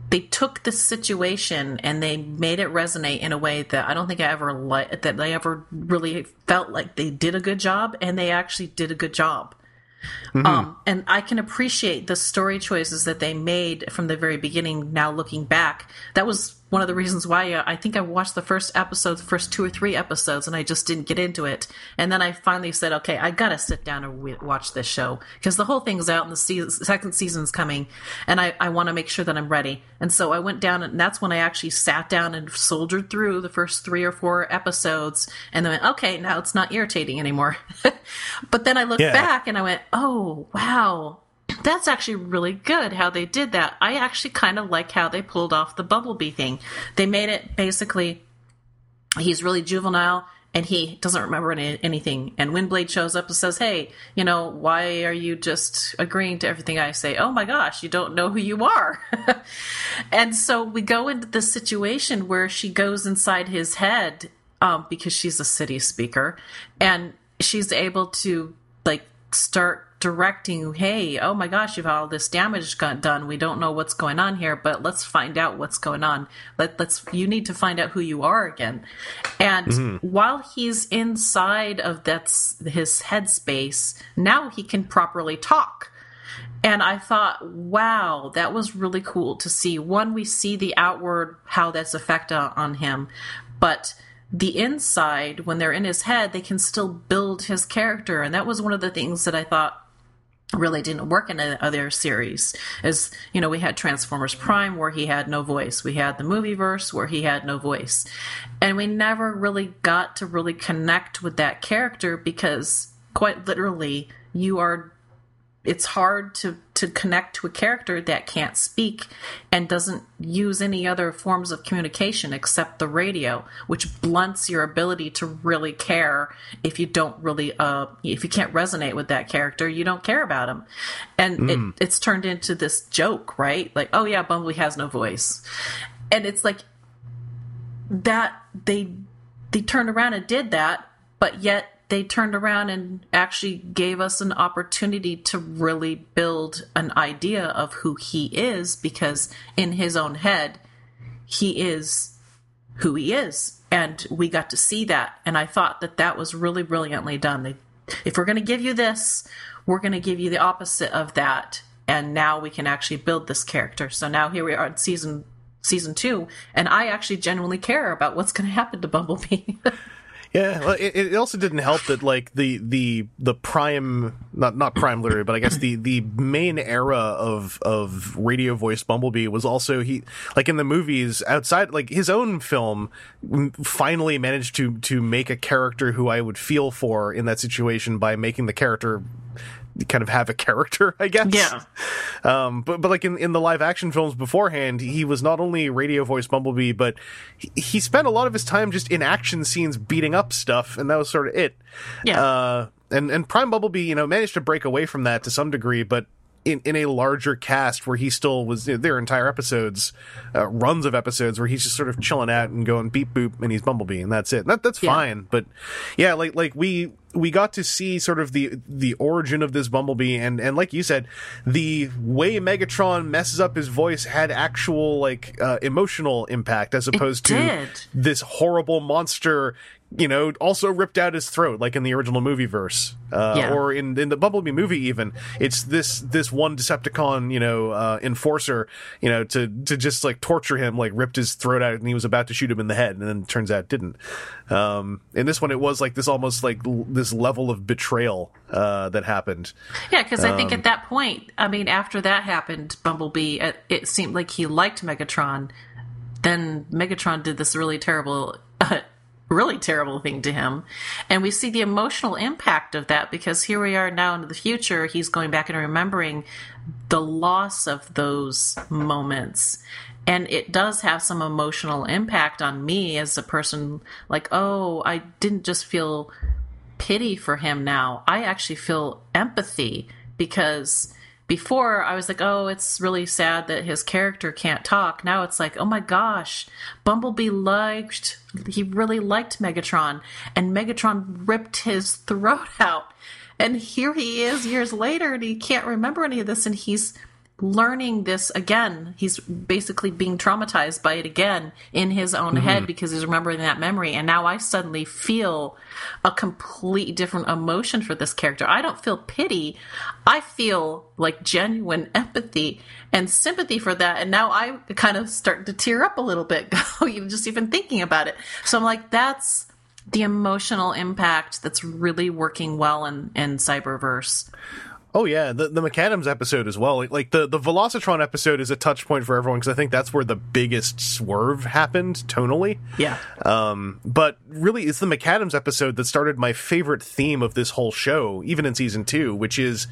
[0.09, 4.07] they took the situation and they made it resonate in a way that I don't
[4.07, 7.95] think I ever li- that they ever really felt like they did a good job,
[8.01, 9.55] and they actually did a good job.
[10.33, 14.93] Um, and I can appreciate the story choices that they made from the very beginning.
[14.93, 18.33] Now looking back, that was one of the reasons why uh, I think I watched
[18.33, 21.45] the first episode, the first two or three episodes, and I just didn't get into
[21.45, 21.67] it.
[21.99, 25.19] And then I finally said, okay, I gotta sit down and w- watch this show
[25.35, 27.85] because the whole thing's out and the season, second season's coming,
[28.25, 29.83] and I, I want to make sure that I'm ready.
[29.99, 33.41] And so I went down, and that's when I actually sat down and soldiered through
[33.41, 37.57] the first three or four episodes, and then went, okay, now it's not irritating anymore.
[38.49, 39.11] but then I looked Yeah.
[39.11, 41.19] back and I went, oh wow,
[41.63, 43.75] that's actually really good how they did that.
[43.81, 46.59] I actually kind of like how they pulled off the Bumblebee thing.
[46.95, 48.21] They made it basically
[49.19, 52.33] he's really juvenile and he doesn't remember any, anything.
[52.37, 56.47] And Windblade shows up and says, Hey, you know, why are you just agreeing to
[56.47, 57.15] everything I say?
[57.15, 58.99] Oh my gosh, you don't know who you are.
[60.11, 64.29] and so we go into this situation where she goes inside his head
[64.61, 66.37] um, because she's a city speaker
[66.79, 68.53] and she's able to
[68.85, 73.27] like start directing hey oh my gosh you've had all this damage got done.
[73.27, 76.27] We don't know what's going on here but let's find out what's going on.
[76.57, 78.83] Let, let's you need to find out who you are again.
[79.39, 80.07] And mm-hmm.
[80.07, 85.91] while he's inside of that's his headspace now he can properly talk.
[86.63, 89.79] And I thought, wow, that was really cool to see.
[89.79, 93.07] One, we see the outward, how that's affect on on him,
[93.59, 93.95] but
[94.33, 98.21] the inside, when they're in his head, they can still build his character.
[98.21, 99.80] And that was one of the things that I thought
[100.53, 102.53] really didn't work in the other series.
[102.83, 105.83] As you know we had transformers prime where he had no voice.
[105.83, 108.05] We had the movie verse where he had no voice.
[108.61, 114.59] And we never really got to really connect with that character because quite literally you
[114.59, 114.91] are
[115.63, 119.05] it's hard to to connect to a character that can't speak
[119.51, 125.11] and doesn't use any other forms of communication except the radio which blunts your ability
[125.11, 126.33] to really care
[126.63, 130.23] if you don't really uh if you can't resonate with that character you don't care
[130.23, 130.63] about him.
[131.17, 133.73] And it, it's turned into this joke right?
[133.75, 135.43] Like oh yeah bumblebee has no voice.
[136.11, 136.57] And it's like
[137.91, 138.91] that they
[139.51, 140.87] they turned around and did that,
[141.19, 146.89] but yet they turned around and actually gave us an opportunity to really build an
[146.95, 150.57] idea of who he is because in his own head
[151.25, 152.17] he is
[152.75, 153.59] who he is.
[153.69, 155.19] And we got to see that.
[155.25, 157.43] And i thought that that was really brilliantly done.
[157.43, 157.55] They,
[158.05, 159.27] if we're going to give you this
[159.65, 161.61] we're going to give you the opposite of that.
[161.89, 163.89] And now we can actually build this character.
[163.89, 165.25] So now here we are in season
[165.61, 166.29] season two.
[166.53, 169.57] And i actually genuinely care about what's going to happen to bumblebee
[170.33, 174.75] Yeah, well, it, it also didn't help that like the the the prime not not
[174.75, 179.43] prime literally, but I guess the the main era of of radio voice Bumblebee was
[179.43, 180.03] also he
[180.37, 182.89] like in the movies outside like his own film
[183.61, 187.97] finally managed to to make a character who I would feel for in that situation
[187.97, 189.03] by making the character
[189.87, 191.27] kind of have a character, I guess.
[191.33, 191.61] yeah
[192.23, 195.69] Um, but but like in, in the live action films beforehand, he was not only
[195.69, 196.95] radio voice Bumblebee, but
[197.37, 200.77] he, he spent a lot of his time just in action scenes beating up stuff,
[200.77, 201.55] and that was sort of it.
[202.05, 202.21] Yeah.
[202.23, 205.49] Uh, and and Prime Bumblebee, you know, managed to break away from that to some
[205.51, 206.05] degree, but
[206.43, 209.93] in, in a larger cast where he still was you know, there are entire episodes,
[210.35, 213.39] uh, runs of episodes where he's just sort of chilling out and going beep boop,
[213.41, 214.45] and he's Bumblebee, and that's it.
[214.47, 214.91] That that's Yeah.
[214.93, 215.45] fine, but
[215.97, 219.67] yeah, like like we we got to see sort of the the origin of this
[219.67, 221.07] Bumblebee, and and like you said,
[221.45, 227.25] the way Megatron messes up his voice had actual like uh, emotional impact as opposed
[227.25, 227.35] to
[227.93, 229.55] this horrible monster.
[229.97, 233.53] You know, also ripped out his throat, like in the original movie verse, uh, Yeah.
[233.53, 234.79] or in in the Bumblebee movie.
[234.87, 238.69] Even it's this this one Decepticon, you know, uh, enforcer,
[239.01, 241.93] you know, to to just like torture him, like ripped his throat out, and he
[241.93, 243.97] was about to shoot him in the head, and then it turns out it didn't.
[244.49, 248.31] Um, in this one, it was like this almost like l- this level of betrayal
[248.49, 249.51] uh, that happened.
[249.91, 253.87] Yeah, because I think at that point, I mean, after that happened, Bumblebee, it, it
[253.89, 255.49] seemed like he liked Megatron.
[256.21, 258.37] Then Megatron did this really terrible,
[259.31, 260.63] really terrible thing to him.
[261.09, 264.33] And we see the emotional impact of that because here we are now into the
[264.33, 264.85] future.
[264.85, 266.25] He's going back and remembering
[266.89, 269.59] the loss of those moments.
[270.05, 274.99] And it does have some emotional impact on me as a person, like, oh, I
[275.19, 276.11] didn't just feel
[276.77, 278.03] pity for him now.
[278.07, 279.87] I actually feel empathy
[280.17, 280.93] because
[281.31, 285.05] before I was like, oh, it's really sad that his character can't talk.
[285.05, 286.45] Now it's like, oh my gosh,
[286.83, 290.01] Bumblebee liked, he really liked Megatron,
[290.35, 292.91] and Megatron ripped his throat out.
[293.39, 296.93] And here he is years later, and he can't remember any of this, and he's
[297.41, 298.93] learning this again.
[298.97, 302.47] He's basically being traumatized by it again in his own Mm-hmm.
[302.47, 303.93] head because he's remembering that memory.
[303.93, 305.57] And now I suddenly feel
[306.05, 308.45] a complete different emotion for this character.
[308.47, 309.57] I don't feel pity.
[310.07, 312.61] I feel like genuine empathy
[312.93, 313.97] and sympathy for that.
[313.97, 316.53] And now I kind of start to tear up a little bit,
[317.07, 318.15] just even thinking about it.
[318.45, 319.47] So I'm like, that's
[319.91, 324.29] the emotional impact that's really working well in, in Cyberverse.
[324.93, 326.77] Oh yeah, the the Maccadam's episode as well.
[326.77, 329.71] Like, like the the Velocitron episode is a touch point for everyone because I think
[329.71, 332.59] that's where the biggest swerve happened tonally.
[332.77, 332.97] Yeah.
[333.23, 337.71] Um, but really, it's the Maccadam's episode that started my favorite theme of this whole
[337.71, 339.67] show, even in season two, which is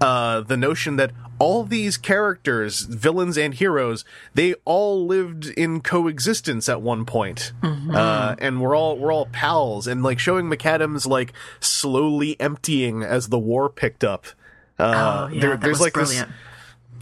[0.00, 1.10] uh, the notion that
[1.40, 8.36] all these characters, villains and heroes, they all lived in coexistence at one point, uh,
[8.38, 13.38] and we're all we're all pals, and like showing McAdams like slowly emptying as the
[13.38, 14.26] war picked up.
[14.80, 16.28] Uh, oh, yeah, there- there's like brilliant.
[16.28, 16.36] this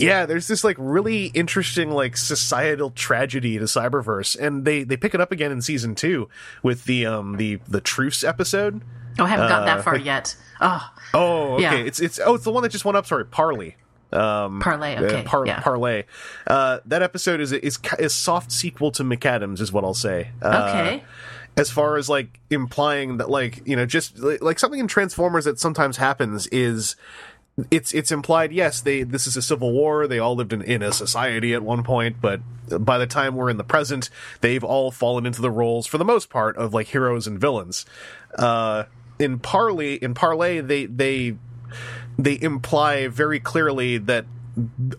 [0.00, 5.12] yeah, there's this like really interesting like societal tragedy to Cyberverse, and they they pick
[5.14, 6.28] it up again in season two
[6.62, 8.82] with the um the the truce episode.
[9.18, 10.36] Oh, I haven't gotten uh, that far yet.
[10.60, 11.62] Oh, Oh, okay.
[11.62, 11.74] Yeah.
[11.74, 13.06] It's it's oh it's the one that just went up.
[13.06, 13.76] Sorry, Parley.
[14.12, 14.94] Um, parlay.
[14.96, 15.22] uh, Okay.
[15.24, 15.60] par- yeah.
[15.60, 16.05] Parlay.
[16.46, 20.30] Uh, that episode is is a soft sequel to Maccadam's, is what I'll say.
[20.40, 21.05] Uh, okay.
[21.56, 25.44] as far as like implying that like you know just like, like something in transformers
[25.44, 26.94] that sometimes happens is
[27.70, 30.82] it's it's implied yes they this is a civil war they all lived in, in
[30.82, 32.40] a society at one point but
[32.85, 34.10] by the time we're in the present
[34.40, 37.85] they've all fallen into the roles for the most part of like heroes and villains
[38.36, 38.85] uh
[39.18, 41.36] in parley in parlay they they
[42.18, 44.24] they imply very clearly that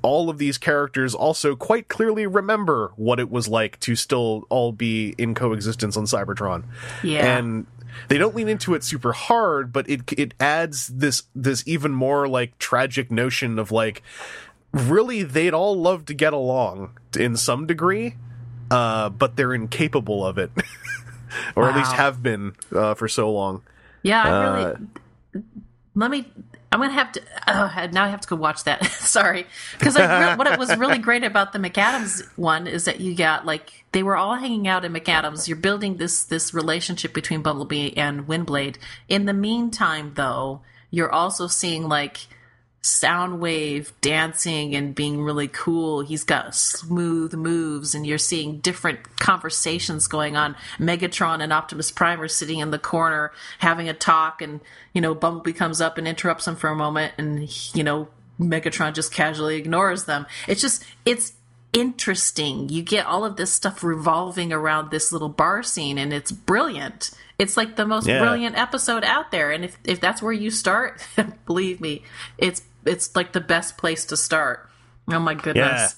[0.02, 4.72] all of these characters also quite clearly remember what it was like to still all
[4.72, 6.64] be in coexistence on Cybertron.
[7.04, 7.38] Yeah.
[7.38, 7.66] And
[8.08, 12.28] they don't lean into it super hard, but it it adds this this even more
[12.28, 14.02] like tragic notion of like
[14.74, 18.16] really they'd all love to get along in some degree,
[18.72, 20.52] uh, but they're incapable of it.
[21.56, 23.62] or at least have been uh, for so long.
[24.04, 24.76] Yeah, I Uh,
[25.34, 25.44] really.
[25.96, 26.32] Let me.
[26.72, 27.22] I'm gonna have to.
[27.48, 28.86] Uh, now I have to go watch that.
[28.92, 29.48] Sorry,
[29.78, 33.46] because re- what it was really great about the Maccadam's one is that you got
[33.46, 35.48] like they were all hanging out in Maccadam's.
[35.48, 38.78] You're building this this relationship between Bumblebee and Windblade.
[39.08, 42.28] In the meantime, though, you're also seeing like
[42.82, 46.02] Soundwave dancing and being really cool.
[46.02, 50.56] He's got smooth moves, and you're seeing different conversations going on.
[50.78, 54.62] Megatron and Optimus Prime are sitting in the corner having a talk, and
[54.94, 58.08] you know Bumblebee comes up and interrupts them for a moment, and you know
[58.40, 60.26] Megatron just casually ignores them.
[60.48, 61.34] It's just it's
[61.74, 62.70] interesting.
[62.70, 67.12] You get all of this stuff revolving around this little bar scene, and it's brilliant.
[67.38, 68.20] It's like the most Yeah.
[68.20, 71.06] brilliant episode out there, and if if that's where you start,
[71.46, 72.04] believe me,
[72.38, 74.70] it's it's like the best place to start.
[75.08, 75.38] Oh my Yeah.
[75.42, 75.96] goodness!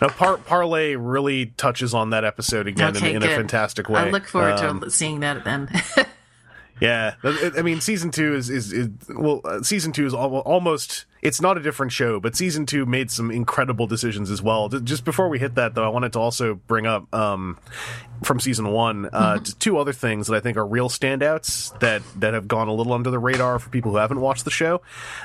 [0.00, 4.00] Now, Par- Parlay really touches on that episode again Okay, in, in a fantastic way.
[4.00, 5.68] I look forward Um, to seeing that then.
[6.80, 11.04] Yeah, I I mean, season two is is, is well, uh, season two is almost.
[11.24, 14.68] It's not a different show, but season two made some incredible decisions as well.
[14.68, 17.58] Just before we hit that, though, I wanted to also bring up um,
[18.22, 22.02] from season one uh, just two other things that I think are real standouts that
[22.20, 24.82] that have gone a little under the radar for people who haven't watched the show.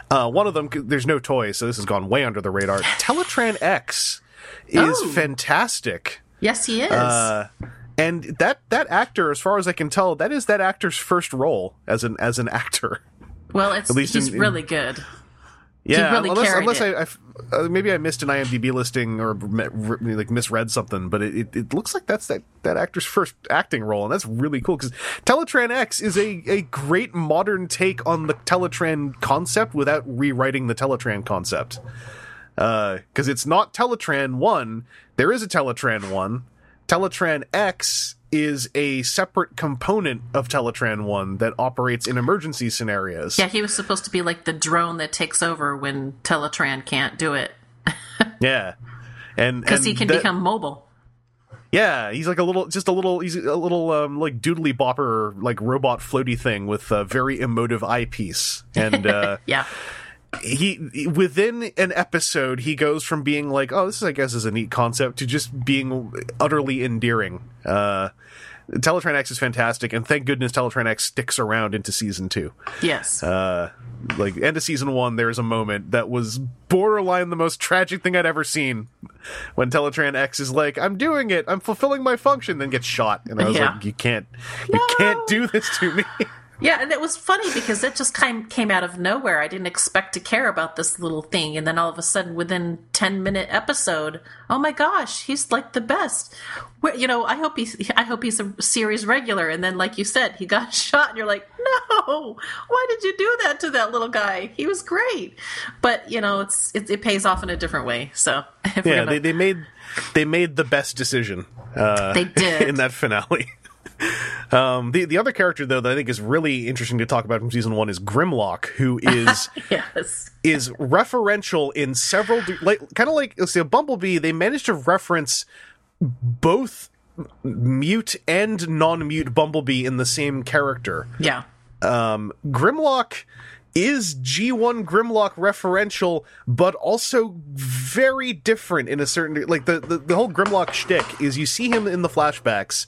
[0.10, 2.80] Uh, one of them, there's no toys, so this has gone way under the radar.
[3.00, 4.22] Teletran X
[4.70, 5.08] is Oh.
[5.10, 6.22] fantastic.
[6.40, 6.92] yes, he is.
[6.92, 7.50] Uh,
[7.98, 11.34] and that that actor, as far as I can tell, that is that actor's first
[11.34, 13.02] role as an as an actor.
[13.52, 15.04] well, it's least he's in- in- really good.
[15.90, 16.82] Yeah, really unless, unless.
[16.82, 17.06] I, I
[17.52, 21.56] uh, maybe I missed an IMDb listing or re- like misread something, but it, it,
[21.56, 24.92] it looks like that's that that actor's first acting role, and that's really cool because
[25.26, 30.76] Teletran X is a a great modern take on the Teletran concept without rewriting the
[30.76, 31.80] Teletran concept.
[32.56, 34.86] Because it's not Teletran one,
[35.16, 36.44] there is a Teletran one.
[36.88, 43.38] Teletran X is a separate component of Teletran 1 that operates in emergency scenarios.
[43.40, 47.18] Yeah, he was supposed to be like the drone that takes over when Teletran can't
[47.18, 47.52] do it
[48.42, 48.76] Yeah.
[49.38, 50.86] And because he can that- become mobile.
[51.72, 55.40] Yeah, he's like a little, just a little, he's a little, um, like doodly bopper,
[55.40, 58.64] like robot floaty thing with a very emotive eyepiece.
[58.76, 59.66] And, uh, Yeah,
[60.42, 64.46] he, within an episode, he goes from being like, oh, this is, I guess, is
[64.46, 67.42] a neat concept to just being utterly endearing.
[67.66, 68.10] Uh,
[68.72, 72.54] Teletran X is fantastic, and thank goodness Teletran X sticks around into season two.
[72.84, 73.24] yes.
[73.24, 73.72] Uh,
[74.18, 78.16] like end of season one, there's a moment that was borderline the most tragic thing
[78.16, 78.88] I'd ever seen.
[79.56, 83.22] When Teletran X is like, "I'm doing it, I'm fulfilling my function," then gets shot,
[83.26, 83.74] and I was Yeah.
[83.74, 84.28] like, "You can't,
[84.72, 86.04] you can't do this to me."
[86.62, 89.42] Yeah, and it was funny because it just kind came out of nowhere.
[89.42, 92.36] I didn't expect to care about this little thing, and then all of a sudden,
[92.36, 94.20] within ten minute episode,
[94.50, 96.36] oh my gosh, he's like the best.
[96.82, 99.48] Where, you know, I hope he's I hope he's a series regular.
[99.48, 101.48] And then, like you said, he got shot, and you're like,
[102.08, 102.36] no,
[102.68, 104.52] why did you do that to that little guy?
[104.58, 105.36] He was great,
[105.82, 108.12] but you know, it's it, it pays off in a different way.
[108.14, 108.44] So
[108.76, 109.66] Yeah, gonna- they, they made
[110.14, 111.46] they made the best decision
[111.76, 112.64] uh, They did.
[112.68, 113.48] in that finale.
[114.52, 117.40] Um, the the other character though that I think is really interesting to talk about
[117.40, 123.14] from season one is Grimlock, who is yes, is referential in several like kind of
[123.14, 124.18] like let's say a Bumblebee.
[124.18, 125.46] They managed to reference
[126.02, 126.90] both
[127.44, 131.08] mute and non-mute Bumblebee in the same character.
[131.20, 131.44] yeah.
[131.84, 133.26] Um, Grimlock
[133.76, 140.16] is G1 Grimlock referential, but also very different in a certain like the, the the
[140.16, 142.88] whole Grimlock shtick is you see him in the flashbacks.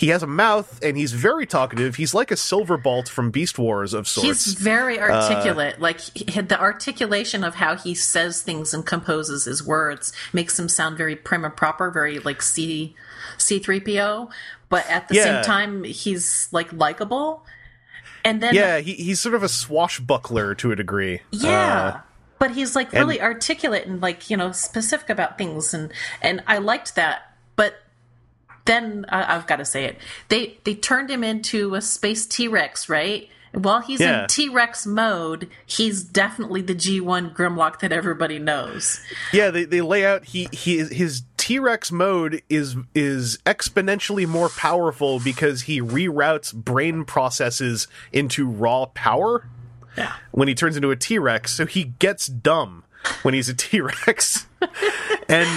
[0.00, 1.96] He has a mouth and he's very talkative.
[1.96, 4.46] He's like a Silverbolt from Beast Wars of sorts.
[4.46, 5.78] He's very articulate.
[5.78, 10.70] like he, the articulation of how he says things and composes his words makes him
[10.70, 12.94] sound very prim and proper, very like C
[13.36, 14.30] C three PO.
[14.70, 15.24] But at the Yeah.
[15.24, 17.44] same time, he's like likable.
[18.24, 21.20] And then yeah, he, he's sort of a swashbuckler to a degree.
[21.30, 21.84] yeah.
[21.96, 22.00] Uh,
[22.38, 26.56] but he's like really articulate and like you know specific about things, and and I
[26.56, 27.29] liked that.
[28.70, 29.98] Then I, I've got to say it.
[30.28, 33.28] They they turned him into a space T Rex, right?
[33.52, 34.22] While he's Yeah.
[34.22, 39.00] in T Rex mode, he's definitely the G one Grimlock that everybody knows.
[39.32, 44.48] Yeah, they, they lay out he he his T Rex mode is is exponentially more
[44.50, 49.48] powerful because he reroutes brain processes into raw power
[49.98, 50.12] Yeah.
[50.30, 51.50] when he turns into a T Rex.
[51.52, 52.84] So he gets dumb
[53.22, 54.46] when he's a T Rex,
[55.28, 55.48] and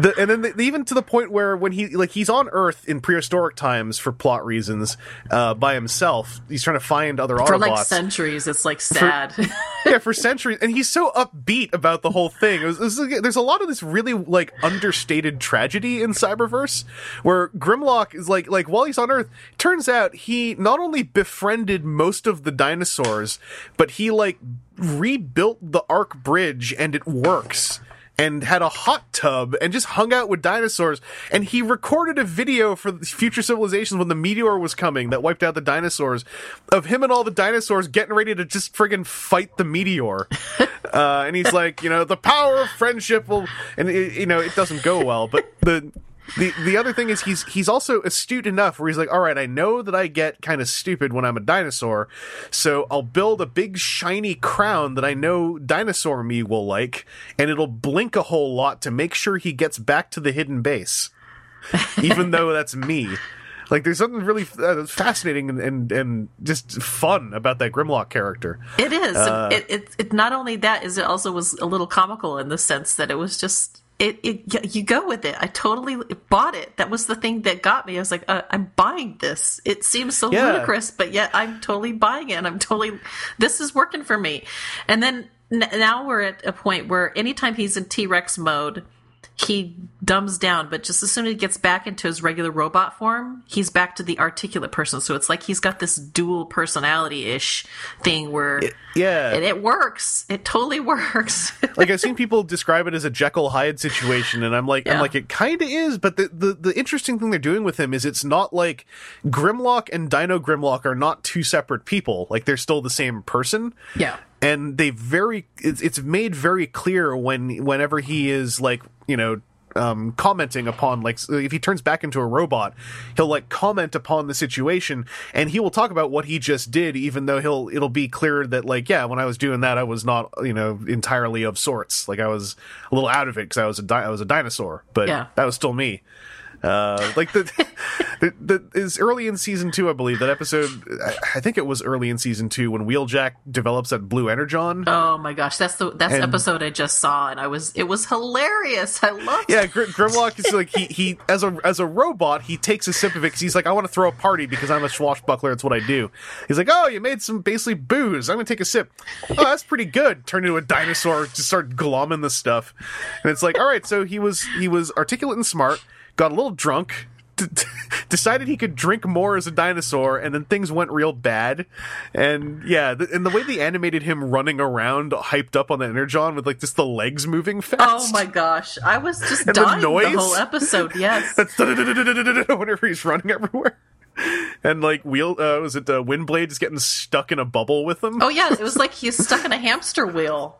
[0.00, 2.88] the and then the, even to the point where when he like he's on Earth
[2.88, 4.96] in prehistoric times for plot reasons
[5.30, 6.40] uh, by himself.
[6.48, 9.34] He's trying to find other For Autobots like centuries, it's like sad.
[9.86, 12.62] yeah, for centuries, and he's so upbeat about the whole thing.
[12.62, 16.84] It was, it was there's a lot of this really like understated tragedy in Cyberverse,
[17.22, 19.28] where Grimlock is like like while he's on Earth,
[19.58, 23.38] turns out he not only befriended most of the dinosaurs,
[23.76, 24.38] but he like
[24.76, 27.80] rebuilt the Arc Bridge, and it works.
[28.20, 31.00] And had a hot tub and just hung out with dinosaurs.
[31.32, 35.42] And he recorded a video for future civilizations when the meteor was coming that wiped
[35.42, 36.24] out the dinosaurs
[36.70, 40.28] of him and all the dinosaurs getting ready to just friggin' fight the meteor.
[40.92, 44.40] uh, and he's like, you know, the power of friendship will, and it, you know,
[44.40, 45.28] it doesn't go well.
[45.28, 45.90] But the
[46.36, 49.36] the the other thing is he's he's also astute enough where he's like, all right,
[49.36, 52.08] I know that I get kind of stupid when I'm a dinosaur,
[52.50, 57.06] so I'll build a big shiny crown that I know dinosaur me will like,
[57.38, 60.62] and it'll blink a whole lot to make sure he gets back to the hidden
[60.62, 61.10] base,
[62.02, 63.16] even though that's me.
[63.70, 68.58] Like, there's something really uh, fascinating and, and and just fun about that Grimlock character.
[68.78, 69.16] It is.
[69.16, 72.48] Uh, it, it, it not only that is it also was a little comical in
[72.48, 75.36] the sense that it was just it, it you go with it.
[75.38, 75.96] I totally
[76.30, 76.76] bought it.
[76.78, 77.96] That was the thing that got me.
[77.96, 79.60] I was like, uh, I'm buying this.
[79.64, 80.46] It seems so Yeah.
[80.52, 82.34] ludicrous, but yet I'm totally buying it.
[82.34, 82.98] And I'm totally
[83.38, 84.44] this is working for me.
[84.88, 88.84] And then n- now we're at a point where anytime he's in T Rex mode.
[89.46, 92.98] He dumbs down, but just as soon as he gets back into his regular robot
[92.98, 95.00] form, he's back to the articulate person.
[95.00, 97.64] So it's like he's got this dual personality ish
[98.02, 98.60] thing where
[98.94, 100.26] Yeah, and it works.
[100.28, 101.52] It totally works.
[101.76, 105.00] like I've seen people describe it as a Jekyll Hyde situation, and I'm like, I'm
[105.00, 105.96] like, it kind of is.
[105.98, 108.86] But the, the the interesting thing they're doing with him is it's not like
[109.26, 112.26] Grimlock and Dino Grimlock are not two separate people.
[112.30, 113.74] Like they're still the same person.
[113.96, 114.16] yeah.
[114.42, 119.40] And they very it's, it's made very clear when whenever he is like you know
[119.76, 122.74] um commenting upon like if he turns back into a robot
[123.14, 126.96] he'll like comment upon the situation and he will talk about what he just did
[126.96, 129.82] even though he'll it'll be clear that like yeah when i was doing that i
[129.84, 132.56] was not you know entirely of sorts like i was
[132.90, 135.06] a little out of it because i was a di- i was a dinosaur but
[135.06, 135.26] Yeah.
[135.36, 136.02] that was still me
[136.62, 137.44] uh, like the,
[138.20, 140.68] the, the is early in season two, I believe that episode.
[141.04, 144.84] I, I think it was early in season two when Wheeljack develops that blue energon.
[144.86, 147.84] Oh my gosh, that's the that's And- episode I just saw, and I was it
[147.84, 149.02] was hilarious.
[149.02, 149.50] I loved.
[149.50, 149.54] It.
[149.54, 152.92] Yeah, Gr- Grimlock is like he he as a as a robot he takes a
[152.92, 154.88] sip of it because he's like I want to throw a party because I'm a
[154.88, 155.52] swashbuckler.
[155.52, 156.10] It's what I do.
[156.48, 158.28] He's like, oh, you made some basically booze.
[158.28, 158.92] I'm gonna take a sip.
[159.30, 160.26] Oh, that's pretty good.
[160.26, 162.74] Turn into a dinosaur, just start glomming the stuff,
[163.22, 163.86] and it's like, all right.
[163.86, 165.82] So he was he was articulate and smart.
[166.20, 167.08] Got a little drunk.
[167.36, 167.62] d- d-
[168.10, 171.64] decided he could drink more as a dinosaur and then things went real bad
[172.12, 175.86] and yeah th- and the way they animated him running around hyped up on the
[175.86, 179.52] energon with like just the legs moving fast Oh my gosh, I was just the
[179.54, 180.14] dying the, noise?
[180.14, 180.94] whole episode.
[180.94, 183.78] Yes, That's whenever he's running everywhere.
[184.62, 188.02] and like wheel uh, was it uh, Windblade is getting stuck in a bubble with
[188.02, 188.20] them.
[188.20, 190.58] Oh yeah, it was like he's stuck in a hamster wheel.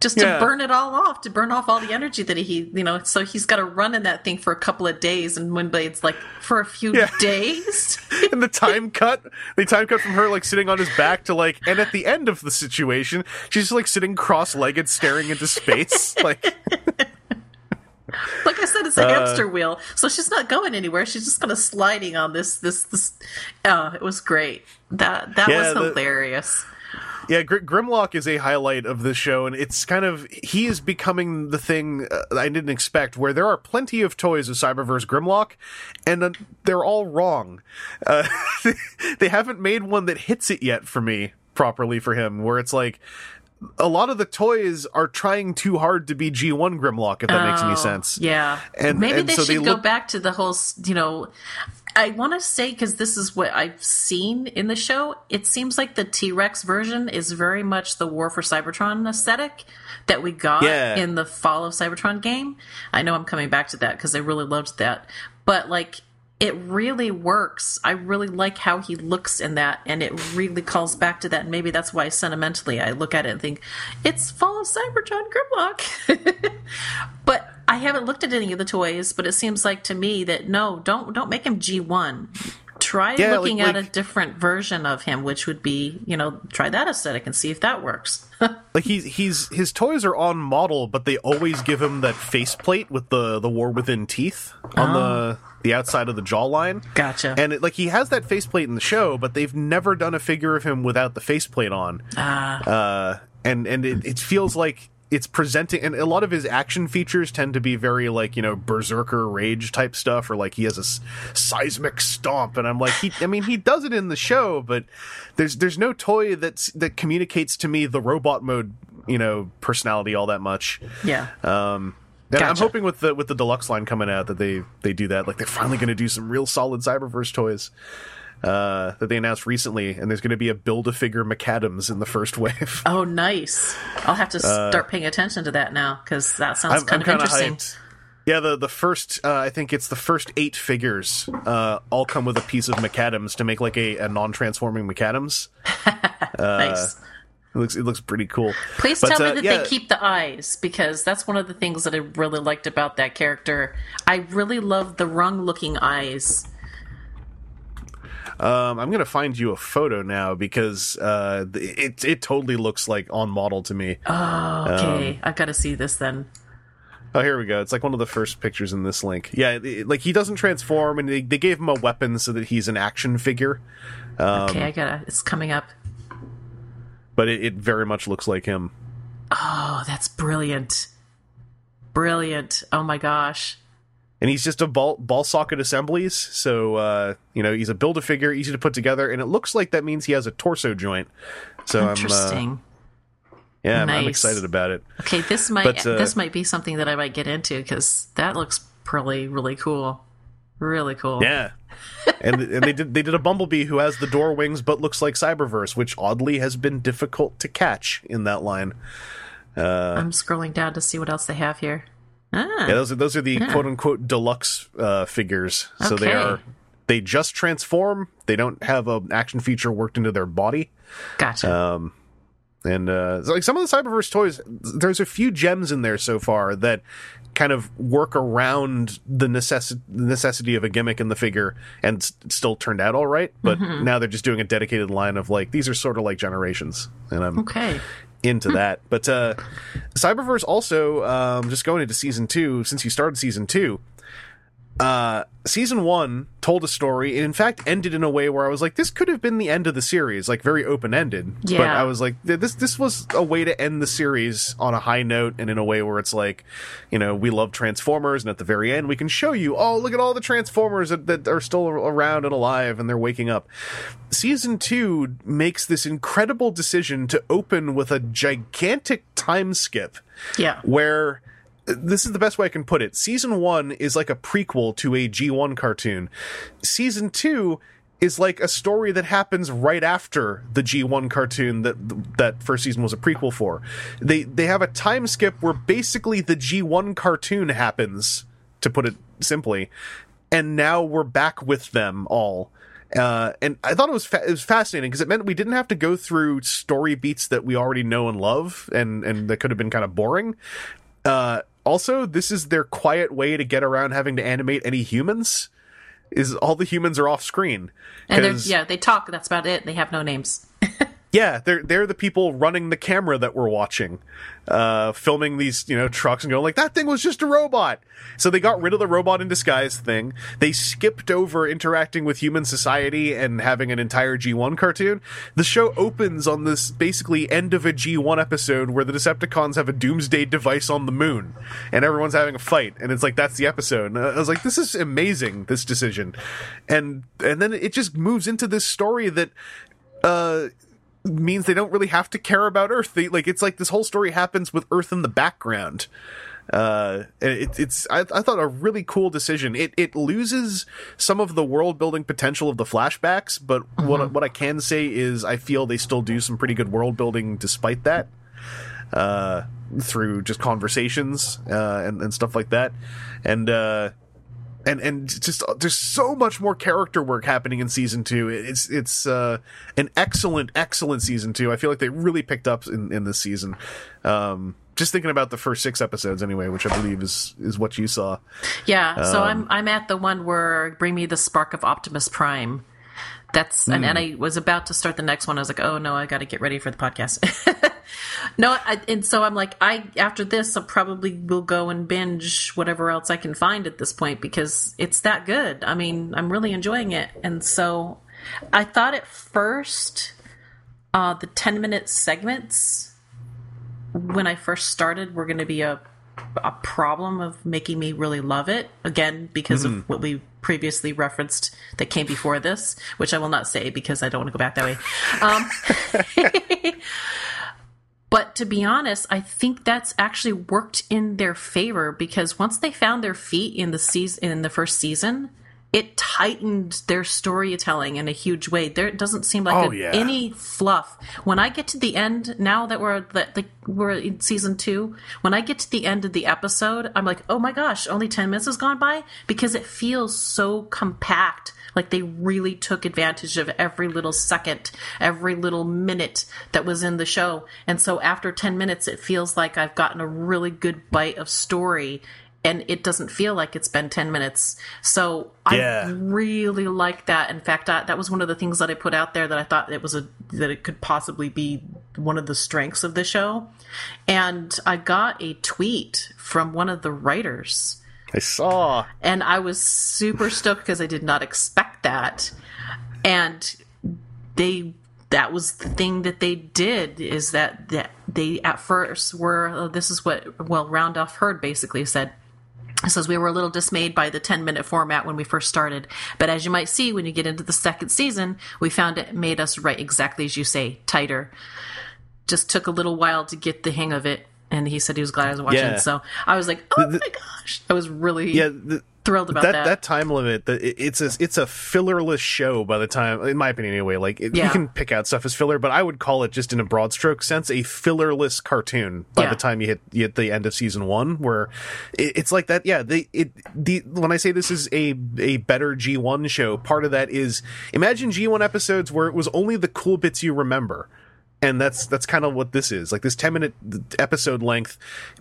[0.00, 0.38] Just to Yeah.
[0.38, 3.22] burn it all off, to burn off all the energy that he, you know, so
[3.22, 6.16] he's got to run in that thing for a couple of days, and Windblade's like
[6.40, 7.10] for a few Yeah.
[7.20, 7.98] days.
[8.32, 9.22] and the time cut
[9.56, 12.06] the time cut from her like sitting on his back to like and at the
[12.06, 16.44] end of the situation she's just like sitting cross-legged staring into space like
[18.44, 21.06] like I said, it's a uh, hamster wheel, so she's not going anywhere.
[21.06, 23.12] She's just kind of sliding on this, this, this.
[23.64, 24.64] Oh, it was great.
[24.90, 26.64] That that Yeah, was the- hilarious.
[27.30, 30.80] Yeah Gr- grimlock is a highlight of this show and it's kind of he is
[30.80, 35.06] becoming the thing uh, i didn't expect where there are plenty of toys of cyberverse
[35.06, 35.52] grimlock
[36.06, 36.30] and uh,
[36.64, 37.62] they're all wrong.
[38.06, 38.26] Uh,
[39.18, 42.72] they haven't made one that hits it yet for me properly for him where it's
[42.72, 43.00] like
[43.78, 47.46] a lot of the toys are trying too hard to be G1 Grimlock, if that
[47.50, 48.18] makes any Oh, sense.
[48.18, 50.56] Yeah, And- maybe and they so should they go look- back to the whole.
[50.84, 51.28] You know,
[51.96, 55.16] I want to say because this is what I've seen in the show.
[55.28, 59.64] It seems like the T Rex version is very much the War for Cybertron aesthetic
[60.06, 60.96] that we got Yeah.
[60.96, 62.56] in the Fall of Cybertron game.
[62.92, 65.06] I know I'm coming back to that because I really loved that,
[65.44, 66.00] but like.
[66.40, 67.78] It really works.
[67.84, 71.42] I really like how he looks in that, and it really calls back to that.
[71.42, 73.60] And maybe that's why sentimentally I look at it and think,
[74.04, 76.52] it's Fall of Cybertron Grimlock.
[77.24, 80.24] But I haven't looked at any of the toys, but it seems like to me
[80.24, 82.28] that no, don't don't make him G one.
[82.80, 86.40] Try Yeah, looking like- at a different version of him, which would be, you know,
[86.52, 88.26] try that aesthetic and see if that works.
[88.72, 92.88] Like he's he's his toys are on model, but they always give him that faceplate
[92.90, 96.82] with the the war within teeth on the the outside of the jawline.
[96.94, 97.34] Gotcha.
[97.36, 100.20] And it, like he has that faceplate in the show, but they've never done a
[100.20, 102.00] figure of him without the faceplate on.
[102.16, 106.44] Ah, Uh, and and it, it feels like it's presenting, and a lot of his
[106.46, 110.54] action features tend to be very like you know berserker rage type stuff, or like
[110.54, 111.00] he has a s-
[111.34, 114.84] seismic stomp, and I'm like he, I mean he does it in the show, but
[115.36, 118.74] there's there's no toy that's that communicates to me the robot mode
[119.08, 120.80] you know personality all that much.
[121.04, 121.28] yeah.
[121.42, 121.96] Um,
[122.32, 125.08] and I'm hoping with the with the deluxe line coming out that they they do
[125.08, 125.26] that.
[125.26, 127.72] Like they're finally going to do some real solid Cyberverse toys
[128.42, 131.90] uh, that they announced recently, and there's going to be a build a figure Maccadam's
[131.90, 132.82] in the first wave.
[132.86, 133.76] oh, nice.
[134.06, 137.02] I'll have to start paying attention to that now because that sounds Uh, I'm, kind
[137.04, 137.54] I'm of interesting.
[137.56, 137.76] hyped.
[138.26, 142.26] Yeah, the the first uh, I think it's the first eight figures uh, all come
[142.26, 145.48] with a piece of Maccadam's to make like a, a non transforming Maccadam's.
[146.38, 146.96] nice.
[147.54, 148.52] It looks it looks pretty cool.
[148.78, 149.56] Please But, tell me uh, that yeah.
[149.58, 152.98] they keep the eyes because that's one of the things that I really liked about
[152.98, 153.74] that character.
[154.06, 156.46] I really love the rung looking eyes.
[158.40, 163.06] Um, I'm gonna find you a photo now because uh, it it totally looks like
[163.10, 163.98] on model to me.
[164.06, 165.10] Oh, okay.
[165.10, 166.28] Um, I've got to see this then.
[167.14, 167.60] Oh, here we go.
[167.60, 169.30] It's like one of the first pictures in this link.
[169.34, 172.44] Yeah, it- like he doesn't transform, and they, they gave him a weapon so that
[172.46, 173.60] he's an action figure,
[174.18, 175.02] um, Okay, I gotta.
[175.06, 175.64] It's coming up.
[177.16, 178.70] but it, it very much looks like him.
[179.32, 180.86] Oh, that's brilliant.
[181.92, 182.62] Brilliant.
[182.72, 183.58] Oh my gosh.
[184.20, 187.96] And he's just a ball ball socket assemblies, so uh, you know he's a build
[187.96, 190.30] a figure, easy to put together, and it looks like that means he has a
[190.30, 191.08] torso joint.
[191.64, 192.60] So I'm uh, Interesting.
[193.64, 194.84] yeah, I'm, I'm excited about it.
[195.00, 198.08] okay, this might but, uh, this might be something that I might get into because
[198.16, 198.60] that looks
[198.92, 200.04] really really cool.
[200.58, 201.22] Really cool.
[201.22, 201.52] Yeah.
[202.20, 205.00] and and they did they did a bumblebee who has the door wings but looks
[205.00, 208.74] like Cyberverse, which oddly has been difficult to catch in that line.
[209.56, 211.84] I'm scrolling down to see what else they have here.
[212.32, 215.68] Ah, Yeah, those are those are the quote unquote deluxe uh, figures.
[215.88, 216.40] So they are
[216.86, 218.08] they just transform.
[218.26, 220.70] They don't have an action feature worked into their body.
[221.18, 221.52] gotcha.
[221.52, 221.92] Um,
[222.64, 226.18] and uh, like some of the Cyberverse toys, there's a few gems in there so
[226.18, 226.82] far that
[227.34, 232.12] kind of work around the necessi- necessity of a gimmick in the figure and s-
[232.28, 233.32] still turned out all right.
[233.42, 236.18] But now they're just doing a dedicated line of like these are sort of like
[236.18, 237.80] generations, and I'm okay.
[238.22, 238.80] Into that.
[238.88, 239.34] But uh,
[239.94, 242.64] Cyberverse also um, just going into season two.
[242.64, 243.80] Since you started season two,
[244.80, 248.48] uh, season one told a story, and in fact ended in a way where I
[248.48, 251.32] was like, this could have been the end of the series, like very open ended.
[251.42, 251.58] Yeah.
[251.58, 254.78] But I was like, this this was a way to end the series on a
[254.80, 256.44] high note, and in a way where it's like,
[256.90, 259.76] you know, we love Transformers, and at the very end we can show you, oh,
[259.76, 263.28] look at all the Transformers that, that are still around and alive, and they're waking
[263.28, 263.46] up
[264.10, 269.98] season two makes this incredible decision to open with a gigantic time skip
[270.38, 270.60] Yeah.
[270.64, 271.22] where
[271.78, 272.96] this is the best way I can put it.
[272.96, 276.08] Season one is like a prequel to a G1 cartoon.
[276.62, 277.60] Season two
[278.00, 282.82] is like a story that happens right after the G1 cartoon that that first season
[282.82, 283.62] was a prequel for.
[284.00, 288.24] They they have a time skip where basically the G1 cartoon happens,
[288.62, 289.70] to put it simply,
[290.32, 292.50] and now we're back with them all.
[292.96, 295.52] Uh, and I thought it was fa- it was fascinating because it meant we didn't
[295.52, 299.38] have to go through story beats that we already know and love, and and that
[299.38, 300.36] could have been kind of boring.
[301.04, 305.48] Uh, also, this is their quiet way to get around having to animate any humans.
[306.10, 307.70] Is all the humans are off screen?
[308.08, 309.08] And yeah, they talk.
[309.10, 309.64] That's about it.
[309.64, 310.46] They have no names.
[311.12, 313.98] Yeah, they're they're the people running the camera that we're watching,
[314.46, 317.80] uh, filming these you know trucks and going like that thing was just a robot.
[318.16, 320.12] So they got rid of the robot in disguise thing.
[320.38, 325.00] They skipped over interacting with human society and having an entire G1 cartoon.
[325.34, 329.68] The show opens on this basically end of a G1 episode where the Decepticons have
[329.68, 331.34] a doomsday device on the moon
[331.72, 333.96] and everyone's having a fight, and it's like that's the episode.
[333.96, 336.14] And I was like, this is amazing, this decision,
[336.68, 339.30] and and then it just moves into this story that.
[340.02, 340.48] Uh,
[341.04, 342.94] means they don't really have to care about Earth.
[342.94, 345.86] They, like it's like this whole story happens with Earth in the background.
[346.52, 349.54] Uh, it, it's I, I thought a really cool decision.
[349.54, 350.66] It it loses
[350.96, 354.86] some of the world building potential of the flashbacks, but what what I can say
[354.86, 358.08] is I feel they still do some pretty good world building despite that.
[358.92, 359.44] Uh,
[359.80, 362.72] through just conversations uh, and and stuff like that,
[363.24, 363.90] and uh,
[364.66, 368.28] and and just there's so much more character work happening in season two.
[368.28, 369.38] It's it's uh,
[369.76, 371.52] an excellent excellent season two.
[371.52, 373.56] I feel like they really picked up in in this season.
[374.04, 377.76] Um, just thinking about the first six episodes anyway, which I believe is is what
[377.78, 378.18] you saw.
[378.66, 382.08] Yeah, so Um, I'm I'm at the one where bring me the spark of Optimus
[382.08, 382.64] Prime.
[383.32, 384.04] That's and, and Hmm.
[384.04, 385.38] I was about to start the next one.
[385.38, 387.20] I was like, oh no, I got to get ready for the podcast.
[388.38, 392.52] no, I, and so I'm like, I after this, I probably will go and binge
[392.52, 395.64] whatever else I can find at this point because it's that good.
[395.64, 397.98] I mean, I'm really enjoying it, and so
[398.52, 400.12] I thought at first
[400.92, 402.94] uh, the 10 minute segments
[403.92, 405.80] when I first started were going to be a
[406.36, 411.54] a problem of making me really love it again because of what we previously referenced
[411.78, 414.38] that came before this, which I will not say because I don't want to go
[414.38, 414.76] back that way.
[415.22, 416.72] Um,
[418.10, 422.70] but to be honest, I think that's actually worked in their favor because once they
[422.72, 425.30] found their feet in the season in the first season,
[425.72, 428.68] it tightened their storytelling in a huge way.
[428.68, 429.92] There doesn't seem like Oh, a- yeah.
[429.94, 430.98] any fluff.
[431.22, 434.96] When I get to the end, now that we're that the, we're in season two,
[435.20, 438.08] when I get to the end of the episode, I'm like, oh my gosh, only
[438.08, 441.52] ten minutes has gone by because it feels so compact.
[441.80, 444.70] Like they really took advantage of every little second,
[445.00, 447.46] every little minute that was in the show.
[447.66, 451.30] And so after 10 minutes, it feels like I've gotten a really good bite of
[451.30, 452.02] story
[452.44, 454.56] and it doesn't feel like it's been 10 minutes.
[454.82, 455.84] So Yeah.
[455.86, 457.30] I really like that.
[457.30, 459.38] In fact, I, that was one of the things that I put out there that
[459.38, 461.62] I thought it was a, that it could possibly be
[461.96, 463.48] one of the strengths of the show.
[464.06, 467.80] And I got a tweet from one of the writers
[468.12, 468.86] I saw.
[469.00, 472.30] and I was super stoked because I did not expect that.
[473.04, 473.56] And
[474.36, 474.74] they
[475.10, 479.68] that was the thing that they did is that that they at first were uh,
[479.68, 482.12] this is what well Randolph Heard basically said.
[482.82, 485.50] It says we were a little dismayed by the 10 minute format when we first
[485.50, 485.86] started,
[486.16, 489.14] but as you might see when you get into the second season, we found it
[489.14, 491.30] made us write exactly as you say, tighter.
[492.26, 495.00] Just took a little while to get the hang of it, and he said he
[495.02, 495.60] was glad I was watching.
[495.60, 495.76] Yeah.
[495.76, 499.42] So I was like, oh The- my gosh, I was really Yeah, the, thrilled about
[499.44, 499.64] that, that.
[499.64, 500.44] that time limit.
[500.46, 503.96] The, it- it's a it's a fillerless show by the time, in my opinion, anyway.
[503.96, 506.52] Like it, you can pick out stuff as filler, but I would call it just
[506.52, 509.30] in a broad stroke sense a fillerless cartoon by Yeah.
[509.30, 511.48] the time you hit you hit the end of season one, where
[511.98, 512.66] it, it's like that.
[512.66, 516.56] Yeah, they it the when I say this is a a better G one show,
[516.58, 520.22] part of that is imagine G one episodes where it was only the cool bits
[520.22, 520.88] you remember
[521.42, 522.92] and that's that's kind of what this is.
[522.92, 523.54] Like this 10 minute
[523.98, 524.78] episode length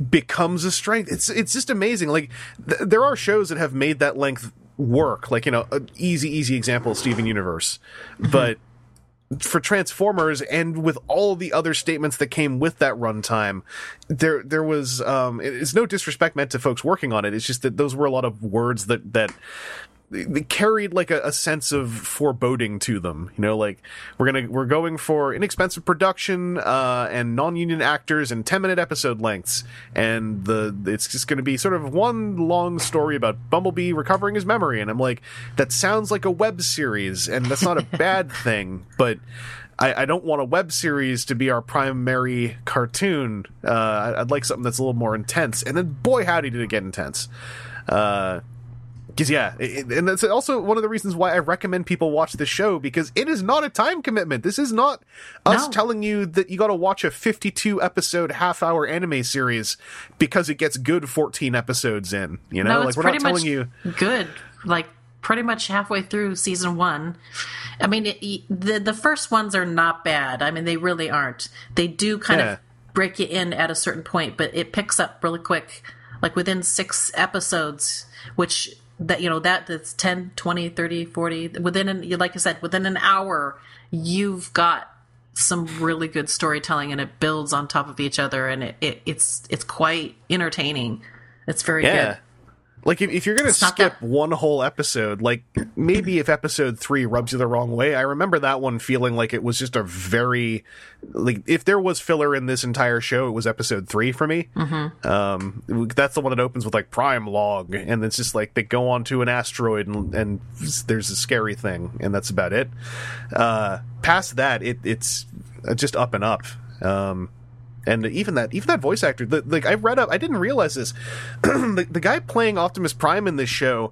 [0.10, 1.12] becomes a strength.
[1.12, 2.10] It's it's just amazing.
[2.10, 2.30] Like
[2.68, 5.32] th- there are shows that have made that length work.
[5.32, 7.80] Like you know an easy easy example steven universe.
[8.20, 8.58] But
[9.38, 13.62] for transformers and with all the other statements that came with that runtime
[14.08, 17.34] there there was um it's no disrespect meant to folks working on it.
[17.34, 19.32] It's just that those were a lot of words that that
[20.12, 23.82] they carried like a, a sense of foreboding to them you know like
[24.18, 29.22] we're gonna we're going for inexpensive production uh and non-union actors and 10 minute episode
[29.22, 29.64] lengths
[29.94, 34.46] and the it's just gonna be sort of one long story about bumblebee recovering his
[34.46, 35.22] memory and i'm like
[35.58, 39.20] that sounds like a web series and that's not a bad thing but
[39.82, 43.46] I, I don't want a web series to be our primary cartoon.
[43.64, 45.64] Uh, I- I'd like something that's a little more intense.
[45.64, 47.30] And then, boy, howdy, did it get intense.
[47.88, 48.42] Uh,
[49.20, 52.34] because yeah, it, and that's also one of the reasons why I recommend people watch
[52.34, 54.44] the show because it is not a time commitment.
[54.44, 55.04] This is not
[55.46, 55.72] us No.
[55.72, 59.78] telling you that you got to watch a 52 episode half hour anime series
[60.18, 62.40] because it gets good 14 episodes in.
[62.52, 63.68] You know, no, like we're not telling you.
[63.98, 64.28] good.
[64.66, 64.88] Like
[65.22, 67.18] pretty much halfway through season one.
[67.82, 70.42] I mean, it, the the first ones are not bad.
[70.42, 71.50] I mean, they really aren't.
[71.76, 72.52] They do kind Yeah.
[72.54, 72.60] of
[72.94, 75.84] break you in at a certain point, but it picks up really quick.
[76.22, 78.06] Like within six episodes,
[78.36, 82.62] which that you know that that's 10 20 30 40 within an like i said
[82.62, 83.58] within an hour
[83.92, 84.92] you've got
[85.34, 89.02] some really good storytelling and it builds on top of each other and it, it
[89.06, 91.02] it's it's quite entertaining
[91.48, 92.06] it's very Yeah.
[92.14, 92.18] good
[92.86, 95.44] Like if, if you're gonna It's skip one whole episode, like
[95.76, 99.34] maybe if episode three rubs you the wrong way, I remember that one feeling like
[99.34, 100.64] it was just a very
[101.12, 104.48] like if there was filler in this entire show, it was episode three for me.
[104.56, 105.08] Mm-hmm.
[105.08, 108.64] Um, that's the one that opens with like prime log, and it's just like they
[108.64, 110.42] go onto an asteroid and, and
[110.88, 112.70] there's a scary thing, and that's about it.
[113.34, 115.26] Uh, past that, it it's
[115.76, 116.44] just up and up.
[116.82, 117.30] Um,
[117.86, 120.76] and even that even that voice actor the, like i read up i didn't realize
[120.76, 120.94] this.
[121.70, 123.92] The, the guy playing optimus prime in this show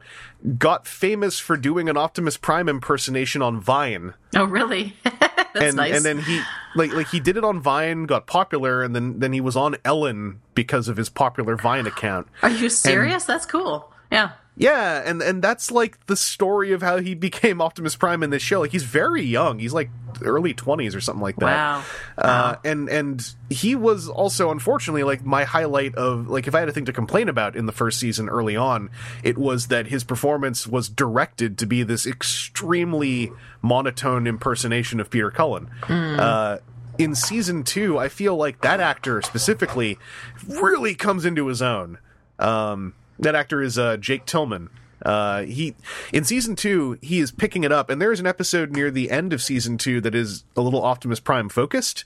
[0.58, 4.14] got famous for doing an optimus prime impersonation on vine.
[4.36, 4.96] Oh really?
[5.04, 5.96] That's and nice.
[5.96, 6.42] and then he
[6.76, 9.76] like like he did it on vine got popular and then then he was on
[9.86, 12.28] ellen because of his popular vine account.
[12.42, 13.26] Are you serious?
[13.26, 13.94] That's cool.
[14.12, 18.32] Yeah yeah, and and that's like the story of how he became Optimus Prime in
[18.32, 18.60] this show.
[18.60, 19.60] Like he's very young.
[19.60, 19.90] He's like
[20.24, 21.46] early 20s or something like that.
[21.46, 21.84] Wow.
[22.18, 26.70] Uh, and and he was also unfortunately like my highlight of like if I had
[26.70, 28.90] a thing to complain about in the first season early on,
[29.24, 33.32] it was that his performance was directed to be this extremely
[33.62, 35.70] monotone impersonation of Peter Cullen.
[35.88, 36.58] Uh
[36.98, 40.00] in season 2, I feel like that actor specifically
[40.48, 42.00] really comes into his own.
[42.40, 44.70] Um that actor is uh, Jake Tillman.
[45.06, 45.76] Uh, he
[46.12, 49.12] in season two he is picking it up, and there is an episode near the
[49.12, 52.04] end of season two that is a little Optimus Prime focused,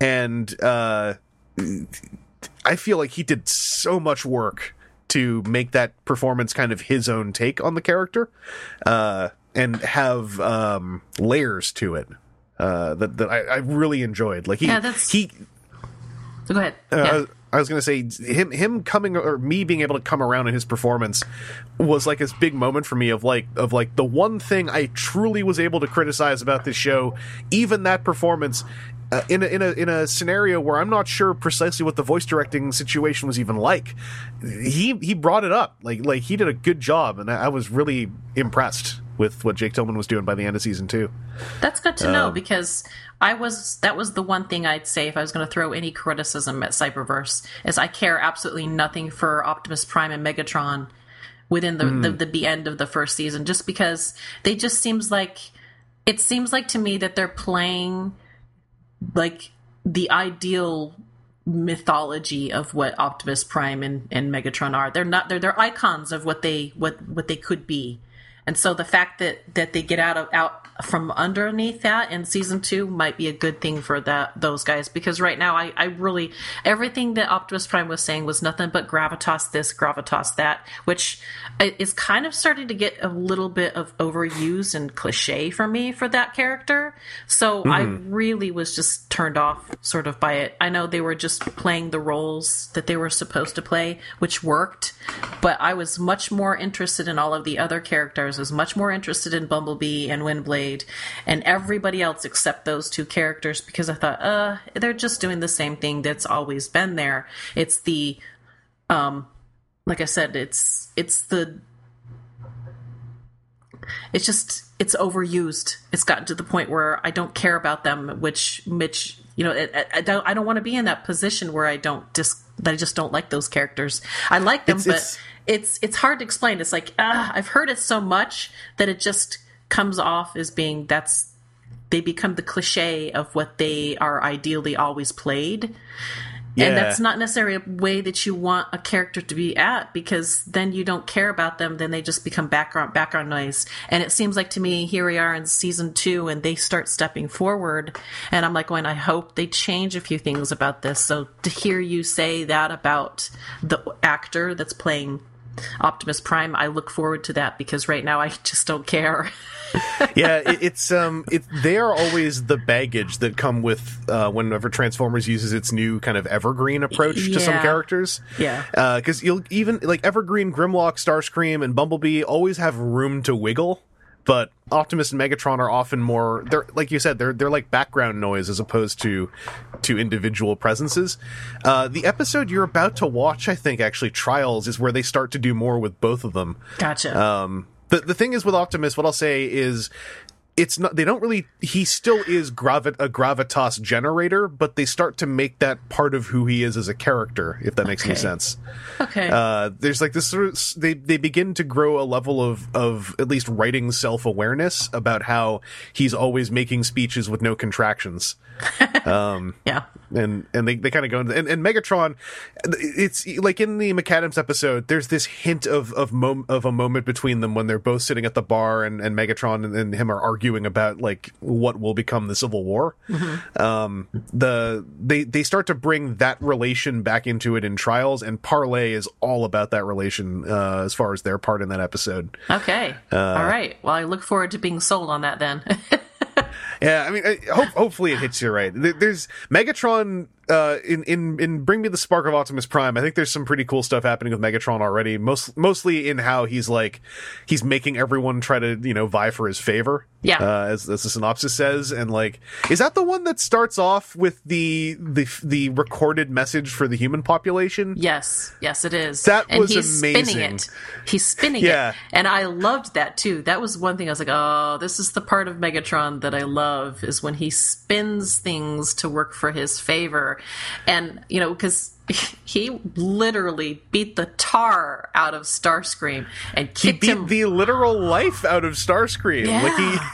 [0.00, 1.14] and uh,
[2.64, 4.74] I feel like he did so much work
[5.08, 8.28] to make that performance kind of his own take on the character,
[8.84, 12.08] uh, and have um, layers to it
[12.58, 14.48] uh, that that I, I really enjoyed.
[14.48, 15.30] Like he Yeah, that's- he
[16.48, 17.24] go ahead uh, yeah.
[17.54, 20.48] I was going to say him him coming or me being able to come around
[20.48, 21.22] in his performance
[21.78, 24.86] was like this big moment for me of like of like the one thing I
[24.86, 27.14] truly was able to criticize about this show,
[27.52, 28.64] even that performance.
[29.12, 32.02] Uh, in a, in a in a scenario where I'm not sure precisely what the
[32.02, 33.94] voice directing situation was even like,
[34.42, 37.48] he he brought it up like like he did a good job, and I, I
[37.48, 41.10] was really impressed with what Jake Tillman was doing by the end of season two.
[41.60, 42.82] That's good to know Um, because
[43.20, 45.72] I was that was the one thing I'd say if I was going to throw
[45.72, 50.88] any criticism at Cyberverse is I care absolutely nothing for Optimus Prime and Megatron
[51.48, 52.16] within the, the, hmm.
[52.16, 55.38] the the end of the first season just because they just seems like
[56.06, 58.14] it seems like to me that they're playing
[59.14, 59.50] like
[59.84, 60.94] the ideal
[61.46, 64.90] mythology of what Optimus Prime and, and Megatron are.
[64.90, 68.00] They're not they're they're icons of what they what what they could be.
[68.46, 72.24] And so the fact that that they get out of out from underneath that in
[72.24, 75.72] season two might be a good thing for that those guys because right now I,
[75.76, 76.32] I really
[76.64, 81.20] everything that Optimus Prime was saying was nothing but gravitas this, gravitas that, which
[81.60, 85.92] is kind of starting to get a little bit of overused and cliche for me
[85.92, 86.96] for that character.
[87.28, 88.12] So I hmm.
[88.12, 90.56] really was just turned off sort of by it.
[90.60, 94.42] I know they were just playing the roles that they were supposed to play, which
[94.42, 94.92] worked,
[95.40, 98.38] but I was much more interested in all of the other characters.
[98.38, 100.63] I was much more interested in Bumblebee and Windblade
[101.26, 105.48] and everybody else except those two characters because I thought, uh, they're just doing the
[105.48, 107.26] same thing that's always been there.
[107.54, 108.18] It's the
[108.90, 109.26] um
[109.86, 111.60] like I said, it's it's the
[114.12, 115.76] it's just it's overused.
[115.92, 119.52] It's gotten to the point where I don't care about them, which which you know
[119.52, 122.38] I, I don't I don't want to be in that position where I don't just
[122.62, 124.00] that I just don't like those characters.
[124.30, 126.58] I like them, It's- but it's- it's it's hard to explain.
[126.62, 129.36] It's like ah, I've heard it so much that it just
[129.68, 131.30] comes off as being that's
[131.90, 135.74] they become the cliche of what they are ideally always played.
[136.56, 136.66] Yeah.
[136.66, 140.44] And that's not necessarily a way that you want a character to be at because
[140.44, 141.78] then you don't care about them.
[141.78, 143.66] Then they just become background background noise.
[143.88, 146.88] And it seems like to me, here we are in season two, and they start
[146.88, 147.98] stepping forward.
[148.30, 151.00] And I'm like, going, I hope they change a few things about this.
[151.00, 153.30] So to hear you say that about
[153.62, 155.20] the actor that's playing
[155.80, 159.30] Optimus Prime, I look forward to that because right now I just don't care.
[160.14, 164.68] yeah, it, it's um, it they are always the baggage that come with uh, whenever
[164.68, 168.20] Transformers uses its new kind of evergreen approach to some characters.
[168.38, 168.64] Yeah.
[168.96, 173.82] because you'll even like Evergreen, Grimlock, Starscream, and Bumblebee always have room to wiggle.
[174.24, 178.20] But Optimus and Megatron are often more they're like you said they're they're like background
[178.20, 179.30] noise as opposed to
[179.82, 181.18] to individual presences.
[181.64, 185.30] Uh, the episode you're about to watch, I think, actually Trials is where they start
[185.32, 187.18] to do more with both of them Gotcha.
[187.20, 189.90] um, the the thing is with Optimus, what I'll say is
[190.56, 195.16] it's not they don't really he still is gravi- a gravitas generator but they start
[195.16, 198.14] to make that part of who he is as a character if that makes any
[198.14, 198.56] sense
[199.00, 199.28] Okay.
[199.32, 203.16] uh there's like this sort of they they begin to grow a level of of
[203.18, 205.60] at least writing self-awareness about how
[205.92, 208.36] he's always making speeches with no contractions
[209.66, 209.82] yeah.
[210.14, 212.14] And and they, they kind of go into and, and Megatron
[212.64, 217.04] it's like in the Maccadam's episode there's this hint of of mom, of a moment
[217.04, 220.10] between them when they're both sitting at the bar and, and Megatron and, and him
[220.10, 222.96] are arguing about like what will become the Civil War
[223.56, 228.40] um the they they start to bring that relation back into it in Trials and
[228.40, 232.36] Parlay is all about that relation uh as far as their part in that episode
[232.50, 232.94] Okay.
[233.10, 233.76] Uh, All right.
[233.82, 235.62] Well, I look forward to being sold on that then.
[236.84, 238.72] Yeah, I mean, I, hope, hopefully it hits you right.
[238.74, 242.96] There's Megatron uh, in in in Bring Me the Spark of Optimus Prime.
[242.96, 245.18] I think there's some pretty cool stuff happening with Megatron already.
[245.18, 247.00] Most mostly in how he's like
[247.46, 250.06] he's making everyone try to you know vie for his favor.
[250.22, 250.38] Yeah.
[250.38, 252.40] uh, as, as the synopsis says, and like,
[252.70, 256.96] is that the one that starts off with the the the recorded message for the
[256.96, 257.94] human population?
[257.96, 258.52] yes.
[258.60, 259.22] Yes, it is.
[259.24, 260.24] That and was he's amazing.
[260.24, 260.70] spinning it.
[261.06, 261.90] He's spinning Yeah.
[261.90, 261.96] it.
[262.12, 263.42] And I loved that too.
[263.42, 266.34] That was one thing I was like, oh, this is the part of Megatron that
[266.34, 270.33] I love is when he spins things to work for his favor.
[270.86, 271.92] And, you know, because
[272.44, 277.26] he literally beat the tar out of Starscream and He beat him.
[277.26, 279.46] the literal life out of Starscream.
[279.46, 279.98] Like he.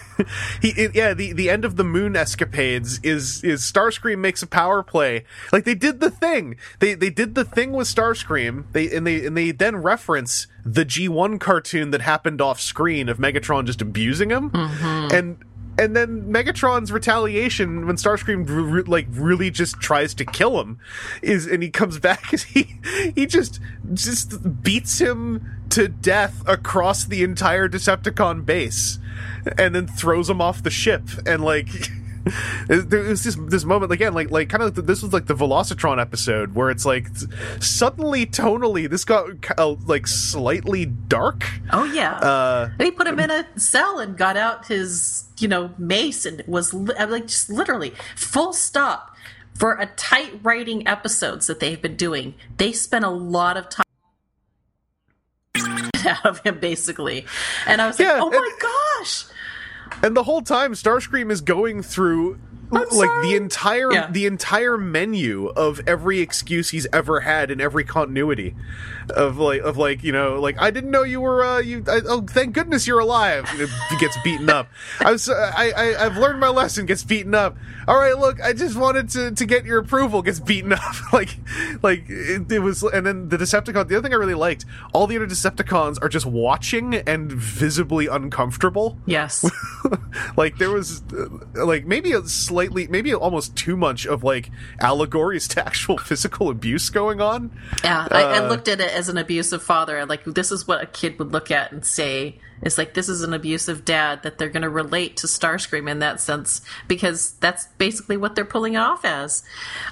[0.61, 4.83] He, yeah, the, the end of the moon escapades is is Starscream makes a power
[4.83, 5.25] play.
[5.51, 6.57] Like they did the thing.
[6.79, 8.65] They they did the thing with Starscream.
[8.73, 13.17] They and they and they then reference the G1 cartoon that happened off screen of
[13.17, 14.51] Megatron just abusing him.
[14.51, 15.15] Mm-hmm.
[15.17, 15.39] And
[15.81, 20.79] and then Megatron's retaliation when Starscream re- like really just tries to kill him
[21.23, 22.77] is and he comes back is he
[23.15, 23.61] he just
[23.95, 28.99] just beats him to death across the entire Decepticon base
[29.57, 31.69] and then throws him off the ship and like
[32.69, 36.01] there was just this moment again like like kind of this was like the Velocitron
[36.01, 37.07] episode where it's like
[37.61, 39.27] suddenly tonally this got
[39.59, 42.13] uh, like slightly dark Oh yeah.
[42.19, 46.27] uh And he put him in a cell and got out his, you know, mace
[46.27, 49.15] and was li- like just literally full stop
[49.55, 52.35] for a tight writing episodes that they've been doing.
[52.59, 53.85] They spent a lot of time
[56.07, 57.27] out of him basically,
[57.67, 58.61] and I was like, Yeah, oh my and-
[59.01, 59.25] gosh.
[60.03, 62.39] And the whole time Starscream is going through
[62.71, 63.29] like sorry.
[63.29, 64.11] the entire Yeah.
[64.11, 68.55] the entire menu of every excuse he's ever had in every continuity
[69.11, 72.01] of like of like you know like I didn't know you were uh you I,
[72.07, 73.47] oh thank goodness you're alive.
[73.99, 74.69] Gets beaten up.
[75.01, 77.57] I was I, I I've learned my lesson gets beaten up.
[77.89, 81.13] All right look I just wanted to to get your approval gets beaten up.
[81.13, 81.37] Like
[81.83, 85.07] like it, it was and then the Decepticon the other thing I really liked all
[85.07, 88.99] the other Decepticons are just watching and visibly uncomfortable.
[89.07, 89.49] Yes.
[90.37, 94.51] like there was uh, like maybe a slightly maybe almost too much of like
[94.81, 97.51] allegories to actual physical abuse going on.
[97.85, 100.05] Yeah, I, I Uh, looked at it as an abusive father.
[100.07, 102.39] Like this is what a kid would look at and say.
[102.63, 106.01] It's like this is an abusive dad that they're going to relate to Starscream in
[106.01, 109.43] that sense because that's basically what they're pulling it off as.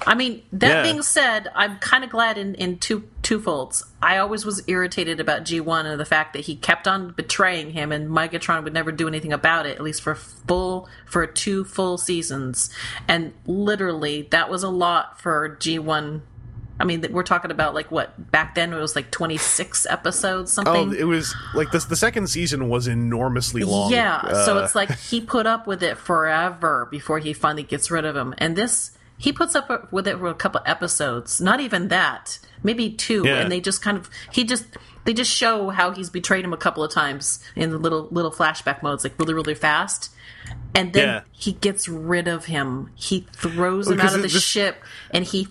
[0.05, 0.83] I mean, that Yeah.
[0.83, 3.81] being said, I'm kind of glad in in two twofolds.
[4.03, 7.91] I always was irritated about G1 and the fact that he kept on betraying him,
[7.91, 11.97] and Megatron would never do anything about it, at least for full for two full
[11.97, 12.69] seasons.
[13.07, 16.21] And literally, that was a lot for G1
[16.79, 20.73] I mean, we're talking about like what back then it was like 26 episodes, something.
[20.73, 20.99] oh something.
[20.99, 24.89] it was like this the second season was enormously long yeah, so Uh, it's like
[24.97, 28.33] he put up with it forever before he finally gets rid of him.
[28.37, 32.89] And this, he puts up with it for a couple episodes, not even that, maybe
[32.91, 33.23] two.
[33.25, 33.39] Yeah.
[33.41, 34.65] And they just kind of, he just,
[35.03, 38.31] they just show how he's betrayed him a couple of times in the little little
[38.31, 40.11] flashback modes, like really really fast.
[40.73, 41.21] And then Yeah.
[41.31, 42.91] he gets rid of him.
[42.95, 44.81] He throws him Because out of the this- ship,
[45.11, 45.47] and he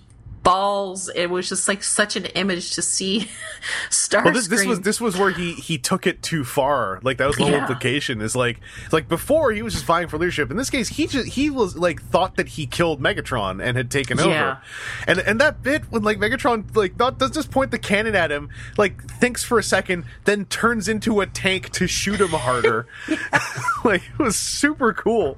[0.49, 1.09] falls.
[1.11, 3.29] It was just like such an image to see.
[3.91, 4.25] Starscream.
[4.25, 7.01] well, this, this was this was where he he took it too far.
[7.03, 7.61] Like that was the whole Yeah.
[7.61, 8.21] implication.
[8.21, 8.61] Is like
[8.93, 10.51] like before he was just vying for leadership.
[10.51, 13.91] In this case, he just he was like thought that he killed Megatron and had
[13.91, 14.25] taken Yeah.
[14.25, 14.59] over.
[15.07, 18.31] And and that bit when like Megatron like not does just point the cannon at
[18.31, 22.87] him, like thinks for a second, then turns into a tank to shoot him harder.
[23.85, 25.37] like it was super cool.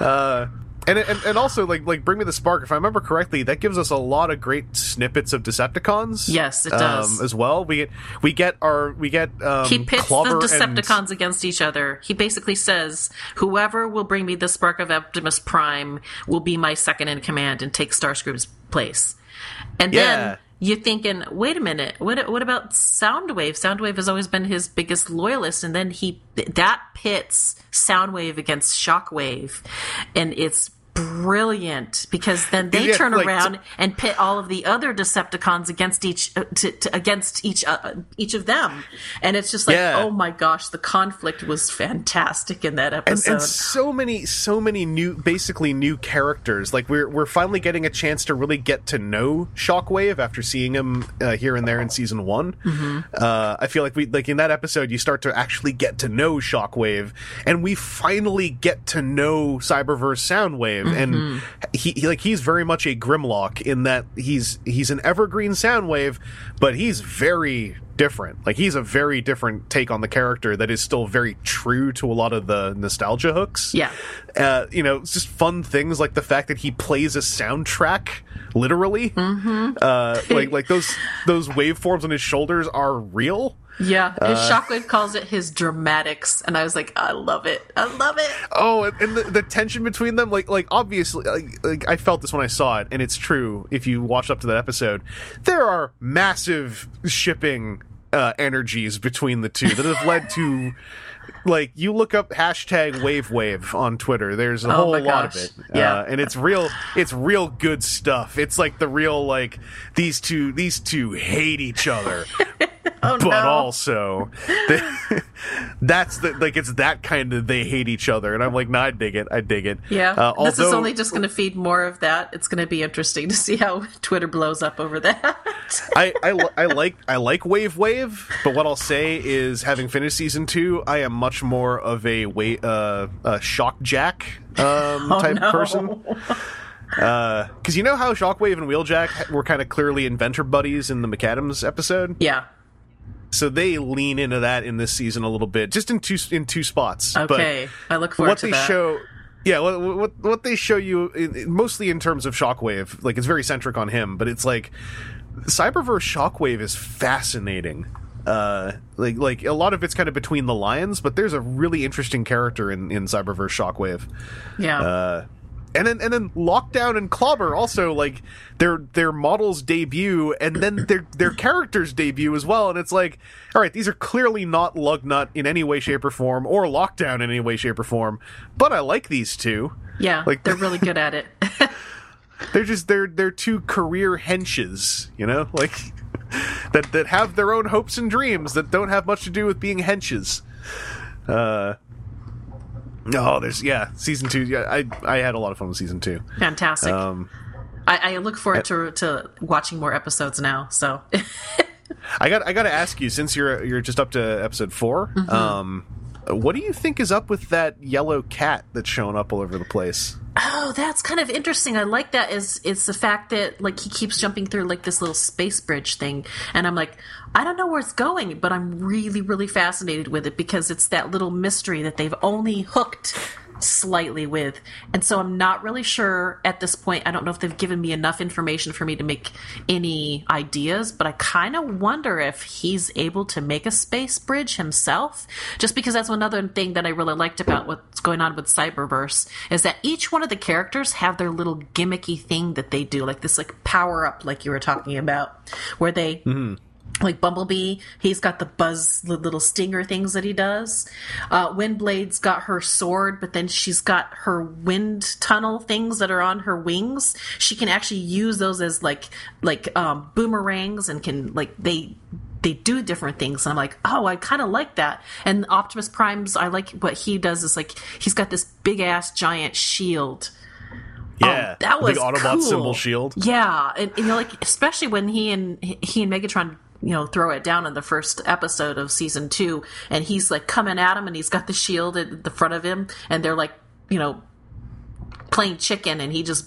[0.00, 0.46] Uh,
[0.86, 2.62] and, and and also like like bring me the spark.
[2.62, 6.28] If I remember correctly, that gives us a lot of great snippets of Decepticons.
[6.28, 7.18] Yes, it does.
[7.20, 7.64] um, as well.
[7.64, 7.90] We get
[8.22, 12.00] we get our we get um, he pits Clover the and- Decepticons against each other.
[12.04, 16.74] He basically says, "Whoever will bring me the spark of Optimus Prime will be my
[16.74, 19.14] second in command and take Starscream's place."
[19.78, 20.02] And Yeah.
[20.04, 23.50] then you're thinking, wait a minute, what what about Soundwave?
[23.58, 29.60] Soundwave has always been his biggest loyalist, and then he that pits Soundwave against Shockwave,
[30.14, 34.64] and it's brilliant because then they Yeah, turn like, around and pit all of the
[34.66, 38.84] other Decepticons against each uh, to, to, against each uh, each of them,
[39.22, 40.02] and it's just like, Yeah.
[40.02, 43.32] oh my gosh, the conflict was fantastic in that and, episode.
[43.32, 47.90] and so many so many new basically new characters like we're we're finally getting a
[47.90, 51.88] chance to really get to know shockwave after seeing him uh, here and there in
[51.88, 53.00] season one Mm-hmm.
[53.14, 56.08] uh, i feel like we like in that episode you start to actually get to
[56.08, 57.12] know shockwave
[57.46, 61.38] and we finally get to know cyberverse soundwave and Mm-hmm.
[61.72, 66.18] he, he like he's very much a grimlock in that he's he's an evergreen soundwave
[66.60, 68.44] but he's very different.
[68.44, 72.10] Like he's a very different take on the character that is still very true to
[72.10, 73.72] a lot of the nostalgia hooks.
[73.72, 73.92] Yeah.
[74.36, 78.08] Uh, you know, it's just fun things like the fact that he plays a soundtrack
[78.54, 79.10] literally.
[79.10, 79.78] Mm-hmm.
[79.80, 80.92] Uh, like like those
[81.26, 83.56] those waveforms on his shoulders are real.
[83.80, 87.62] Yeah, his uh, Shockwave calls it his dramatics, and I was like, I love it,
[87.76, 88.30] I love it.
[88.52, 92.20] Oh, and, and the, the tension between them, like, like obviously, like, like I felt
[92.22, 93.66] this when I saw it, and it's true.
[93.70, 95.02] If you watch up to that episode,
[95.42, 97.82] there are massive shipping
[98.12, 100.72] uh, energies between the two that have led to,
[101.44, 104.36] like, you look up hashtag Wave Wave on Twitter.
[104.36, 105.94] There's a Oh whole lot of it, Yeah.
[106.00, 106.68] uh, and it's real.
[106.96, 108.38] It's real good stuff.
[108.38, 109.58] It's like the real like
[109.96, 112.24] these two these two hate each other.
[113.02, 113.36] Oh but no.
[113.48, 114.30] also
[114.68, 114.80] they,
[115.82, 118.84] that's the like it's that kind of they hate each other and i'm like nah
[118.84, 121.54] i dig it i dig it Yeah, uh, this is only just going to feed
[121.54, 122.30] more of that.
[122.32, 125.38] It's going to be interesting to see how Twitter blows up over that.
[125.96, 130.16] I, I, I like I like Wave Wave, but what I'll say is, having finished
[130.16, 134.24] season two, I am much more of a wa- uh, a shock jack
[134.58, 135.50] um, type Oh, no.
[135.52, 136.04] person.
[136.90, 141.08] Because you know how Shockwave and Wheeljack were kind of clearly inventor buddies in the
[141.08, 142.44] Maccadam's episode, Yeah.
[143.34, 146.44] So they lean into that in this season a little bit, just in two in
[146.46, 147.12] two spots.
[147.14, 147.68] But- Okay.
[147.90, 148.46] I look forward to that.
[148.46, 148.66] what to they that.
[148.66, 148.98] show
[149.44, 153.26] yeah what, what what they show you in- mostly in terms of shockwave like it's
[153.26, 154.70] very centric on him but it's like
[155.42, 157.84] cyberverse shockwave is fascinating
[158.26, 161.40] uh like like a lot of it's kind of between the lines but there's a
[161.42, 164.08] really interesting character in in cyberverse shockwave
[164.58, 164.80] yeah.
[164.80, 165.26] uh
[165.74, 168.22] and then and then lockdown and clobber also like
[168.58, 173.18] their their models debut and then their their characters debut as well and it's like
[173.54, 177.16] all right these are clearly not lugnut in any way shape or form or lockdown
[177.16, 178.18] in any way shape or form
[178.56, 180.24] but i like these two yeah.
[180.26, 181.26] like- they're really good at it.
[182.52, 185.72] they're just they're they're two career henches you know like
[186.72, 189.60] that that have their own hopes and dreams that don't have much to do with
[189.60, 190.42] being henches
[191.28, 191.74] uh
[193.04, 196.00] no there's yeah season two yeah i i had a lot of fun with season
[196.00, 196.92] two Fantastic.
[196.92, 197.28] um
[197.86, 200.68] I, I look forward to to watching more episodes now.
[200.70, 201.02] So
[202.18, 205.12] I got I got to ask you since you're you're just up to episode 4
[205.14, 205.30] Mm-hmm.
[205.30, 205.86] Um,
[206.28, 209.58] what do you think is up with that yellow cat that's showing up all over
[209.58, 210.16] the place?
[210.36, 211.76] Oh, that's kind of interesting.
[211.76, 215.00] I like that is it's the fact that like he keeps jumping through like this
[215.00, 216.96] little space bridge thing and I'm like
[217.36, 220.88] I don't know where it's going, but I'm really really fascinated with it because it's
[220.88, 223.16] that little mystery that they've only hooked
[223.64, 224.60] slightly with.
[224.92, 227.04] And so I'm not really sure at this point.
[227.06, 229.30] I don't know if they've given me enough information for me to make
[229.68, 234.56] any ideas, but I kind of wonder if he's able to make a space bridge
[234.56, 235.26] himself.
[235.58, 239.28] Just because that's another thing that I really liked about what's going on with Cyberverse
[239.50, 243.04] is that each one of the characters have their little gimmicky thing that they do,
[243.04, 246.54] like this like power up, like you were talking about, where they mm-hmm.
[247.00, 250.88] Like Bumblebee, he's got the buzz, the little stinger things that he does.
[251.30, 256.20] Uh, Windblade's got her sword, but then she's got her wind tunnel things that are
[256.20, 257.16] on her wings.
[257.38, 259.04] She can actually use those as like
[259.42, 261.96] like um, boomerangs and can like they
[262.42, 263.44] they do different things.
[263.44, 265.02] And I'm like, oh, I kind of like that.
[265.24, 269.10] And Optimus Prime's, I like what he does is like he's got this big ass
[269.12, 270.30] giant shield.
[271.20, 272.40] Yeah, Oh, that the was Autobot cool.
[272.42, 273.14] symbol shield.
[273.16, 277.06] Yeah, and, and, you know, like especially when he and he and Megatron, you know,
[277.06, 280.96] throw it down in the first episode of season two, and he's like coming at
[280.96, 283.52] him, and he's got the shield at the front of him, and they're like,
[283.88, 284.22] you know,
[285.30, 286.46] playing chicken, and he just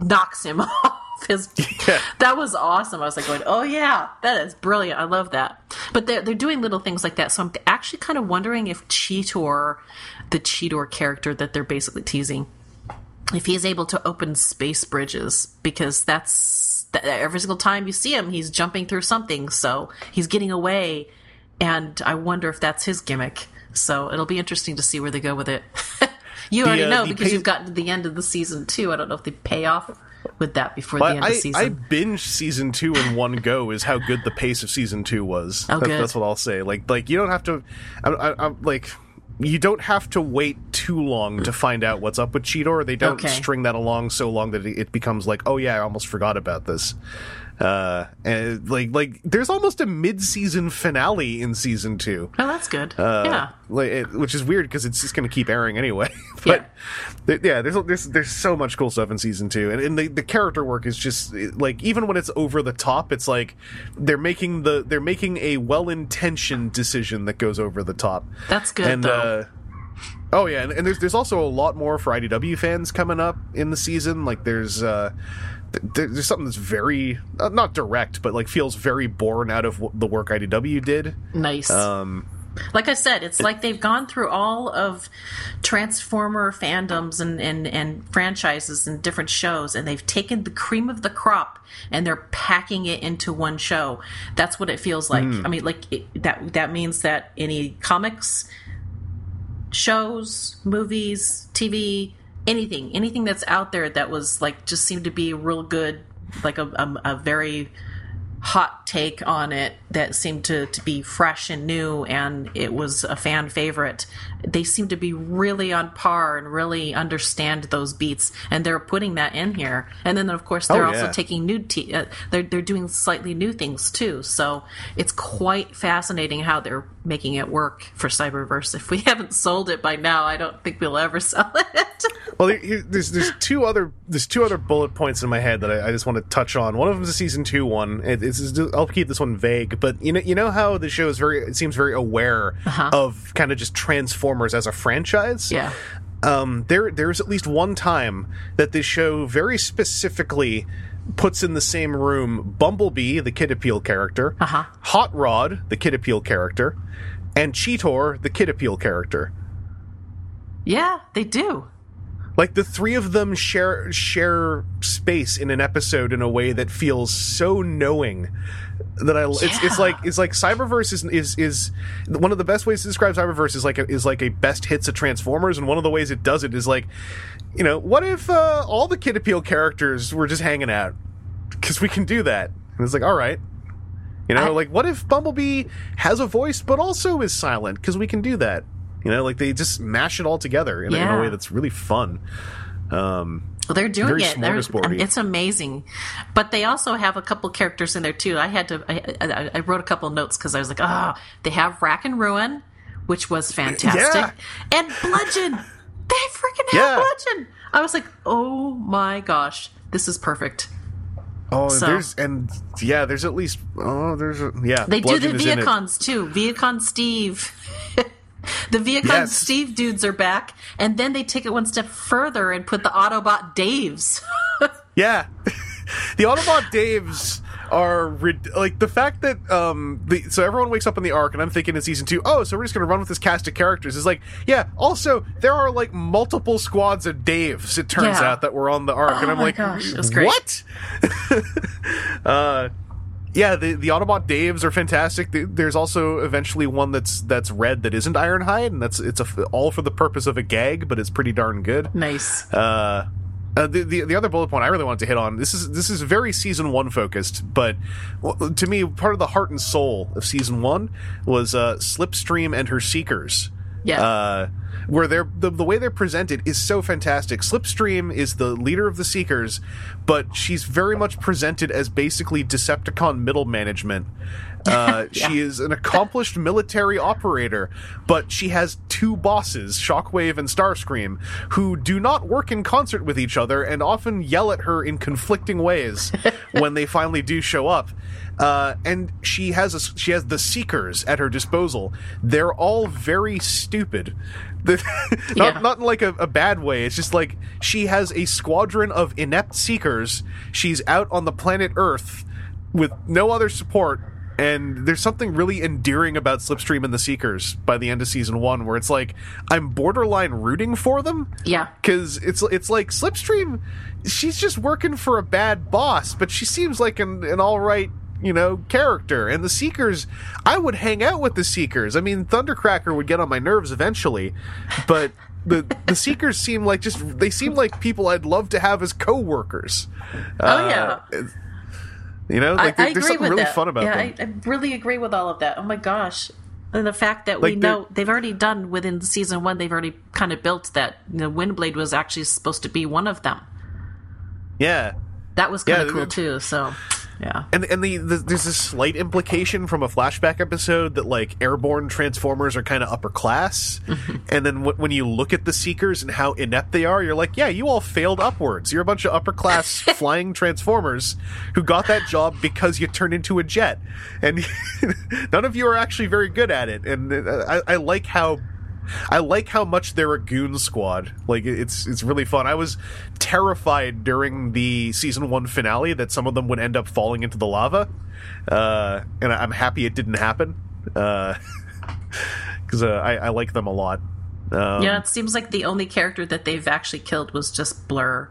[0.00, 0.96] knocks him off.
[1.28, 1.48] His,
[1.86, 2.00] Yeah.
[2.18, 3.02] that was awesome.
[3.02, 4.98] I was like going, oh yeah, that is brilliant.
[4.98, 5.60] I love that.
[5.92, 7.30] But they're they're doing little things like that.
[7.32, 9.76] So I'm actually kind of wondering if Cheetor,
[10.30, 12.46] the Cheetor character that they're basically teasing,
[13.34, 16.59] if he is able to open space bridges because that's that
[16.94, 21.08] every single time you see him he's jumping through something so he's getting away
[21.60, 25.20] and i wonder if that's his gimmick so it'll be interesting to see where they
[25.20, 25.62] go with it
[26.50, 28.66] you already uh, know the because pay- you've gotten to the end of the season
[28.66, 29.96] too i don't know if they pay off
[30.38, 31.54] with that before the end I, of season.
[31.60, 33.70] I binged season two in one go.
[33.70, 35.66] Is how good the pace of season two was.
[35.68, 35.88] Oh, That-.
[35.88, 36.62] That's what I'll say.
[36.62, 37.62] Like, like you don't have to.
[38.02, 38.90] I, I, I'm like.
[39.42, 42.84] You don't have to wait too long to find out what's up with Cheetor.
[42.84, 43.28] They don't Okay.
[43.28, 46.64] string that along so long that it becomes like, oh yeah, I almost forgot about
[46.66, 46.94] this.
[47.60, 52.30] Uh, and like, like there's almost a mid-season finale in season two.
[52.38, 52.94] oh, that's good.
[52.98, 53.48] Uh, yeah.
[53.68, 56.10] like, it, which is weird because it's just going to keep airing anyway.
[56.46, 56.70] but
[57.26, 60.08] th- yeah, there's there's there's so much cool stuff in season two, and, and the
[60.08, 63.54] the character work is just like even when it's over the top, it's like
[63.94, 68.24] they're making the they're making a well intentioned decision that goes over the top.
[68.48, 69.10] That's good, And though.
[69.10, 69.44] uh,
[70.32, 73.36] oh yeah, and, and there's there's also a lot more for IDW fans coming up
[73.54, 74.24] in the season.
[74.24, 74.82] Like there's.
[74.82, 75.12] uh
[75.72, 79.74] th- there's something that's very uh, not direct, but like feels very born out of
[79.74, 81.14] w- the work IDW did.
[81.34, 81.70] Nice.
[81.70, 82.26] Um,
[82.74, 85.08] like I said, it's like they've gone through all of
[85.62, 91.02] Transformer fandoms and, and, and franchises and different shows, and they've taken the cream of
[91.02, 91.60] the crop
[91.92, 94.00] and they're packing it into one show.
[94.34, 95.22] That's what it feels like.
[95.24, 96.54] I mean, like it, that.
[96.54, 98.48] That means that any comics,
[99.72, 102.12] shows, movies, TV,
[102.46, 106.00] anything, anything that's out there that was like just seemed to be real good,
[106.42, 107.70] like a, a, a very
[108.40, 113.02] hot take on it that seemed to, to be fresh and new and it was
[113.04, 114.06] a fan favorite.
[114.46, 119.16] They seem to be really on par and really understand those beats and they're putting
[119.16, 119.88] that in here.
[120.04, 123.34] And then of course they're Oh, also taking new t- uh, they're, they're doing slightly
[123.34, 124.22] new things too.
[124.22, 124.62] So
[124.96, 128.74] it's quite fascinating how they're making it work for cyberverse.
[128.74, 132.04] If we haven't sold it by now i don't think we'll ever sell it.
[132.38, 135.60] Well, here- here- there's there's two other there's two other bullet points in my head
[135.62, 136.76] that I, I just want to touch on.
[136.76, 138.02] One of them is a season two one.
[138.04, 141.08] It, it's I'll keep this one vague, but you know you know how the show
[141.08, 142.54] is very it seems very aware
[142.92, 145.50] of kind of just Transformers as a franchise.
[145.50, 145.72] yeah
[146.22, 148.26] Um, there there's at least one time
[148.56, 150.66] that this show very specifically
[151.16, 154.64] puts in the same room Bumblebee, the Kid Appeal character, Uh-huh.
[154.82, 156.76] Hot Rod, the Kid Appeal character,
[157.34, 159.32] and Cheetor, the Kid Appeal character.
[160.66, 161.69] yeah they do
[162.40, 166.70] like the three of them share share space in an episode in a way that
[166.70, 168.28] feels so knowing
[168.96, 171.70] that I it's, it's like it's like Cyberverse is is is
[172.08, 174.64] one of the best ways to describe Cyberverse is like a, is like a best
[174.64, 176.86] hits of Transformers and one of the ways it does it is like
[177.54, 180.94] you know what if uh, all the Kid Appeal characters were just hanging out?
[181.50, 182.52] Because we can do that.
[182.78, 183.38] And it's like all right.
[184.30, 185.64] You know I- like what if Bumblebee
[185.96, 187.82] has a voice but also is silent?
[187.82, 188.64] Because we can do that
[189.04, 191.50] you know like they just mash it all together in, a- in a way that's
[191.50, 192.20] really fun
[192.90, 194.40] um Well, they're doing Very it.
[194.40, 194.58] They're,
[195.00, 195.84] it's amazing,
[196.34, 198.36] but they also have a couple characters in there too.
[198.36, 198.84] I had to.
[198.88, 201.14] I, I, I wrote a couple notes because I was like, ah,
[201.44, 202.64] they have Rack and Ruin,
[203.06, 204.32] which was fantastic, Yeah.
[204.72, 205.52] and Bludgeon.
[205.52, 206.96] They freaking have Yeah.
[206.96, 207.46] Bludgeon.
[207.72, 210.68] I was like, oh my gosh, this is perfect.
[211.52, 212.50] Oh, and So- there's and
[212.82, 214.84] yeah, there's at least oh, there's a, yeah.
[214.88, 215.64] They do the Bludgeon is in it.
[215.64, 216.26] Vehicons too.
[216.26, 217.52] Vehicon Steve.
[218.70, 219.32] The Vehicon Yes.
[219.32, 222.88] Steve dudes are back, and then they take it one step further and put the
[222.90, 224.22] Autobot Daves.
[224.96, 225.26] Yeah,
[226.16, 227.40] the Autobot Daves
[227.70, 228.10] are
[228.56, 231.48] like the fact that um the so everyone wakes up in the arc and I'm
[231.48, 233.94] thinking in season two, oh, so we're just gonna run with this cast of characters.
[233.96, 234.66] Is like, yeah.
[234.76, 237.78] Also, there are like multiple squads of Daves.
[237.78, 238.32] It turns Yeah.
[238.32, 240.62] out that were on the arc, and Oh I'm my like, gosh, what?
[242.26, 242.68] uh,
[243.32, 245.28] yeah, the the Autobot Daves are fantastic.
[245.32, 249.70] There's also eventually one that's that's red that isn't Ironhide, and that's it's a all
[249.70, 251.94] for the purpose of a gag, but it's pretty darn good.
[251.94, 252.52] nice.
[252.52, 253.08] Uh,
[253.56, 255.70] uh, the, the the other bullet point I really wanted to hit on this is
[255.72, 257.76] this is very season one focused, but
[258.56, 260.90] to me part of the heart and soul of season one
[261.26, 263.50] was uh, Slipstream and her Seekers.
[263.84, 264.02] Yeah.
[264.02, 264.48] Uh,
[264.88, 267.40] where they're the, the way they're presented is so fantastic.
[267.40, 269.60] Slipstream is the leader of the Seekers,
[270.06, 274.06] but she's very much presented as basically Decepticon middle management.
[274.66, 277.70] Uh, She is an accomplished military operator,
[278.06, 281.18] but she has two bosses, Shockwave and Starscream,
[281.52, 284.98] who do not work in concert with each other and often yell at her in
[284.98, 286.12] conflicting ways
[286.52, 287.88] when they finally do show up.
[288.40, 291.92] Uh, and she has a, she has the Seekers at her disposal.
[292.22, 294.16] They're all very stupid.
[294.64, 294.82] The-
[295.36, 295.60] not Yeah.
[295.60, 296.86] not in like a, a bad way.
[296.86, 300.22] It's just like she has a squadron of inept Seekers.
[300.52, 302.24] She's out on the planet Earth
[302.72, 304.00] with no other support.
[304.38, 308.40] And there's something really endearing about Slipstream and the Seekers by the end of season
[308.40, 309.14] one, where it's like
[309.50, 311.66] I'm borderline rooting for them Yeah.
[311.82, 313.60] because it's it's like Slipstream.
[314.06, 317.90] She's just working for a bad boss, but she seems like an, an all right
[318.22, 319.28] you know, character.
[319.28, 320.06] And the Seekers,
[320.46, 321.96] I would hang out with the Seekers.
[321.96, 324.34] I mean, Thundercracker would get on my nerves eventually,
[324.86, 325.12] but
[325.46, 328.92] the the Seekers seem like just they seem like people I'd love to have as
[328.92, 329.88] co-workers.
[330.38, 330.68] Oh, uh,
[331.10, 331.22] yeah.
[332.28, 333.54] You know, like I, I there's something really that.
[333.54, 334.14] fun about yeah, them.
[334.44, 335.58] I, I really agree with all of that.
[335.58, 336.30] Oh my gosh.
[336.72, 339.72] And the fact that we Like, they're- know they've already done within season one, they've
[339.72, 343.22] already kind of built that you know, Windblade was actually supposed to be one of
[343.22, 343.40] them.
[344.58, 344.92] yeah.
[345.36, 346.38] That was kind Yeah, of cool too.
[346.40, 346.72] So,
[347.20, 347.44] yeah.
[347.52, 351.88] And and the, the there's this slight implication from a flashback episode that like airborne
[351.88, 353.80] transformers are kind of upper class,
[354.30, 357.14] and then w- when you look at the seekers and how inept they are, you're
[357.14, 358.72] like, yeah, you all failed upwards.
[358.72, 361.16] You're a bunch of upper class flying transformers
[361.54, 363.78] who got that job because you turned into a jet,
[364.22, 364.46] and
[365.32, 366.86] none of you are actually very good at it.
[366.86, 368.38] And uh, I, I like how
[369.10, 371.12] I like how much they're a goon squad.
[371.28, 372.46] Like it's it's really fun.
[372.46, 372.76] I was
[373.18, 377.38] terrified during the season one finale that some of them would end up falling into
[377.38, 377.88] the lava,
[378.48, 380.54] uh, and I'm happy it didn't happen
[380.84, 384.00] because uh, I, I like them a lot.
[384.52, 388.28] Um, Yeah, it seems like the only character that they've actually killed was just Blur.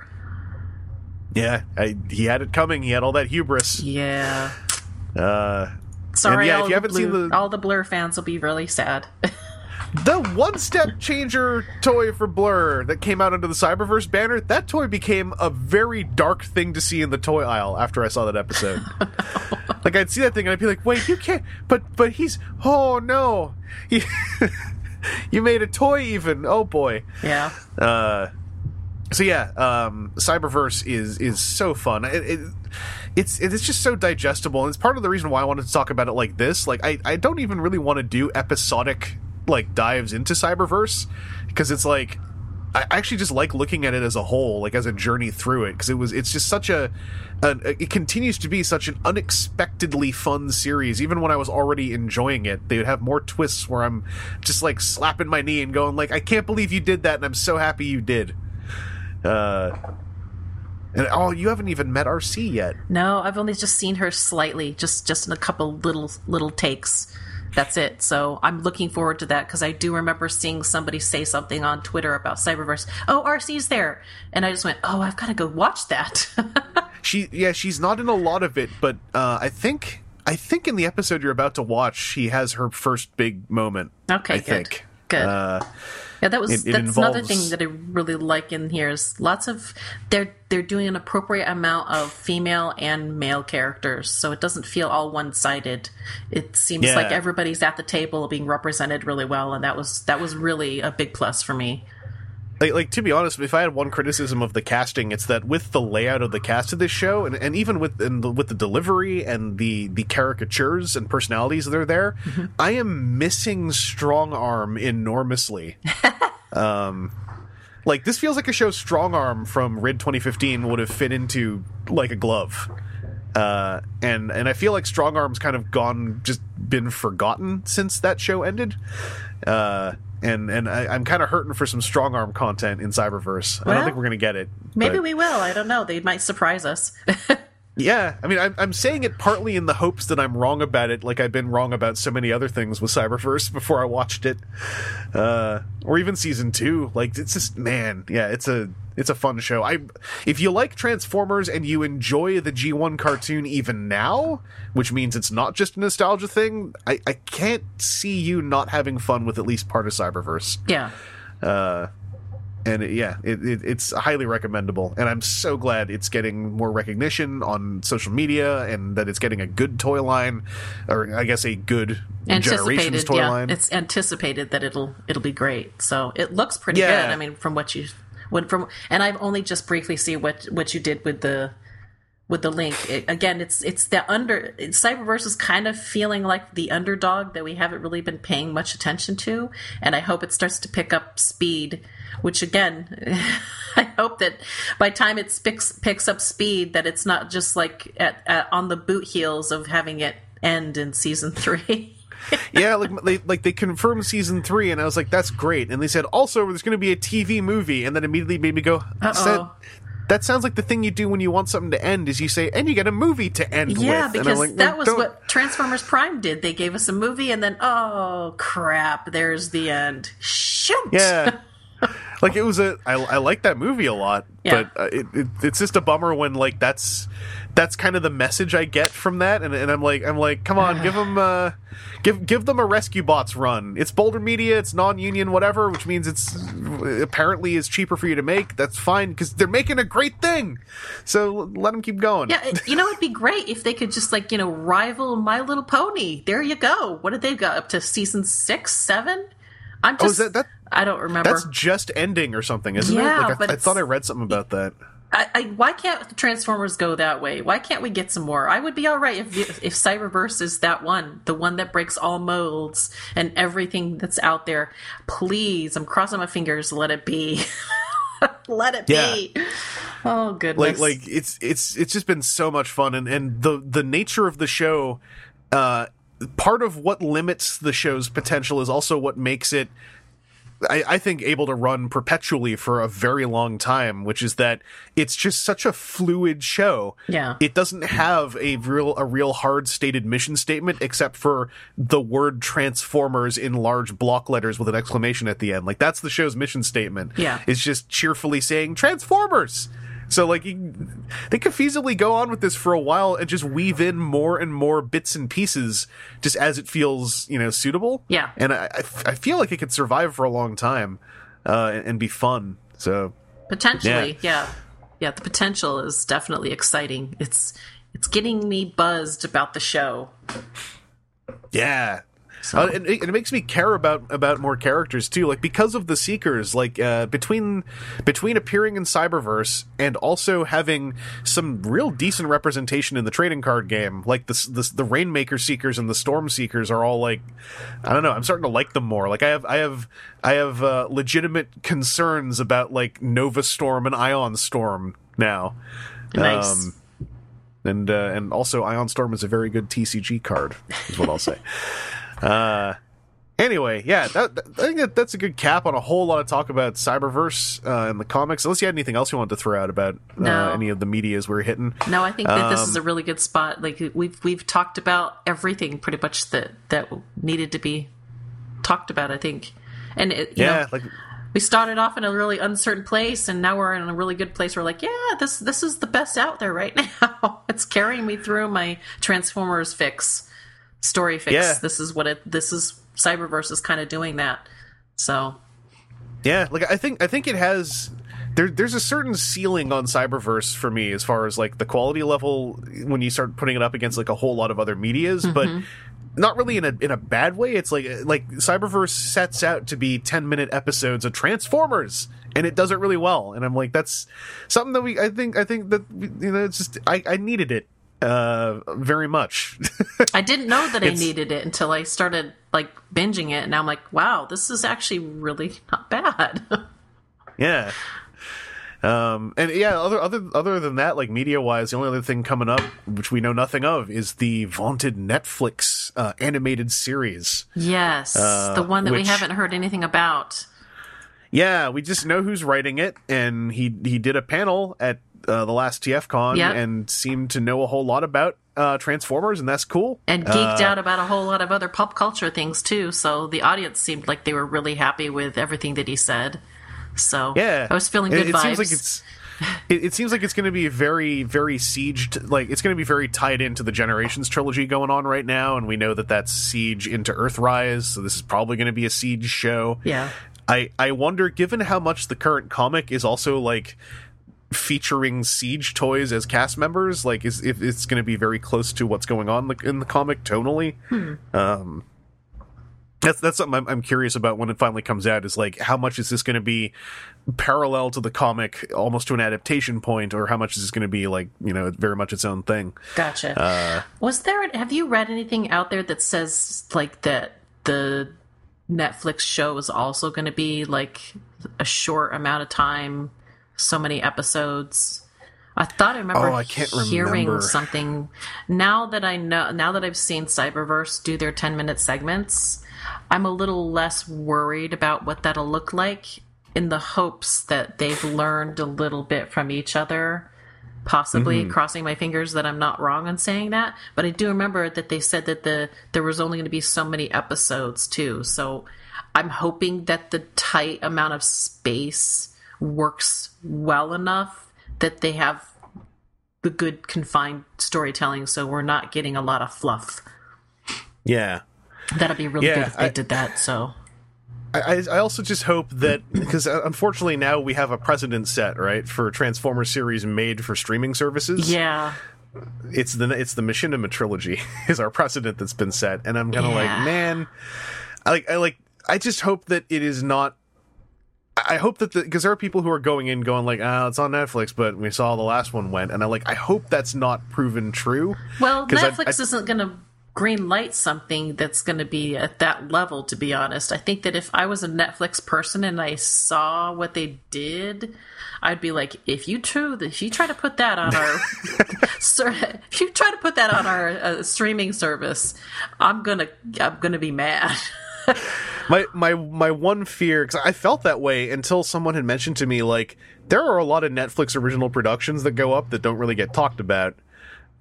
[1.34, 1.62] yeah.
[1.78, 2.84] I, he had it coming.
[2.84, 3.80] He had all that hubris.
[3.82, 4.52] Yeah.
[5.16, 5.72] Uh,
[6.16, 9.08] Sorry, yeah, if you haven't seen the- all the Blur fans will be really sad.
[9.94, 14.68] the one step changer toy for Blur that came out under the Cyberverse banner, that
[14.68, 18.26] toy became a very dark thing to see in the toy aisle after I saw
[18.26, 18.82] that episode.
[19.84, 22.38] like I'd see that thing and I'd be like, "Wait, you can't." But but he's
[22.64, 23.56] oh no,
[23.90, 24.02] you,
[25.32, 26.46] you made a toy even.
[26.46, 27.04] Oh boy.
[27.24, 27.52] yeah.
[27.78, 28.28] Uh,
[29.12, 32.06] so yeah, um, Cyberverse is is so fun.
[32.06, 32.40] It, it,
[33.16, 35.74] it's it's just so digestible, and it's part of the reason why I wanted to
[35.74, 36.68] talk about it like this.
[36.68, 39.18] Like I I don't even really want to do episodic
[39.50, 41.08] like dives into Cyberverse
[41.48, 42.20] because it's like
[42.74, 45.66] I actually just like looking at it as a whole, like as a journey through
[45.66, 46.92] it, because it was it's just such a,
[47.42, 51.02] an it continues to be such an unexpectedly fun series.
[51.02, 54.04] Even when I was already enjoying it, they would have more twists where I'm
[54.42, 57.26] just like slapping my knee and going like, I can't believe you did that, and
[57.26, 58.36] I'm so happy you did.
[59.24, 59.76] Uh,
[60.94, 62.76] and oh, you haven't even met Arcee yet.
[62.88, 67.18] No, I've only just seen her slightly, just just in a couple little little takes.
[67.56, 68.02] That's it.
[68.02, 71.82] So I'm looking forward to that because I do remember seeing somebody say something on
[71.82, 72.88] Twitter about Cyberverse.
[73.08, 74.02] Oh, Arcee's there,
[74.34, 76.30] and I just went, "Oh, I've got to go watch that."
[77.02, 80.68] She yeah, she's not in a lot of it, but uh, I think I think
[80.68, 83.92] in the episode you're about to watch, she has her first big moment.
[84.12, 84.46] Okay, I good.
[84.46, 84.86] think.
[85.08, 85.22] Good.
[85.22, 85.64] Uh,
[86.22, 89.20] Yeah, that was It- it that's another thing that I really like in here is
[89.20, 89.74] lots of
[90.10, 94.88] they're they're doing an appropriate amount of female and male characters, so it doesn't feel
[94.90, 95.90] all one sided.
[96.32, 96.96] It seems Yeah.
[96.96, 100.80] like everybody's at the table being represented really well, and that was that was really
[100.82, 101.86] a big plus for me.
[102.60, 105.46] Like, like to be honest, if I had one criticism of the casting, it's that
[105.46, 108.32] with the layout of the cast of this show, and, and even with and the,
[108.32, 112.46] with the delivery and the the caricatures and personalities that are there, Mm-hmm.
[112.60, 115.78] I am missing Strong Arm enormously.
[116.54, 117.12] um,
[117.86, 121.64] like this feels like a show Strong Arm from Rid 2015 would have fit into
[121.88, 122.70] like a glove.
[123.36, 128.00] Uh, and and I feel like Strong Arm's kind of gone, just been forgotten since
[128.02, 128.76] that show ended.
[129.46, 133.66] Uh, and and I, I'm kind of hurting for some Strong Arm content in Cyberverse.
[133.66, 134.50] I don't think we're gonna get it.
[134.76, 135.40] Maybe but- we will.
[135.40, 135.84] I don't know.
[135.84, 136.92] They might surprise us.
[137.80, 140.90] Yeah, I mean, I'm, I'm saying it partly in the hopes that I'm wrong about
[140.90, 144.26] it, like I've been wrong about so many other things with Cyberverse before I watched
[144.26, 144.38] it,
[145.14, 146.92] uh, or even season two.
[146.94, 148.70] Like, it's just man, yeah, it's a
[149.00, 149.64] it's a fun show.
[149.64, 149.80] I
[150.26, 154.42] if you like Transformers and you enjoy the G1 cartoon even now,
[154.74, 158.98] which means it's not just a nostalgia thing, I, I can't see you not having
[159.00, 160.92] fun with at least part of Cyberverse yeah.
[161.42, 161.88] Uh,
[162.66, 164.94] and it, yeah, it, it, it's highly recommendable.
[164.98, 169.40] And I'm so glad it's getting more recognition on social media, and that it's getting
[169.42, 170.44] a good toy line,
[170.88, 173.30] or I guess a good generations toy yeah.
[173.30, 173.50] line.
[173.50, 175.82] It's anticipated that it'll it'll be great.
[175.82, 177.04] So it looks pretty Yeah.
[177.04, 177.14] good.
[177.14, 177.88] I mean, from what you
[178.30, 181.52] when from and I've only just briefly see what what you did with the
[182.30, 182.76] with the link.
[182.90, 187.44] It, again, it's it's the under Cyberverse is kind of feeling like the underdog that
[187.44, 189.50] we haven't really been paying much attention to,
[189.82, 191.82] and I hope it starts to pick up speed.
[192.22, 193.18] Which again,
[193.76, 194.36] I hope that
[194.78, 198.70] by time it picks picks up speed, that it's not just like at, at on
[198.70, 201.99] the boot heels of having it end in season three.
[202.54, 205.72] Yeah, like they like they confirmed season three, and I was like, that's great.
[205.72, 208.56] And they said also there's going to be a TV movie, and then immediately made
[208.56, 209.14] me go, Uh-oh.
[209.14, 209.46] "Said-
[210.10, 212.28] that sounds like the thing you do when you want something to end is you
[212.28, 213.78] say, and you get a movie to end.
[213.78, 216.42] Yeah, I'm because like, that "Well, was don't- what Transformers Prime did.
[216.42, 220.12] They gave us a movie, and then oh crap, there's the end.
[220.20, 220.90] Shoot.
[220.92, 221.40] Yeah.
[222.22, 224.64] like it was a I, I like that movie a lot, Yeah.
[224.74, 227.08] but uh, it, it it's just a bummer when like that's
[227.56, 230.44] that's kind of the message I get from that, and, and I'm like I'm like
[230.44, 231.52] come on, give them uh,
[232.04, 233.76] give give them a Rescue Bots run.
[233.78, 236.36] It's Boulder Media, it's non-union, whatever, which means it's
[237.02, 238.56] apparently is cheaper for you to make.
[238.56, 240.60] That's fine because they're making a great thing,
[241.06, 242.30] so let them keep going.
[242.30, 245.42] Yeah, you know, it'd be great if they could just like you know rival My
[245.42, 246.24] Little Pony.
[246.26, 246.98] There you go.
[247.02, 249.26] What did they got up to season six, seven?
[249.84, 250.04] I'm just.
[250.04, 251.30] Oh, is that- that- I don't remember.
[251.30, 253.02] That's just ending or something, isn't it?
[253.02, 254.74] Yeah, Like I, but I thought I read something about that.
[255.12, 257.42] I, I, why can't Transformers go that way?
[257.42, 258.48] Why can't we get some more?
[258.48, 261.98] I would be all right if if Cyberverse is that one, the one that breaks
[261.98, 264.72] all molds and everything that's out there.
[265.08, 266.72] Please, I'm crossing my fingers.
[266.72, 267.44] Let it be.
[268.48, 269.34] let it be.
[270.06, 270.80] Oh goodness.
[270.80, 274.28] like like it's it's it's just been so much fun and and the the nature
[274.28, 275.00] of the show
[275.52, 275.88] uh
[276.38, 279.70] part of what limits the show's potential is also what makes it
[280.70, 284.62] I, I think able to run perpetually for a very long time, which is that
[284.96, 286.96] it's just such a fluid show.
[287.08, 287.36] Yeah.
[287.40, 292.42] It doesn't have a real a real hard stated mission statement except for the word
[292.42, 295.66] transformers in large block letters with an exclamation at the end.
[295.66, 297.14] Like that's the show's mission statement.
[297.18, 297.42] Yeah.
[297.48, 299.70] It's just cheerfully saying transformers.
[300.10, 300.74] So like you,
[301.30, 304.38] they could feasibly go on with this for a while and just weave in more
[304.38, 305.88] and more bits and pieces
[306.22, 308.04] just as it feels, you know, suitable.
[308.08, 308.32] Yeah.
[308.36, 308.70] And I
[309.06, 311.00] I feel like it could survive for a long time
[311.46, 312.58] uh, and, and be fun.
[312.78, 313.14] So
[313.50, 314.48] Potentially, yeah.
[315.00, 315.12] yeah.
[315.12, 317.16] the potential is definitely exciting.
[317.20, 317.54] It's
[317.94, 320.10] it's getting me buzzed about the show.
[321.52, 322.02] yeah.
[322.54, 325.88] Uh, and, it, it makes me care about about more characters too, like because of
[325.88, 326.56] the Seekers.
[326.56, 327.64] Like uh, between
[328.06, 330.94] between appearing in Cyberverse and also having
[331.24, 335.78] some real decent representation in the trading card game, like the the, the Rainmaker Seekers
[335.78, 337.22] and the Storm Seekers are all like,
[337.84, 338.12] I don't know.
[338.12, 339.10] I'm starting to like them more.
[339.10, 339.88] Like I have I have
[340.24, 345.56] I have uh, legitimate concerns about like Nova Storm and Ion Storm now.
[346.16, 346.52] Nice.
[346.52, 346.74] Um,
[347.66, 350.56] and uh, and also Ion Storm is a very good TCG card,
[350.88, 351.38] is what I'll say.
[352.22, 352.74] uh,
[353.38, 356.20] anyway, yeah, that, that- I think that that's a good cap on a whole lot
[356.20, 358.46] of talk about Cyberverse uh, and the comics.
[358.46, 360.52] Unless you had anything else you wanted to throw out about uh, No.
[360.52, 361.74] any of the medias we're hitting.
[361.90, 363.62] no, I think that this is Um, a really good spot.
[363.62, 366.90] Like we've we've talked about everything pretty much that that
[367.22, 367.90] needed to be
[368.64, 369.12] talked about.
[369.12, 369.54] I think,
[369.96, 370.84] and it, you Yeah, know, like
[371.34, 374.34] we started off in a really uncertain place, and now we're in a really good
[374.34, 374.56] place.
[374.56, 374.90] We're like, yeah,
[375.20, 377.42] this this is the best out there right now.
[377.48, 380.29] it's carrying me through my Transformers fix
[380.82, 381.34] story fix.
[381.34, 381.58] Yeah.
[381.62, 382.22] This is what it.
[382.26, 384.48] This is Cyberverse is kind of doing that.
[384.96, 385.36] So
[386.24, 387.90] Yeah, like I think I think it has
[388.36, 392.04] there there's a certain ceiling on Cyberverse for me as far as like the quality
[392.04, 392.54] level
[392.84, 395.48] when you start putting it up against like a whole lot of other medias, but
[395.48, 395.66] mm-hmm.
[396.20, 397.56] not really in a in a bad way.
[397.56, 402.56] It's like like Cyberverse sets out to be 10 minute episodes of Transformers and it
[402.56, 403.34] does it really well.
[403.34, 404.08] And I'm like that's
[404.48, 407.52] something that we I think I think that you know it's just I I needed
[407.52, 407.68] it
[408.02, 409.60] uh very much.
[410.14, 413.60] I didn't know that I needed it until I started like binging it, and now
[413.60, 416.44] I'm like, wow, this is actually really not bad.
[417.38, 417.72] Yeah.
[418.84, 422.24] Um, and yeah, other other other than that, like media wise, the only other thing
[422.24, 427.46] coming up, which we know nothing of, is the vaunted Netflix uh, animated series.
[427.56, 430.46] yes, the one that we haven't heard anything about.
[431.32, 435.46] Yeah, we just know who's writing it, and he he did a panel at uh,
[435.46, 436.56] the last TFCon Yep.
[436.56, 440.00] and seemed to know a whole lot about uh, Transformers, and that's cool.
[440.08, 442.92] and geeked out about a whole lot of other pop culture things too.
[442.92, 446.40] So the audience seemed like they were really happy with everything that he said.
[446.96, 448.42] So Yeah, I was feeling It- good it, vibes.
[448.42, 449.04] seems like it's.
[449.70, 452.30] It, it seems like it's going to be very, very sieged.
[452.30, 455.56] Like it's going to be very tied into the Generations trilogy going on right now,
[455.56, 457.84] and we know that that's Siege into Earthrise.
[457.84, 459.80] So this is probably going to be a Siege show.
[459.86, 460.10] yeah,
[460.50, 463.78] I I wonder, given how much the current comic is also like
[464.52, 468.74] featuring Siege toys as cast members, like is if it's going to be very close
[468.74, 470.76] to what's going on in the comic tonally.
[471.34, 471.84] Um,
[473.02, 475.24] that's that's something I'm, I'm curious about when it finally comes out.
[475.24, 476.74] Is like how much is this going to be
[477.38, 480.82] parallel to the comic, almost to an adaptation point, or how much is this going
[480.82, 482.74] to be like you know very much its own thing?
[482.96, 483.40] gotcha.
[483.40, 484.50] Uh, Was there?
[484.54, 488.12] Have you read anything out there that says like that the
[488.70, 491.14] Netflix show is also going to be like
[491.60, 493.12] a short amount of time,
[493.60, 495.06] so many episodes?
[495.58, 497.42] I thought I remember Oh, I can't hearing remember.
[497.42, 498.10] something.
[498.48, 502.64] Now that I know, now that I've seen Cyberverse do their ten minute segments,
[503.12, 506.06] I'm a little less worried about what that'll look like.
[506.56, 510.32] In the hopes that they've learned a little bit from each other
[510.86, 511.52] possibly Mm-hmm.
[511.52, 513.76] crossing my fingers that I'm not wrong on saying that.
[513.96, 516.62] But I do remember that they said that the there was only going to be
[516.62, 518.24] so many episodes too.
[518.24, 518.66] So
[519.14, 525.46] I'm hoping that the tight amount of space works well enough that they have
[526.42, 530.02] the good confined storytelling so we're not getting a lot of fluff.
[531.04, 531.42] Yeah.
[531.98, 533.40] That'd be really Yeah, good if they I- did that.
[533.40, 533.74] So
[534.54, 538.58] I, I also just hope that because uh, unfortunately now we have a precedent set
[538.58, 541.52] right for a Transformer series made for streaming services.
[541.52, 541.94] yeah,
[542.72, 546.48] it's the it's the Machinima trilogy is our precedent that's been set, and I'm kind
[546.48, 546.58] of Yeah.
[546.78, 547.28] like, man,
[548.08, 548.58] I like I like
[548.88, 550.36] I just hope that it is not.
[551.48, 553.88] I hope that the because there are people who are going in going like, ah,
[553.88, 556.70] it's on Netflix, but we saw the last one went, and I like I hope
[556.70, 558.16] that's not proven true.
[558.40, 559.72] Well, 'Cause I- Netflix I- isn't going to
[560.16, 563.72] green light something that's going to be at that level, to be honest.
[563.72, 567.96] I think that if I was a Netflix person and I saw what they did,
[568.42, 571.20] I'd be like, if you true, if you try to put that on our,
[572.00, 572.36] sir,
[572.70, 575.36] if you try to put that on our uh, streaming service,
[575.80, 576.28] I'm gonna,
[576.60, 577.56] I'm gonna be mad.
[578.70, 582.46] My my my one fear because I felt that way until someone had mentioned to
[582.46, 582.98] me like
[583.28, 586.34] there are a lot of Netflix original productions that go up that don't really get
[586.34, 586.96] talked about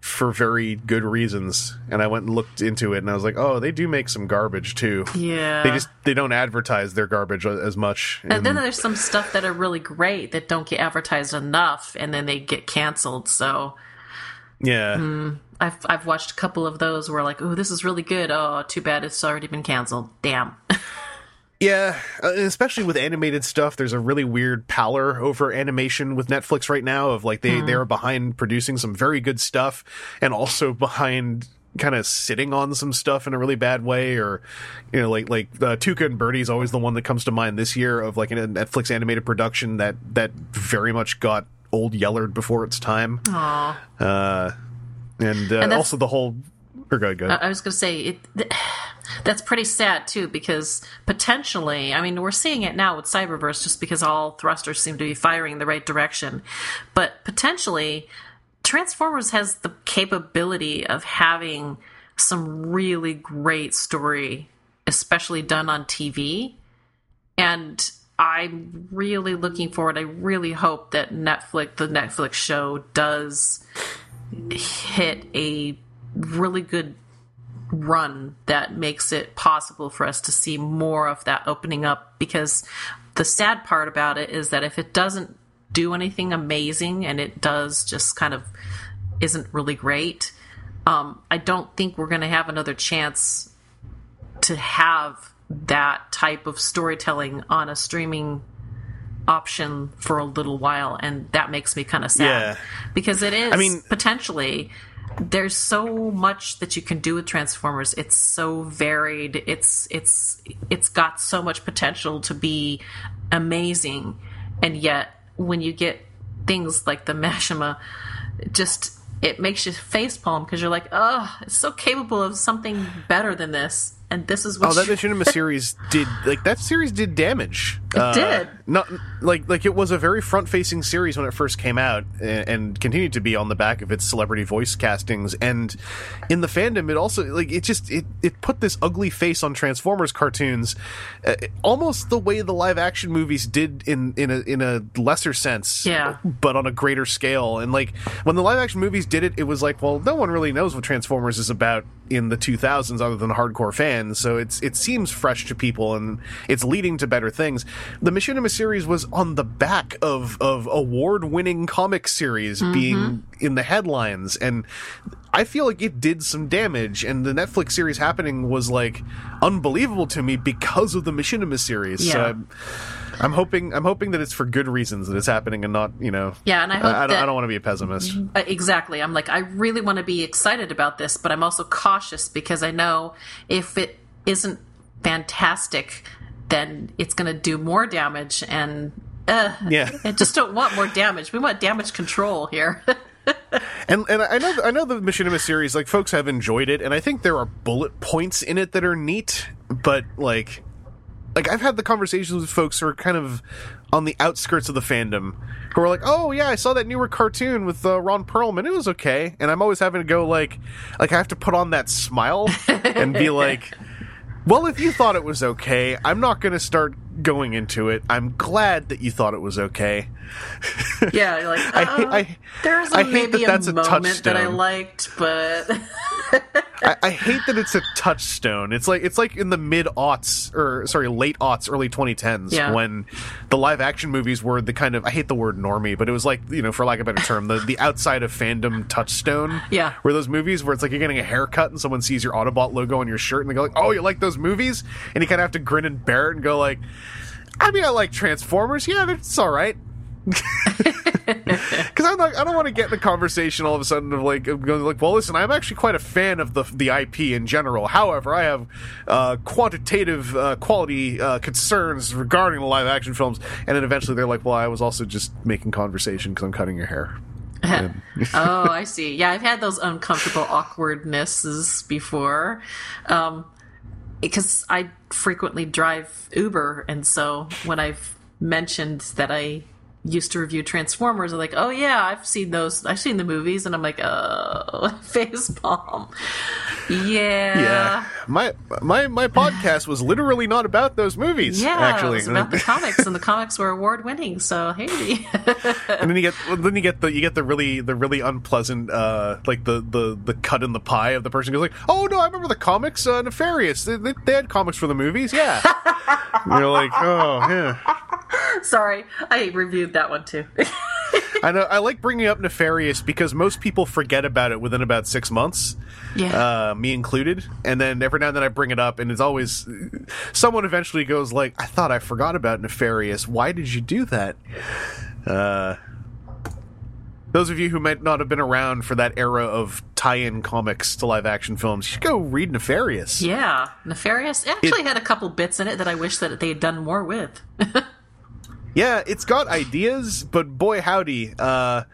[0.00, 3.36] for very good reasons, and I went and looked into it, and I was like,
[3.36, 5.04] oh, they do make some garbage too.
[5.16, 5.62] yeah.
[5.62, 8.20] They just they don't advertise their garbage as much.
[8.24, 12.14] and then there's some stuff that are really great that don't get advertised enough, and
[12.14, 13.28] then they get canceled.
[13.28, 13.74] So
[14.60, 15.30] yeah, hmm.
[15.60, 18.30] I've I've watched a couple of those where like, oh, this is really good.
[18.30, 20.10] Oh, too bad it's already been canceled.
[20.22, 20.54] Damn.
[21.60, 26.68] yeah, uh, especially with animated stuff, there's a really weird pallor over animation with Netflix
[26.68, 27.10] right now.
[27.10, 29.84] Of like they they are behind producing some very good stuff,
[30.20, 34.42] and also behind kind of sitting on some stuff in a really bad way or
[34.92, 37.30] you know like like uh, Tuca and Bertie is always the one that comes to
[37.30, 41.92] mind this year of like a Netflix animated production that that very much got old
[41.92, 43.80] yellered before its time Aw.
[44.00, 44.50] uh
[45.18, 46.36] and, uh, that's- also the whole
[46.90, 47.26] or go go.
[47.26, 48.18] I was going to say it.
[48.36, 48.50] Th-
[49.24, 53.80] that's pretty sad too, because potentially, I mean, we're seeing it now with Cyberverse, just
[53.80, 56.42] because all thrusters seem to be firing in the right direction.
[56.94, 58.08] But potentially,
[58.62, 61.78] Transformers has the capability of having
[62.16, 64.48] some really great story,
[64.86, 66.54] especially done on TV.
[67.36, 69.96] And I'm really looking forward.
[69.96, 73.64] I really hope that Netflix, the Netflix show, does
[74.50, 75.78] hit a
[76.14, 76.94] really good
[77.70, 82.64] run that makes it possible for us to see more of that opening up because
[83.14, 85.36] the sad part about it is that if it doesn't
[85.70, 88.42] do anything amazing and it does just kind of
[89.20, 90.32] isn't really great
[90.86, 93.50] um, i don't think we're going to have another chance
[94.40, 98.42] to have that type of storytelling on a streaming
[99.28, 102.24] option for a little while and that makes me kind of sad.
[102.24, 102.56] Yeah.
[102.94, 104.70] because it is I mean- potentially
[105.20, 107.92] there's so much that you can do with transformers.
[107.94, 109.42] It's so varied.
[109.46, 110.40] It's it's
[110.70, 112.80] it's got so much potential to be
[113.32, 114.16] amazing.
[114.62, 116.00] And yet when you get
[116.46, 117.78] things like the Machinima
[118.52, 123.34] just it makes you facepalm because you're like oh it's so capable of something better
[123.34, 127.14] than this and this is what Oh, that Machinima series did like that series did
[127.14, 127.80] damage.
[127.94, 128.48] It did.
[128.66, 128.86] Not
[129.22, 132.48] like like it was a very front facing series when it first came out, and,
[132.48, 135.34] and continued to be on the back of its celebrity voice castings.
[135.40, 135.74] And
[136.28, 139.54] in the fandom, it also like it just it it put this ugly face on
[139.54, 140.76] Transformers cartoons,
[141.26, 145.32] uh, almost the way the live action movies did in in a in a lesser
[145.32, 146.18] sense, Yeah.
[146.24, 147.58] but on a greater scale.
[147.58, 150.30] And like when the live action movies did it, it was like, well, no one
[150.30, 154.18] really knows what Transformers is about in the 2000s other than hardcore fans.
[154.18, 157.64] So it's it seems fresh to people and it's leading to better things.
[158.02, 162.72] The Machinima series was on the back of of award winning comic series mm-hmm.
[162.72, 164.64] being in the headlines and
[165.32, 169.02] I feel like it did some damage, and the Netflix series happening was like
[169.42, 172.10] unbelievable to me because of the Machinima series.
[172.10, 172.26] So Yeah.
[172.28, 172.48] I'm,
[173.20, 176.10] I'm hoping I'm hoping that it's for good reasons that it's happening and not you
[176.10, 176.34] know.
[176.44, 178.16] Yeah, and I hope I, don't, that- I don't want to be a pessimist.
[178.34, 179.02] Uh, exactly.
[179.02, 182.62] I'm like, I really want to be excited about this, but I'm also cautious because
[182.62, 183.14] I know
[183.48, 184.58] if it isn't
[185.02, 186.04] fantastic,
[186.48, 188.44] then it's going to do more damage.
[188.48, 188.92] And
[189.26, 189.90] uh, Yeah.
[190.04, 191.32] I just don't want more damage.
[191.32, 192.82] We want damage control here.
[193.88, 196.94] And and I know I know the Machinima series like folks have enjoyed it, and
[196.94, 200.62] I think there are bullet points in it that are neat, but like
[201.38, 203.42] like I've had the conversations with folks who are kind of
[203.92, 205.36] on the outskirts of the fandom
[205.72, 208.66] who are like, "Oh yeah, I saw that newer cartoon with uh, Ron Perlman.
[208.66, 210.58] It was okay." And I'm always having to go like
[210.98, 213.72] like I have to put on that smile and be like,
[214.48, 218.02] "Well, if you thought it was okay, I'm not going to start going into it.
[218.08, 220.08] I'm glad that you thought it was okay."
[221.12, 224.22] yeah, you're like, I- uh, I- there's I a, hate maybe that that's a moment
[224.24, 225.70] that I liked, but
[226.82, 228.72] I, I hate that it's a touchstone.
[228.72, 232.72] It's like it's like in the mid aughts or sorry late aughts, early 2010s Yeah.
[232.72, 233.06] when
[233.50, 236.12] the live action movies were the kind of I hate the word normie, but it
[236.12, 238.86] was like you know for lack of a better term the the outside of fandom
[238.88, 239.60] touchstone.
[239.70, 239.94] Yeah.
[240.02, 242.72] were those movies where it's like you're getting a haircut and someone sees your Autobot
[242.74, 245.28] logo on your shirt and they go like, oh you like those movies, and you
[245.28, 246.78] kind of have to grin and bear it and go like,
[247.60, 249.76] I mean I like Transformers, yeah it's all right.
[251.28, 254.12] Because I'm not, I don't want to get in the conversation all of a sudden
[254.12, 257.20] of like going like, well, listen, I'm actually quite a fan of the the IP
[257.20, 257.86] in general.
[257.86, 258.66] However, I have
[259.06, 263.40] uh, quantitative uh, quality uh, concerns regarding the live action films.
[263.66, 266.76] And then eventually they're like, well, I was also just making conversation because I'm cutting
[266.76, 267.18] your hair.
[267.64, 269.14] oh, I see.
[269.14, 272.62] Yeah, I've had those uncomfortable awkwardnesses before.
[273.06, 273.44] Um,
[274.22, 279.64] because I frequently drive Uber, and so when I've mentioned that I
[280.08, 282.84] used to review Transformers, they're like, "Oh yeah, I've seen those.
[282.84, 286.08] I've seen the movies," and I'm like, "Oh, face palm."
[286.88, 287.60] Yeah.
[287.60, 291.62] Yeah, my my my podcast was literally not about those movies.
[291.62, 294.40] Yeah, actually, it was about the comics, and the comics were award winning.
[294.40, 295.26] So hey,
[295.88, 298.20] and then you get well, then you get the you get the really the really
[298.20, 301.70] unpleasant uh like the the the cut in the pie of the person who goes
[301.70, 304.86] like oh no I remember the comics uh, nefarious they, they, they had comics for
[304.86, 305.60] the movies yeah
[306.44, 307.78] And you're like oh yeah
[308.62, 310.44] sorry, I reviewed that one too.
[311.42, 315.06] I know I like bringing up nefarious because most people forget about it within about
[315.06, 315.76] six months
[316.16, 317.44] yeah, uh, me included.
[317.64, 319.68] And then every now and then I bring it up, and it's always
[320.32, 323.28] someone eventually goes like, "I thought I forgot about Nefarious.
[323.28, 324.36] Why did you do that?"
[325.26, 325.76] Uh,
[327.30, 330.96] those of you who might not have been around for that era of tie-in comics
[330.96, 333.20] to live-action films, you should go read Nefarious.
[333.20, 336.48] yeah, Nefarious it actually had a couple bits in it that I wish that they
[336.48, 337.42] had done more with.
[338.74, 341.84] Yeah, it's got ideas, but boy howdy, uh,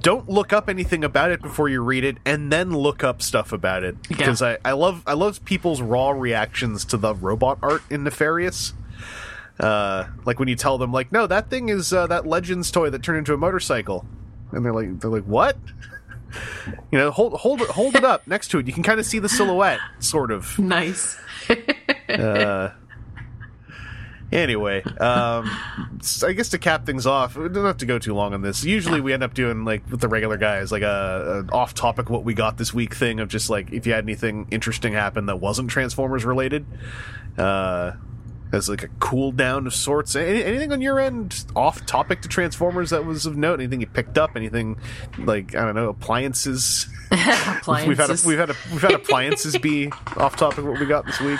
[0.00, 3.52] don't look up anything about it before you read it, and then look up stuff
[3.52, 7.82] about it because I, I love I love people's raw reactions to the robot art
[7.90, 8.74] in Nefarious.
[9.58, 12.90] Uh, like when you tell them like, no, that thing is uh, that Legends toy
[12.90, 14.04] that turned into a motorcycle,
[14.52, 15.56] and they're like, they're like, what?
[16.90, 18.66] You know, hold hold it hold it up next to it.
[18.66, 20.58] You can kind of see the silhouette, sort of.
[20.58, 21.16] nice.
[24.32, 25.48] Anyway, um,
[26.24, 28.64] I guess to cap things off, we don't have to go too long on this.
[28.64, 32.24] Usually, we end up doing like with the regular guys, like a, a off-topic what
[32.24, 35.40] we got this week thing of just like if you had anything interesting happen that
[35.40, 36.66] wasn't Transformers related,
[37.38, 37.92] uh,
[38.52, 40.16] as like a cool down of sorts.
[40.16, 43.60] Any, anything on your end off-topic to Transformers that was of note?
[43.60, 44.36] Anything you picked up?
[44.36, 44.78] Anything
[45.18, 46.88] like I don't know appliances?
[47.10, 48.26] We've had a, Appliances.
[48.26, 51.38] we've had a, we've had appliances be off-topic what we got this week.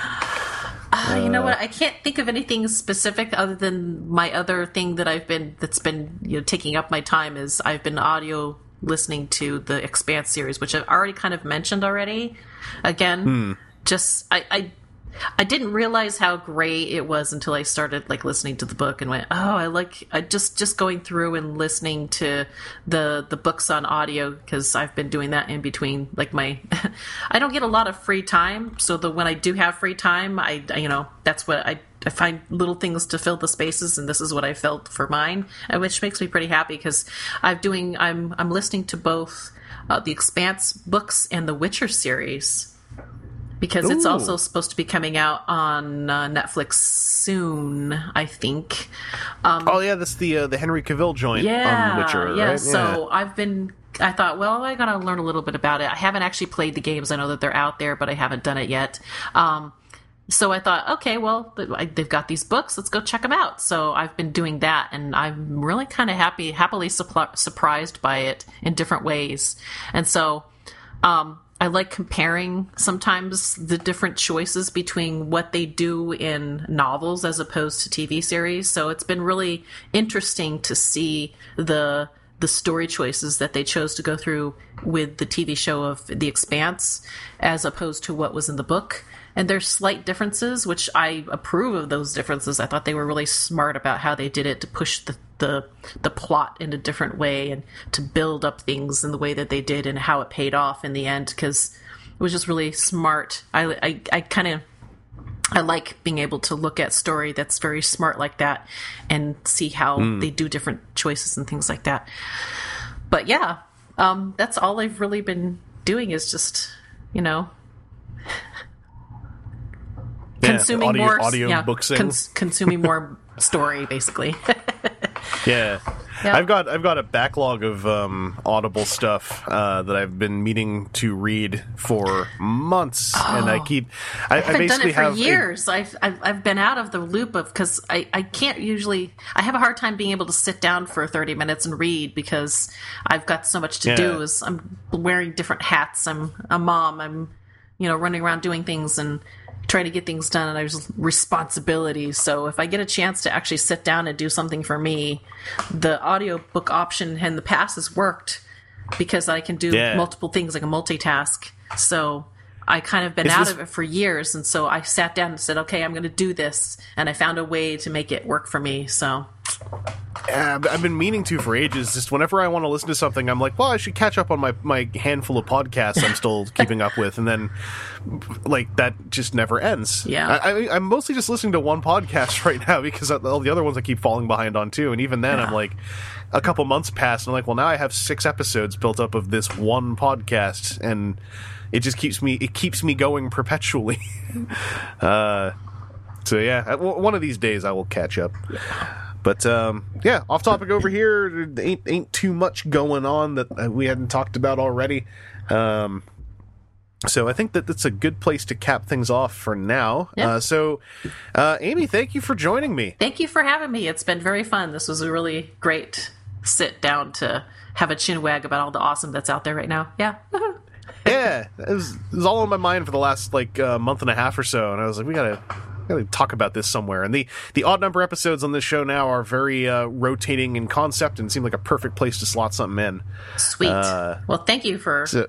[0.97, 1.59] Uh, you know what?
[1.59, 5.81] I can't think of anything specific other than my other thing that I've been that's
[5.81, 10.31] been you know taking up my time is I've been audio listening to the Expanse
[10.31, 12.37] series, which I've already kind of mentioned already.
[12.85, 13.27] Again,
[13.85, 14.71] just I, I
[15.39, 19.01] I didn't realize how great it was until I started like listening to the book
[19.01, 22.47] and went, oh, I like I just just going through and listening to
[22.87, 26.61] the the books on audio because I've been doing that in between like my
[27.31, 29.95] I don't get a lot of free time, so the when I do have free
[29.95, 31.81] time, I I- you know that's what I.
[32.07, 35.09] I find little things to fill the spaces, and this is what I felt for
[35.09, 37.07] mine, which makes me pretty happy because
[37.43, 37.97] I'm doing.
[37.97, 39.53] I'm I'm listening to both
[39.89, 42.74] uh, the Expanse books and the Witcher series
[43.65, 48.89] because it's also supposed to be coming out on uh, Netflix soon, I think.
[49.43, 52.51] Um, Oh yeah, that's the uh, the Henry Cavill joint yeah, on Witcher, yeah.
[52.51, 52.61] right?
[52.61, 53.73] So I've been.
[54.01, 55.91] I thought, well, I gotta learn a little bit about it.
[55.91, 57.11] I haven't actually played the games.
[57.11, 59.01] I know that they're out there, but I haven't done it yet.
[59.35, 59.73] Um,
[60.29, 62.77] so I thought, okay, well, they've got these books.
[62.77, 63.63] Let's go check them out.
[63.63, 68.19] So I've been doing that, and I'm really kind of happy, happily suppl- surprised by
[68.19, 69.57] it in different ways.
[69.93, 70.45] And so,
[71.03, 77.41] um, I like comparing sometimes the different choices between what they do in novels as
[77.41, 78.69] opposed to TV series.
[78.69, 82.11] So it's been really interesting to see the
[82.41, 86.29] the story choices that they chose to go through with the TV show of The
[86.29, 87.01] Expanse
[87.41, 89.03] as opposed to what was in the book.
[89.35, 92.61] And there's slight differences, which I approve of those differences.
[92.61, 95.67] I thought they were really smart about how they did it to push the, the
[96.03, 99.51] the plot in a different way and to build up things in the way that
[99.51, 101.77] they did and how it paid off in the end because
[102.09, 103.43] it was just really smart.
[103.53, 104.61] I I, I kind of
[105.53, 108.67] I like being able to look at story that's very smart like that
[109.11, 112.09] and see how they do different choices and things like that.
[113.11, 113.59] But yeah,
[113.99, 116.71] um, that's all I've really been doing is just
[117.13, 117.51] you know
[120.43, 124.35] Yeah, consuming audio, more audio yeah, cons- consuming more story basically.
[125.47, 125.81] yeah,
[126.25, 126.37] Yeah.
[126.37, 130.89] I've got I've got a backlog of um, Audible stuff uh, that I've been meaning
[130.95, 133.89] to read for months, and I keep
[134.31, 135.69] I, I I've done it for years.
[135.69, 139.43] I've, I've I've been out of the loop of because I, I can't usually I
[139.43, 142.71] have a hard time being able to sit down for thirty minutes and read because
[143.07, 143.97] I've got so much to Yeah.
[143.97, 144.21] do.
[144.23, 146.07] Is I'm wearing different hats.
[146.07, 147.01] I'm a mom.
[147.01, 147.31] I'm
[147.79, 149.21] you know running around doing things and
[149.67, 152.13] trying to get things done and there's responsibility.
[152.13, 155.23] so if i get a chance to actually sit down and do something for me
[155.71, 158.43] the audiobook option in the past has worked
[158.99, 159.97] because i can do Yeah.
[159.97, 162.27] multiple things like a multitask so
[162.69, 165.15] i kind of been Is out this- of it for years and so i sat
[165.15, 167.91] down and said okay i'm going to do this and i found a way to
[167.91, 169.27] make it work for me so
[170.27, 171.95] I've been meaning to for ages.
[171.95, 174.31] Just whenever I want to listen to something, I'm like, well, I should catch up
[174.31, 177.51] on my, my handful of podcasts I'm still keeping up with, and then
[178.45, 180.07] like that just never ends.
[180.07, 180.29] Yeah.
[180.43, 183.77] I, I'm mostly just listening to one podcast right now because all the other ones
[183.77, 185.73] I keep falling behind on too, and even then, I'm like,
[186.33, 189.15] a couple months passed, and I'm like, well, now I have six episodes built up
[189.15, 191.21] of this one podcast, and
[191.71, 193.99] it just keeps me it keeps me going perpetually.
[195.01, 195.53] uh,
[196.25, 198.33] so yeah, one of these days I will catch up.
[199.25, 201.47] But um, yeah, off topic over here.
[201.47, 205.07] There ain't ain't too much going on that uh, we hadn't talked about already.
[205.51, 206.05] Um,
[207.09, 210.11] so I think that that's a good place to cap things off for now.
[210.17, 210.35] Yeah.
[210.35, 210.81] Uh, so,
[211.35, 212.95] uh, Amy, thank you for joining me.
[213.01, 216.13] thank you for having me it's been very fun this was a really great
[216.45, 217.45] sit down to
[217.75, 220.15] have a chin wag about all the awesome that's out there right now yeah
[221.07, 224.01] yeah, it was, it was all on my mind for the last like uh, month
[224.01, 225.43] and a half or so, and I was like, we gotta.
[225.89, 229.09] Gotta talk about this somewhere, and the the odd number episodes on this show now
[229.09, 232.85] are very uh, rotating in concept, and seem like a perfect place to slot something
[232.85, 233.03] in.
[233.37, 233.69] Sweet.
[233.69, 235.29] Uh, well, thank you for So,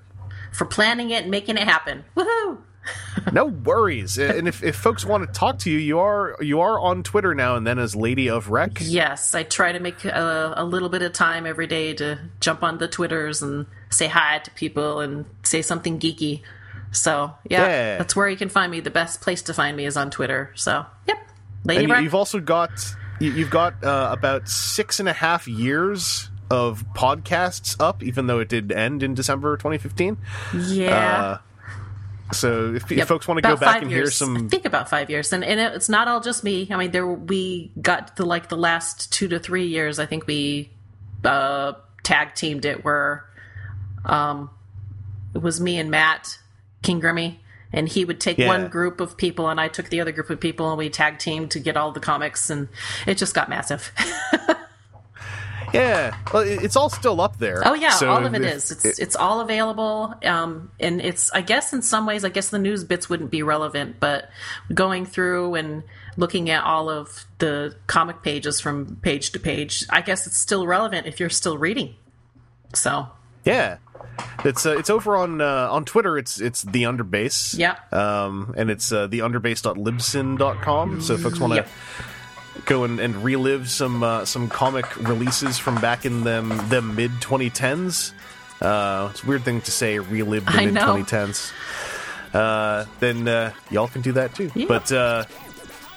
[0.53, 2.05] for planning it and making it happen.
[2.15, 2.59] Woohoo!
[3.31, 4.17] no worries.
[4.17, 7.33] and if, if folks want to talk to you, you are you are on Twitter
[7.33, 8.77] now and then as Lady of Rec.
[8.81, 12.63] Yes, I try to make a, a little bit of time every day to jump
[12.63, 16.41] on the Twitters and say hi to people and say something geeky.
[16.95, 17.97] So yeah, Yeah.
[17.97, 18.79] that's where you can find me.
[18.79, 20.51] The best place to find me is on Twitter.
[20.55, 21.17] So yep,
[21.63, 22.71] Lady And you've also got
[23.19, 28.39] you- you've got uh, about six and a half years of podcasts up, even though
[28.39, 30.17] it did end in December 2015.
[30.53, 31.37] yeah.
[32.31, 34.17] So if, if folks want to go back and years.
[34.19, 36.67] hear I some, think about five years, and, and it's not all just me.
[36.71, 39.99] I mean, there we got the like the last two to three years.
[39.99, 40.71] I think we
[41.23, 43.25] uh, tag teamed it where
[44.05, 44.49] um,
[45.35, 46.39] it was me and Matt
[46.85, 47.37] King Grimmy,
[47.73, 48.47] and he would take Yeah.
[48.47, 51.19] one group of people, and I took the other group of people, and we tag
[51.19, 52.69] teamed to get all the comics, and
[53.07, 53.91] it just got massive.
[55.73, 57.61] yeah, well, it's all still up there.
[57.65, 58.71] Oh yeah, So all of it if- is.
[58.71, 60.13] It's it's all available.
[60.23, 63.43] Um, and it's I guess in some ways I guess the news bits wouldn't be
[63.43, 64.29] relevant, but
[64.73, 65.83] going through and
[66.17, 70.65] looking at all of the comic pages from page to page, I guess it's still
[70.65, 71.95] relevant if you're still reading.
[72.73, 73.07] So
[73.43, 73.77] Yeah,
[74.43, 76.17] it's uh, it's over on uh, on Twitter.
[76.17, 77.57] It's it's the Underbase.
[77.57, 77.77] Yeah.
[77.91, 81.01] Um, and it's uh, the underbase.libsyn.com.
[81.01, 81.69] So if folks want to Yep.
[82.65, 87.11] go and, and relive some uh, some comic releases from back in them the mid
[87.21, 88.13] 2010s.
[88.61, 90.95] Uh, it's a weird thing to say, relive the mid know.
[90.95, 91.51] 2010s.
[92.33, 94.51] Uh, then uh, y'all can do that too.
[94.55, 94.65] Yeah.
[94.67, 95.25] But uh,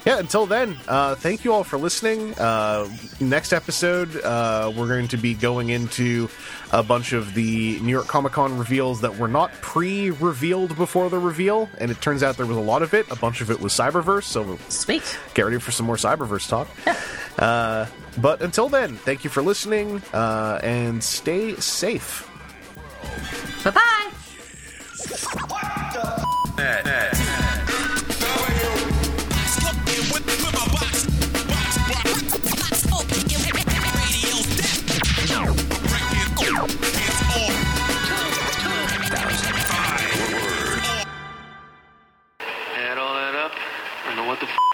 [0.06, 2.34] yeah, until then, uh, thank you all for listening.
[2.38, 2.88] Uh,
[3.20, 6.28] next episode, uh, we're going to be going into
[6.72, 11.10] a bunch of the New York Comic Con reveals that were not pre revealed before
[11.10, 13.10] the reveal, and it turns out there was a lot of it.
[13.10, 15.18] A bunch of it was Cyberverse, so sweet.
[15.34, 16.68] Get ready for some more Cyberverse talk.
[17.38, 17.86] uh,
[18.18, 22.28] but until then, thank you for listening uh, and stay safe.
[23.64, 24.12] Bye bye.